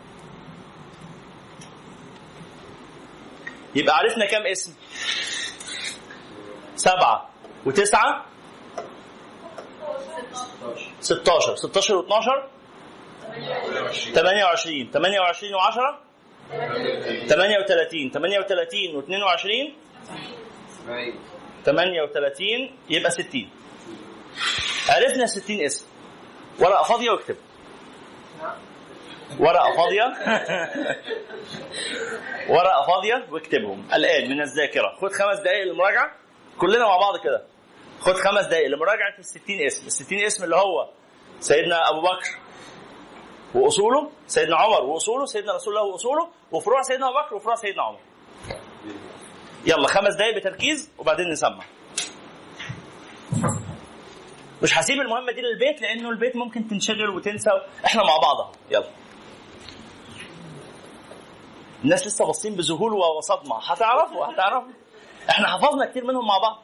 يبقى 3.76 3.97
عرفنا 3.97 4.26
كم 4.26 4.45
اسم؟ 4.47 4.73
سبعة. 6.76 7.30
وتسعة؟ 7.65 8.26
16 11.01 11.55
16 11.55 12.01
و12 12.01 12.43
28 14.14 14.91
28 14.93 15.53
و10 15.53 16.07
38 17.30 18.11
38 18.14 18.93
و22 18.93 19.72
38 21.65 22.72
يبقى 22.89 23.11
60 23.11 23.49
عرفنا 24.89 25.26
60 25.26 25.61
اسم. 25.61 25.85
ورقة 26.59 26.84
فاضية 26.84 27.11
واكتب. 27.11 27.35
ورقة 29.39 29.76
فاضية؟ 29.77 30.03
ورقة 32.49 32.85
فاضية 32.88 33.27
واكتبهم. 33.31 33.88
الآن 33.93 34.30
من 34.30 34.41
الذاكرة. 34.41 34.95
خد 35.01 35.11
خمس 35.11 35.39
دقائق 35.39 35.64
للمراجعة. 35.64 36.11
كلنا 36.57 36.85
مع 36.85 36.97
بعض 36.97 37.18
كده. 37.23 37.43
خد 37.99 38.13
خمس 38.13 38.45
دقائق 38.45 38.67
لمراجعه 38.67 39.17
ال 39.19 39.25
60 39.25 39.59
اسم 39.67 39.85
ال 39.85 39.91
60 39.91 40.19
اسم 40.19 40.43
اللي 40.43 40.55
هو 40.55 40.89
سيدنا 41.39 41.89
أبو 41.89 42.01
بكر 42.01 42.37
وأصوله 43.55 44.09
سيدنا 44.27 44.55
عمر 44.55 44.83
وأصوله 44.83 45.25
سيدنا 45.25 45.55
رسول 45.55 45.77
الله 45.77 45.87
وأصوله 45.87 46.27
وفروع 46.51 46.81
سيدنا 46.81 47.07
أبو 47.09 47.17
بكر 47.17 47.35
وفروع 47.35 47.55
سيدنا 47.55 47.83
عمر. 47.83 47.99
يلا 49.65 49.87
خمس 49.87 50.15
دقائق 50.15 50.35
بتركيز 50.35 50.91
وبعدين 50.97 51.29
نسمع. 51.29 51.65
مش 54.63 54.77
هسيب 54.77 55.01
المهمة 55.01 55.31
دي 55.31 55.41
للبيت 55.41 55.81
لأنه 55.81 56.09
البيت 56.09 56.35
ممكن 56.35 56.67
تنشغل 56.67 57.09
وتنسى. 57.09 57.49
إحنا 57.85 58.03
مع 58.03 58.17
بعض 58.17 58.39
أهو. 58.39 58.51
يلا. 58.71 58.89
الناس 61.83 62.07
لسه 62.07 62.25
باصين 62.25 62.55
بذهول 62.55 62.93
وصدمة. 62.93 63.59
هتعرفوا 63.63 64.25
هتعرفوا. 64.25 64.71
إحنا 65.29 65.47
حفظنا 65.47 65.85
كتير 65.85 66.03
منهم 66.03 66.27
مع 66.27 66.37
بعض. 66.37 66.63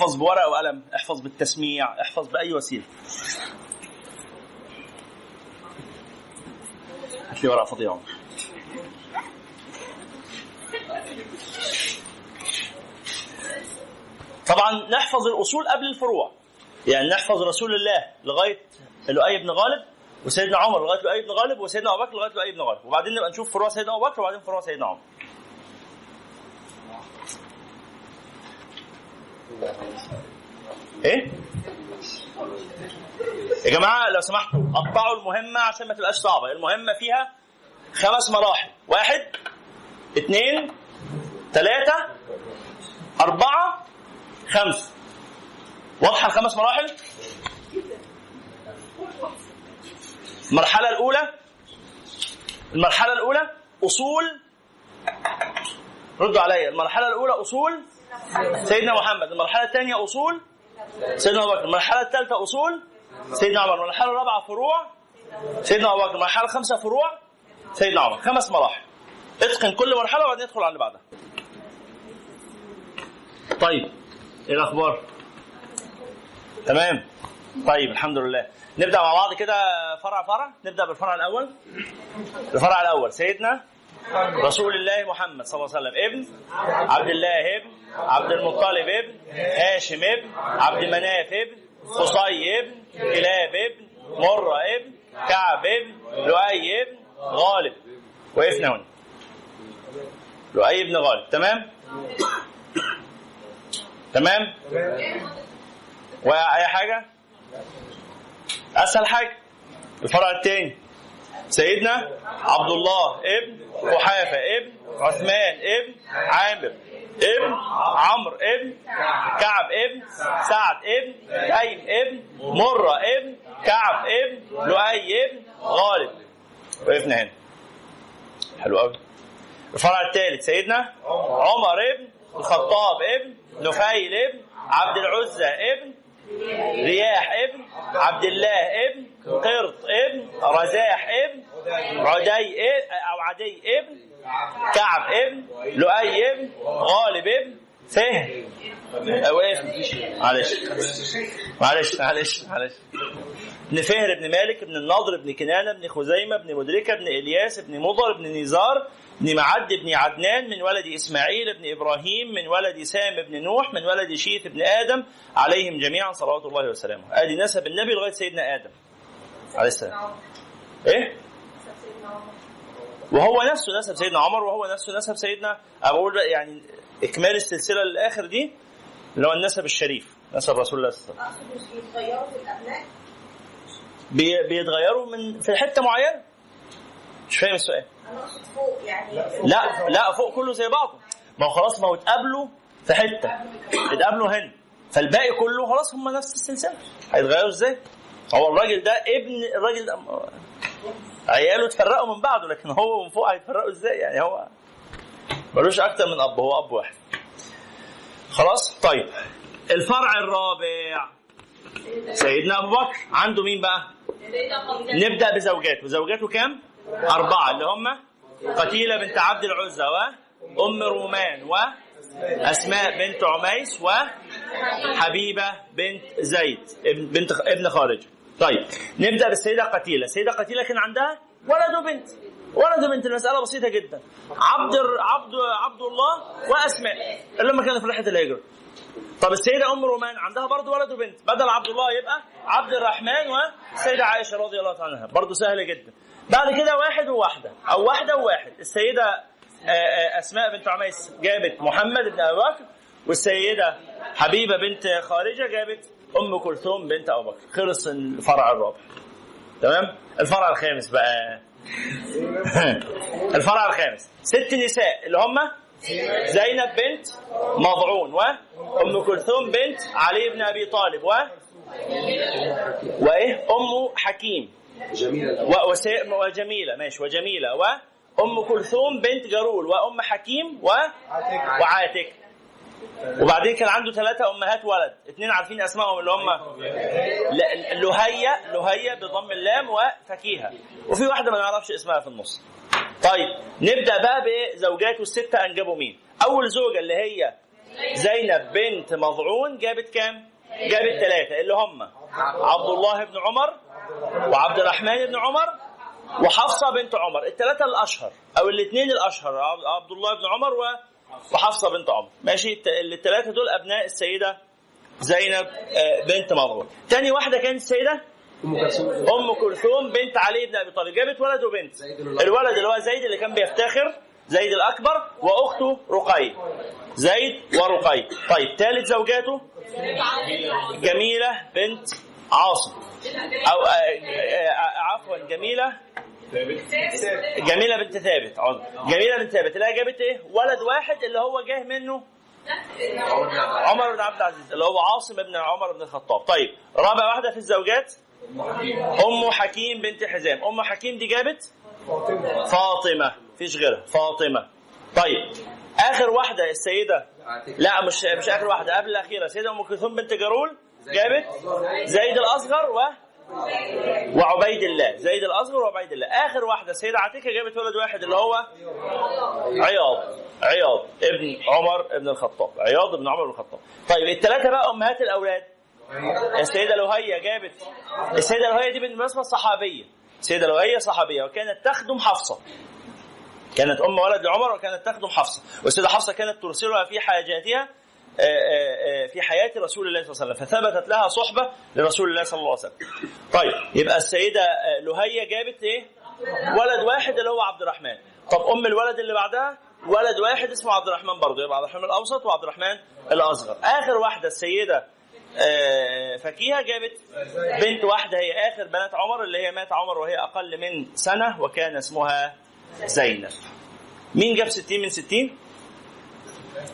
احفظ 0.00 0.16
بورقة 0.16 0.48
وقلم 0.48 0.82
احفظ 0.94 1.20
بالتسميع 1.20 2.00
احفظ 2.00 2.28
بأي 2.28 2.52
وسيلة. 2.52 2.84
هات 7.28 7.44
لي 7.44 7.48
ورقة 7.48 7.64
فاضية 7.64 7.84
يا 7.84 8.00
طبعا 14.46 14.88
نحفظ 14.90 15.26
الأصول 15.26 15.68
قبل 15.68 15.86
الفروع. 15.86 16.32
يعني 16.86 17.08
نحفظ 17.08 17.42
رسول 17.42 17.74
الله 17.74 18.04
لغاية 18.24 18.58
لؤي 19.08 19.38
بن 19.38 19.50
غالب 19.50 19.84
وسيدنا 20.26 20.58
عمر 20.58 20.84
لغاية 20.84 21.02
لؤي 21.02 21.22
بن 21.22 21.30
غالب 21.30 21.60
وسيدنا 21.60 21.94
أبو 21.94 22.04
بكر 22.04 22.12
لغاية 22.12 22.32
لؤي 22.32 22.52
بن 22.52 22.60
غالب. 22.60 22.86
وبعدين 22.86 23.14
نبقى 23.14 23.30
نشوف 23.30 23.52
فروع 23.52 23.68
سيدنا 23.68 23.96
أبو 23.96 24.04
بكر 24.04 24.20
وبعدين 24.20 24.40
فروع 24.40 24.60
سيدنا 24.60 24.86
عمر. 24.86 25.00
إيه؟ 31.04 31.32
يا 33.64 33.70
جماعة 33.70 34.10
لو 34.10 34.20
سمحتوا 34.20 34.60
قطعوا 34.74 35.16
المهمة 35.18 35.60
عشان 35.60 35.88
ما 35.88 35.94
تبقاش 35.94 36.14
صعبة. 36.14 36.52
المهمة 36.52 36.92
فيها 36.98 37.32
خمس 37.92 38.30
مراحل. 38.30 38.70
واحد 38.88 39.26
اثنين 40.18 40.72
ثلاثة 41.52 42.08
أربعة 43.20 43.86
خمسة. 44.50 44.90
واضحة 46.02 46.26
الخمس 46.26 46.56
مراحل؟ 46.56 46.86
المرحلة 50.50 50.88
الأولى 50.88 51.34
المرحلة 52.74 53.12
الأولى 53.12 53.50
أصول 53.84 54.40
ردوا 56.20 56.40
عليا. 56.40 56.68
المرحلة 56.68 57.08
الأولى 57.08 57.32
أصول 57.32 57.82
سيدنا 58.64 58.94
محمد. 58.94 59.32
المرحلة 59.32 59.62
الثانية 59.62 60.04
أصول. 60.04 60.40
سيدنا 61.16 61.42
أبو 61.42 61.50
بكر. 61.52 61.64
المرحلة 61.64 62.00
الثالثة 62.00 62.42
أصول. 62.42 62.82
سيدنا 63.32 63.60
عمر. 63.60 63.74
المرحلة 63.74 64.10
الرابعة 64.10 64.40
فروع. 64.40 64.86
سيدنا 65.62 65.92
أبو 65.92 66.02
بكر. 66.02 66.14
المرحلة 66.14 66.44
الخامسة 66.44 66.76
فروع. 66.76 67.18
سيدنا 67.72 68.00
عمر. 68.00 68.18
خمس 68.20 68.50
مراحل. 68.50 68.82
اتقن 69.42 69.72
كل 69.72 69.96
مرحلة 69.96 70.24
وبعدين 70.24 70.44
ندخل 70.44 70.60
على 70.62 70.68
اللي 70.68 70.78
بعدها. 70.78 71.00
طيب 73.60 73.92
إيه 74.48 74.54
الأخبار؟ 74.54 75.00
تمام. 76.66 77.06
طيب 77.66 77.90
الحمد 77.90 78.18
لله. 78.18 78.46
نبدأ 78.78 78.98
مع 79.02 79.14
بعض 79.14 79.34
كده 79.34 79.54
فرع 80.02 80.22
فرع. 80.22 80.50
نبدأ 80.64 80.86
بالفرع 80.86 81.14
الأول. 81.14 81.50
الفرع 82.54 82.82
الأول. 82.82 83.12
سيدنا 83.12 83.64
رسول 84.44 84.74
الله 84.74 85.10
محمد 85.10 85.44
صلى 85.46 85.64
الله 85.64 85.76
عليه 85.76 85.88
وسلم 85.88 86.04
ابن 86.04 86.26
عبد 86.92 87.08
الله 87.10 87.56
ابن 87.56 87.70
عبد 87.96 88.32
المطلب 88.32 88.88
ابن 88.88 89.14
هاشم 89.32 90.00
ابن 90.04 90.30
عبد 90.36 90.84
مناف 90.84 91.32
ابن 91.32 91.56
قصي 91.98 92.58
ابن 92.58 92.74
كلاب 92.92 93.54
ابن 93.54 93.86
مرة 94.18 94.56
ابن 94.76 94.92
كعب 95.28 95.66
ابن 95.66 95.94
لؤي 96.26 96.82
ابن 96.82 96.96
غالب 97.20 97.72
وقفنا 98.34 98.68
هنا 98.68 98.84
لؤي 100.54 100.82
ابن 100.82 100.96
غالب 100.96 101.30
تمام 101.30 101.70
تمام 104.14 104.54
واي 106.24 106.66
حاجة 106.66 107.06
اسهل 108.76 109.06
حاجة 109.06 109.36
الفرع 110.02 110.30
الثاني 110.30 110.76
سيدنا 111.50 112.18
عبد 112.26 112.70
الله 112.70 113.20
ابن 113.38 113.70
قحافة 113.94 114.38
ابن 114.58 114.72
عثمان 115.02 115.58
ابن 115.62 115.94
عامر 116.14 116.72
ابن 117.22 117.54
عمرو 117.96 118.36
ابن 118.36 118.74
كعب 119.40 119.66
ابن 119.84 120.02
سعد 120.48 120.76
ابن 120.84 121.12
تيم 121.28 121.80
ابن 121.88 122.22
مرة 122.58 122.94
ابن 123.18 123.36
كعب 123.64 124.06
ابن 124.06 124.68
لؤي 124.68 125.24
ابن 125.26 125.38
غالب. 125.62 126.10
وقفنا 126.86 127.22
هنا. 127.22 127.30
حلو 128.60 128.78
قوي 128.78 128.98
الفرع 129.74 130.00
الثالث 130.08 130.44
سيدنا 130.46 130.92
عمر 131.04 131.78
ابن 131.94 132.08
الخطاب 132.36 132.96
ابن 133.02 133.34
نفيل 133.68 134.14
ابن 134.14 134.38
عبد 134.68 134.96
العزة 134.98 135.48
ابن 135.48 135.94
رياح 136.84 137.32
ابن 137.32 137.64
عبد 137.98 138.24
الله 138.24 138.88
ابن 138.90 139.06
قرط 139.26 139.84
ابن 139.84 140.28
رزاح 140.42 141.08
ابن 141.24 141.42
عدي 142.06 142.30
ابن 142.30 142.90
أو 143.12 143.20
عدي 143.20 143.62
ابن 143.78 143.96
كعب 144.74 145.12
ابن 145.12 145.44
لؤي 145.78 146.32
ابن 146.32 146.50
غالب 146.66 147.26
ابن 147.28 147.54
فهم. 147.88 148.50
أو 149.24 149.40
إيه؟ 149.40 149.62
معلش. 150.18 150.54
معلش 151.60 152.00
معلش 152.00 152.44
معلش. 152.44 152.74
ابن 153.72 153.82
فهر 153.82 154.12
ابن 154.12 154.30
مالك 154.30 154.62
ابن 154.62 154.76
النضر 154.76 155.14
ابن 155.14 155.32
كنانة 155.32 155.70
ابن 155.70 155.88
خزيمة 155.88 156.36
ابن 156.36 156.54
مدركة 156.56 156.92
ابن 156.92 157.06
إلياس 157.06 157.58
ابن 157.58 157.80
مضر 157.80 158.10
ابن 158.16 158.26
نزار 158.40 158.88
ابن 159.20 159.36
معد 159.36 159.72
ابن 159.72 159.94
عدنان 159.94 160.50
من 160.50 160.62
ولد 160.62 160.86
إسماعيل 160.94 161.48
ابن 161.48 161.70
إبراهيم 161.76 162.34
من 162.34 162.48
ولد 162.48 162.82
سام 162.82 163.18
ابن 163.18 163.42
نوح 163.42 163.74
من 163.74 163.84
ولد 163.86 164.14
شيث 164.14 164.46
ابن 164.46 164.62
آدم 164.62 165.04
عليهم 165.36 165.78
جميعا 165.78 166.12
صلوات 166.12 166.44
الله 166.44 166.68
وسلامه. 166.70 167.04
أدي 167.12 167.36
نسب 167.36 167.66
النبي 167.66 167.92
لغاية 167.92 168.10
سيدنا 168.10 168.54
آدم. 168.54 168.70
عليه 169.54 169.68
السلام. 169.68 170.14
إيه؟ 170.86 171.16
وهو 173.12 173.42
نفسه 173.42 173.78
نسب 173.78 173.94
سيدنا 173.94 174.18
عمر 174.18 174.44
وهو 174.44 174.66
نفسه 174.72 174.96
نسب 174.96 175.16
سيدنا 175.16 175.58
أقول 175.82 176.16
يعني 176.16 176.62
إكمال 177.04 177.36
السلسلة 177.36 177.82
للآخر 177.82 178.26
دي 178.26 178.52
اللي 179.16 179.28
هو 179.28 179.32
النسب 179.32 179.64
الشريف 179.64 180.16
نسب 180.34 180.58
رسول 180.58 180.78
الله 180.78 180.90
صلى 180.90 181.10
الله 181.10 181.22
عليه 181.22 181.34
وسلم. 181.54 182.84
بيتغيروا 184.48 185.06
من 185.16 185.40
في 185.40 185.56
حتة 185.56 185.82
معينة؟ 185.82 186.22
مش 187.28 187.38
فاهم 187.38 187.54
السؤال. 187.54 187.84
أنا 188.10 188.20
أقصد 188.20 188.42
فوق 188.54 188.78
يعني 188.84 189.14
لا 189.44 189.88
لا 189.88 190.12
فوق 190.12 190.34
كله 190.34 190.52
زي 190.52 190.68
بعضه. 190.68 190.98
ما 191.38 191.46
هو 191.46 191.50
خلاص 191.50 191.80
ما 191.80 191.88
هو 191.88 191.94
اتقابلوا 191.94 192.48
في 192.86 192.94
حتة. 192.94 193.30
اتقابلوا 193.92 194.28
هنا. 194.28 194.52
فالباقي 194.92 195.32
كله 195.40 195.66
خلاص 195.66 195.94
هم 195.94 196.08
نفس 196.08 196.34
السلسلة. 196.34 196.74
هيتغيروا 197.12 197.48
إزاي؟ 197.48 197.78
هو 198.34 198.48
الراجل 198.48 198.82
ده 198.82 198.92
ابن 198.92 199.44
الراجل 199.56 199.86
ده 199.86 199.98
عياله 201.28 201.66
اتفرقوا 201.66 202.14
من 202.14 202.20
بعضه 202.20 202.48
لكن 202.48 202.70
هو 202.70 203.04
من 203.04 203.10
فوق 203.10 203.30
هيتفرقوا 203.32 203.70
إزاي 203.70 203.98
يعني؟ 203.98 204.20
هو 204.20 204.46
ملوش 205.54 205.80
أكتر 205.80 206.04
من 206.06 206.20
اب 206.20 206.40
هو 206.40 206.58
اب 206.58 206.72
واحد. 206.72 206.94
خلاص؟ 208.30 208.80
طيب. 208.80 209.08
الفرع 209.70 210.12
الرابع. 210.18 211.08
سيدنا 212.12 212.58
أبو 212.58 212.68
بكر 212.70 212.96
عنده 213.12 213.42
مين 213.42 213.60
بقى؟ 213.60 213.84
نبدأ 214.94 215.34
بزوجاته. 215.34 215.86
زوجاته 215.86 216.28
كام؟ 216.28 216.60
أربعة 216.88 217.50
اللي 217.50 217.64
هم 217.64 217.98
قتيلة 218.56 218.96
بنت 218.96 219.18
عبد 219.18 219.44
العزى 219.44 219.84
وام 220.56 220.82
رومان 220.82 221.42
واسماء 221.42 222.98
بنت 222.98 223.24
عميس 223.24 223.82
وحبيبه 223.82 225.52
بنت 225.72 226.02
زيد 226.20 226.58
بنت 226.84 227.32
ابن 227.32 227.68
خارج 227.68 228.02
طيب 228.40 228.66
نبدأ 228.98 229.28
بالسيدة 229.28 229.64
قتيلة. 229.64 230.04
السيده 230.04 230.32
قتيلة 230.32 230.62
كان 230.62 230.78
عندها 230.78 231.18
ولد 231.48 231.76
وبنت. 231.78 232.08
ولد 232.54 232.84
وبنت 232.84 233.06
المسألة 233.06 233.42
بسيطة 233.42 233.68
جدا. 233.68 234.00
عبد 234.30 234.76
عبد 234.98 235.34
عبد 235.64 235.82
الله 235.82 236.14
وأسماء. 236.50 237.20
هم 237.40 237.64
كانوا 237.64 237.80
في 237.80 237.86
رحلة 237.86 238.08
الهجرة. 238.08 238.40
طب 239.22 239.32
السيدة 239.32 239.72
أم 239.72 239.84
رومان 239.84 240.16
عندها 240.18 240.46
برضه 240.46 240.70
ولد 240.70 240.92
وبنت. 240.92 241.20
بدل 241.22 241.48
عبد 241.48 241.66
الله 241.68 241.92
يبقى 242.02 242.22
عبد 242.46 242.72
الرحمن 242.72 243.26
والسيدة 243.30 244.04
عائشة 244.04 244.36
رضي 244.36 244.58
الله 244.60 244.76
عنها. 244.84 245.06
برضه 245.06 245.34
سهلة 245.34 245.62
جدا. 245.62 245.92
بعد 246.30 246.60
كده 246.60 246.76
واحد 246.76 247.08
وواحدة. 247.08 247.50
أو 247.70 247.84
واحدة 247.84 248.16
وواحد. 248.16 248.52
السيدة 248.60 249.24
آه، 249.64 249.70
آه، 249.70 250.18
أسماء 250.18 250.56
بنت 250.56 250.68
عميس 250.68 251.10
جابت 251.22 251.60
محمد 251.60 252.04
بن 252.12 252.20
أبي 252.20 252.36
بكر 252.36 252.64
والسيدة 253.06 253.76
حبيبة 254.14 254.56
بنت 254.56 254.86
خارجة 255.02 255.46
جابت 255.46 255.84
أم 256.16 256.38
كلثوم 256.38 256.88
بنت 256.88 257.10
أبو 257.10 257.30
بكر. 257.30 257.40
خلص 257.52 257.86
الفرع 257.86 258.52
الرابع. 258.52 258.76
تمام؟ 259.62 259.94
الفرع 260.20 260.48
الخامس 260.50 260.90
بقى. 260.90 261.40
الفرع 263.36 263.66
الخامس. 263.66 264.10
ست 264.22 264.54
نساء. 264.54 265.06
اللي 265.06 265.18
هم؟ 265.18 265.34
زينب 266.26 266.68
بنت 266.76 267.06
مضعون. 267.56 268.14
وام 268.14 269.02
كلثوم 269.06 269.50
بنت 269.50 269.78
علي 269.94 270.28
بن 270.34 270.42
أبي 270.42 270.66
طالب. 270.66 271.04
و 271.04 271.10
وإيه؟ 273.00 273.34
أم 273.34 273.96
حكيم. 273.96 274.50
جميلة. 274.92 275.44
و... 275.44 275.70
وجميله 276.26 276.76
ماشي. 276.76 277.02
وجميلة. 277.02 277.54
وام 277.54 278.44
كلثوم 278.48 279.00
بنت 279.00 279.26
جارول. 279.26 279.66
وام 279.66 280.00
حكيم. 280.00 280.58
و... 280.62 280.68
وعاتك 281.60 282.12
وبعدين 283.20 283.56
كان 283.56 283.68
عنده 283.68 283.92
ثلاثة 283.92 284.30
أمهات 284.30 284.64
ولد. 284.64 284.94
اثنين 285.08 285.30
عارفين 285.30 285.62
أسمائهم 285.62 285.98
اللي 285.98 286.10
هم 286.10 286.26
لهية 287.82 288.52
لهية 288.52 288.94
بضم 288.94 289.30
اللام 289.30 289.66
وفكيهة 289.70 290.52
وفي 290.88 291.06
واحدة 291.06 291.30
ما 291.30 291.38
نعرفش 291.38 291.70
اسمها 291.70 292.00
في 292.00 292.06
النص. 292.06 292.42
طيب 293.02 293.28
نبدأ 293.60 294.02
بقى 294.02 294.22
بزوجاته 294.54 295.02
الستة 295.02 295.44
أنجبوا 295.44 295.76
مين؟ 295.76 296.00
أول 296.26 296.48
زوجة 296.48 296.78
اللي 296.78 296.94
هي 296.94 297.34
زينب 297.94 298.52
بنت 298.52 298.94
مضعون 298.94 299.58
جابت 299.58 299.88
كام؟ 299.94 300.30
جابت 300.60 301.00
ثلاثة. 301.00 301.40
اللي 301.40 301.54
هم 301.54 301.82
عبد 302.22 302.68
الله 302.70 303.04
بن 303.04 303.18
عمر 303.18 303.54
وعبد 304.32 304.58
الرحمن 304.58 305.06
بن 305.06 305.16
عمر 305.16 305.48
وحفصة 306.24 306.70
بنت 306.70 306.94
عمر. 306.94 307.26
الثلاثة 307.26 307.64
الأشهر 307.64 308.12
أو 308.40 308.48
الاثنين 308.48 308.90
الأشهر 308.90 309.38
عبد- 309.38 309.90
الله 309.92 310.14
بن 310.14 310.26
عمر 310.32 310.54
و- 311.12 311.34
وحفصة 311.34 311.70
بنت 311.70 311.90
عمر 311.90 312.08
ماشي؟ 312.24 312.62
الثلاثة 312.92 313.30
دول 313.32 313.48
أبناء 313.48 313.84
السيدة 313.84 314.38
زينب 315.00 315.46
آه، 315.46 316.04
بنت 316.04 316.32
مضعون 316.32 316.68
تاني 316.88 317.10
واحدة 317.10 317.38
كانت 317.38 317.56
السيدة؟ 317.56 318.00
أم 318.44 319.34
كلثوم. 319.40 319.92
بنت 319.92 320.16
علي 320.16 320.46
بن 320.46 320.56
أبي 320.56 320.70
طالب. 320.70 320.94
جابت 320.94 321.20
ولد 321.20 321.44
وبنت. 321.44 321.74
الولد 322.22 322.56
اللي 322.56 322.68
هو 322.68 322.78
زيد 322.78 323.04
اللي 323.04 323.16
كان 323.16 323.34
بيفتخر 323.34 323.94
زيد 324.28 324.52
الأكبر 324.52 325.10
وأخته 325.22 325.78
رقي. 325.90 326.32
زيد 326.94 327.56
ورقي. 327.56 328.02
طيب 328.30 328.56
ثالث 328.58 328.86
زوجاته؟ 328.86 329.40
جميلة 330.80 331.30
بنت 331.54 331.88
عاصم. 332.32 332.72
أو 333.52 333.62
آه، 333.62 333.70
آه، 333.70 334.78
عفوا 334.78 335.16
جميلة 335.18 335.72
جميلة 337.46 337.76
بنت 337.76 337.98
ثابت 337.98 338.38
عذر 338.38 338.62
جميلة 338.90 339.16
بنت 339.18 339.32
ثابت. 339.32 339.56
هي 339.56 339.72
جابت 339.76 340.00
إيه؟ 340.00 340.20
ولد 340.32 340.60
واحد 340.60 341.04
اللي 341.04 341.18
هو 341.18 341.40
جاه 341.40 341.62
منه 341.62 342.02
عمر 343.66 343.92
بن 343.92 344.00
عبد 344.00 344.16
العزيز 344.16 344.52
اللي 344.52 344.64
هو 344.64 344.78
عاصم 344.78 345.16
بن 345.16 345.36
عمر 345.36 345.72
بن 345.72 345.82
الخطاب. 345.82 346.20
طيب 346.20 346.54
رابع 346.76 347.06
واحدة 347.06 347.30
في 347.30 347.36
الزوجات؟ 347.36 347.94
أم 349.04 349.30
حكيم 349.30 349.80
بنت 349.80 350.04
حزام. 350.04 350.44
أم 350.44 350.62
حكيم 350.62 350.98
دي 350.98 351.06
جابت؟ 351.06 351.52
فاطمة. 352.52 353.14
فيش 353.38 353.56
غيرها. 353.56 353.86
فاطمة. 353.86 354.48
طيب 354.96 355.32
آخر 355.78 356.10
واحدة 356.10 356.50
السيدة؟ 356.50 357.06
لا 357.58 357.84
مش 357.84 358.04
مش 358.18 358.28
آخر 358.28 358.46
واحدة 358.46 358.76
قبل 358.76 358.90
الأخيرة. 358.90 359.24
السيده 359.24 359.50
أم 359.50 359.62
كلثوم 359.62 359.94
بنت 359.96 360.12
جارول 360.12 360.56
جابت؟ 360.86 361.24
زيد 361.84 362.18
الأصغر 362.18 362.70
و 362.70 362.80
وعبيد 364.16 364.62
الله 364.62 364.96
زيد 364.96 365.24
الأصغر 365.24 365.56
وعبيد 365.56 365.92
الله. 365.92 366.06
آخر 366.06 366.44
واحدة 366.44 366.70
السيده 366.70 366.98
عتيكه 366.98 367.30
جابت 367.30 367.56
ولد 367.56 367.76
واحد 367.76 368.02
اللي 368.02 368.16
هو 368.16 368.34
عياض 369.64 370.18
عياض 370.42 370.86
ابن 371.02 371.36
عمر 371.48 371.96
ابن 371.96 372.08
الخطاب 372.08 372.50
عياض 372.58 372.94
ابن 372.94 373.08
عمر 373.08 373.24
بن 373.24 373.30
الخطاب. 373.30 373.60
طيب 373.88 374.08
الثلاثه 374.16 374.50
بقى 374.50 374.70
أمهات 374.70 375.00
الأولاد. 375.00 375.42
السيدة 376.40 376.74
لهية 376.76 377.18
جابت 377.18 377.54
السيدة 378.12 378.50
لهية 378.50 378.72
دي 378.72 378.80
بالمناسبه 378.80 379.22
صحابية. 379.22 379.84
السيدة 380.20 380.46
لهية 380.46 380.78
صحابية 380.78 381.22
وكانت 381.22 381.64
تخدم 381.64 381.98
حفصة. 381.98 382.38
كانت 383.56 383.80
أم 383.80 383.98
ولد 383.98 384.24
لعمر 384.24 384.52
وكانت 384.52 384.86
تخدم 384.86 385.08
حفصة. 385.08 385.42
والسيدة 385.64 385.88
حفصة 385.88 386.12
كانت 386.12 386.42
ترسلها 386.42 386.84
في 386.84 387.00
حاجاتها 387.00 387.68
في 389.12 389.22
حياة 389.22 389.52
رسول 389.56 389.88
الله 389.88 390.02
صلى 390.02 390.12
الله 390.12 390.22
عليه 390.22 390.34
وسلم 390.34 390.46
فثبتت 390.46 390.88
لها 390.88 391.08
صحبة 391.08 391.50
لرسول 391.76 392.10
الله 392.10 392.22
صلى 392.22 392.38
الله 392.38 392.50
عليه 392.50 392.58
وسلم. 392.58 392.72
طيب 393.32 393.52
يبقى 393.74 393.96
السيدة 393.96 394.40
آه، 394.42 394.80
لهية 394.82 395.28
جابت 395.28 395.62
إيه؟ 395.62 395.86
ولد 396.60 396.84
واحد 396.86 397.18
اللي 397.18 397.30
هو 397.30 397.40
عبد 397.40 397.62
الرحمن. 397.62 397.96
طب 398.30 398.40
أم 398.40 398.66
الولد 398.66 398.98
اللي 398.98 399.14
بعدها 399.14 399.58
ولد 399.86 400.18
واحد 400.20 400.50
اسمه 400.50 400.72
عبد 400.72 400.88
الرحمن 400.88 401.20
برضه 401.20 401.44
يبقى 401.44 401.56
عبد 401.56 401.64
الرحمن 401.68 401.84
الأوسط 401.84 402.26
وعبد 402.26 402.42
الرحمن 402.42 402.78
الأصغر. 403.12 403.56
آخر 403.64 403.98
واحدة 403.98 404.28
السيدة 404.28 404.86
آه، 405.38 406.16
فكيهة 406.16 406.62
جابت 406.62 406.98
بنت 407.62 407.84
واحدة 407.84 408.18
هي 408.18 408.32
آخر 408.48 408.64
بنات 408.64 408.94
عمر 408.94 409.24
اللي 409.24 409.38
هي 409.46 409.50
مات 409.52 409.72
عمر 409.72 409.98
وهي 409.98 410.18
أقل 410.18 410.58
من 410.60 410.86
سنة 410.96 411.42
وكان 411.42 411.76
اسمها 411.76 412.36
زينب. 412.84 413.28
مين 414.14 414.34
جاب 414.34 414.48
60 414.48 414.80
من 414.80 414.90
60؟ 414.90 415.49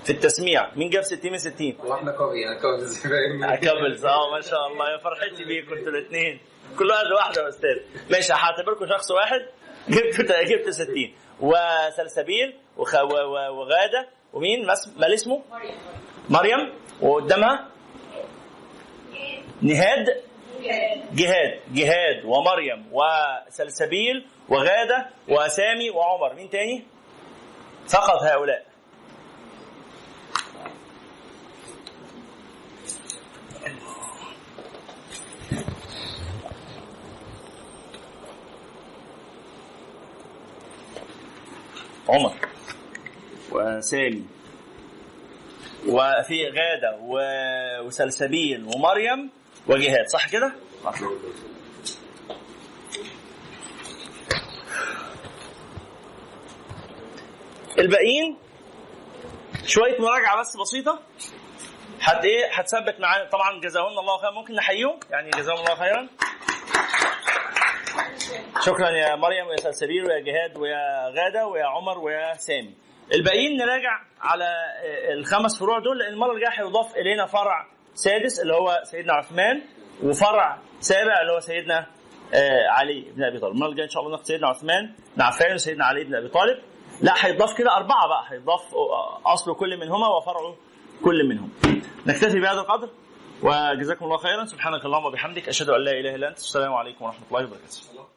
في 0.05 0.11
التسميع. 0.13 0.75
مين 0.77 0.91
جاب 0.91 1.03
60 1.03 1.33
من 1.33 1.39
60 1.39 1.77
وإحنا 1.85 2.13
قوي 2.13 2.49
أنا 2.49 2.63
قوي 2.63 2.83
إزاي 2.83 3.57
كابلز 3.57 4.07
آه 4.07 4.31
ما 4.31 4.41
شاء 4.41 4.67
الله. 4.67 4.91
يا 4.91 4.99
فرحتي 4.99 5.45
بيكم 5.45 5.73
أنتوا 5.75 5.93
الاثنين 5.93 6.41
كل 6.79 6.91
واحد 6.91 7.05
لوحده 7.07 7.43
يا 7.43 7.49
أستاذ. 7.49 7.77
ماشي 8.11 8.33
هعتبركم 8.33 8.87
شخص 8.87 9.11
واحد. 9.11 9.41
جبت 9.89 10.33
جبت 10.33 10.71
60 10.71 11.15
وسلسبيل 11.41 12.55
وخ... 12.77 12.95
و... 12.95 13.15
و... 13.15 13.59
وغادة. 13.61 14.09
ومين. 14.33 14.67
مال 14.97 15.15
اسمه؟ 15.15 15.43
مريم. 16.29 16.73
وقدامها؟ 17.01 17.69
نهاد. 19.63 20.23
جهاد. 21.13 21.61
جهاد. 21.75 22.25
ومريم. 22.25 22.87
وسلسبيل 22.93 24.27
وغادة 24.49 25.07
وسامي 25.29 25.91
وعمر. 25.91 26.35
مين 26.35 26.51
تاني؟ 26.51 26.85
فقط 27.89 28.23
هؤلاء. 28.23 28.66
عمر. 42.09 42.35
وسامي. 43.53 44.25
وفي 45.89 46.47
غادة 46.47 46.99
وسلسبيل 47.83 48.65
ومريم 48.75 49.31
وجهاد 49.67 50.07
صح 50.09 50.29
كده؟ 50.29 50.53
الباقيين؟ 57.79 58.37
شوية 59.67 60.01
مراجعة 60.01 60.41
بس 60.41 60.57
بسيطة. 60.57 61.01
حد 62.01 62.25
إيه؟ 62.25 62.53
هتثبت 62.53 63.01
معانا. 63.01 63.31
طبعا 63.31 63.61
جزاهن 63.61 63.99
الله 63.99 64.19
خيرا. 64.19 64.31
ممكن 64.31 64.55
نحييهم؟ 64.55 65.01
يعني 65.11 65.31
جزاهم 65.31 65.59
الله 65.59 65.75
خيرا. 65.75 66.09
شكرا 68.65 68.91
يا 68.91 69.17
مريم 69.17 69.47
ويا 69.47 69.57
سلسبيل 69.57 70.05
ويا 70.07 70.19
جهاد 70.21 70.57
ويا 70.59 71.09
غادة 71.09 71.47
ويا 71.47 71.65
عمر 71.65 71.99
ويا 71.99 72.35
سامي. 72.35 72.75
الباقيين 73.15 73.57
نراجع 73.57 74.01
على 74.21 74.45
آه، 74.45 75.13
الخمس 75.13 75.59
فروع 75.59 75.79
دول 75.79 75.99
لأن 75.99 76.13
المرة 76.13 76.33
الجاية 76.33 76.51
هيضاف 76.67 76.97
إلينا 76.97 77.27
فرع 77.27 77.67
سادس 77.95 78.41
اللي 78.41 78.55
هو 78.55 78.81
سيدنا 78.85 79.13
عثمان 79.13 79.63
وفرع 80.03 80.59
سابع 80.81 81.21
اللي 81.21 81.33
هو 81.33 81.41
سيدنا 81.41 81.87
آه، 82.35 82.69
علي 82.69 83.01
بن 83.17 83.25
أبي 83.25 83.39
طالب. 83.39 83.55
المرة 83.55 83.69
الجاية 83.69 83.85
إن 83.87 83.91
شاء 83.91 84.03
الله 84.03 84.23
سيدنا 84.23 84.49
عثمان 84.49 84.95
بن 85.17 85.23
عفان 85.23 85.55
وسيدنا 85.55 85.85
علي 85.85 86.05
بن 86.05 86.15
أبي 86.15 86.29
طالب. 86.29 86.59
لا 87.03 87.13
هيضاف 87.27 87.59
كده 87.59 87.77
أربعة 87.77 88.09
بقى 88.09 88.25
هيضاف 88.29 88.75
آه، 88.75 89.33
أصل 89.33 89.55
كل 89.57 89.77
منهما 89.81 90.09
وفرع 90.09 90.55
كل 91.05 91.29
منهم. 91.29 91.51
نكتفي 92.07 92.41
بهذا 92.41 92.61
القدر. 92.61 92.89
وجزاكم 93.43 94.05
الله 94.05 94.17
خيرا. 94.17 94.45
سبحانك 94.45 94.85
اللهم 94.85 95.05
وبحمدك 95.05 95.49
أشهد 95.49 95.69
أن 95.71 95.85
لا 95.85 95.93
إله 95.93 96.15
إلا 96.15 96.29
أنت. 96.29 96.39
السلام 96.39 96.75
عليكم 96.75 97.05
ورحمة 97.05 97.27
الله 97.29 97.45
وبركاته. 97.45 98.16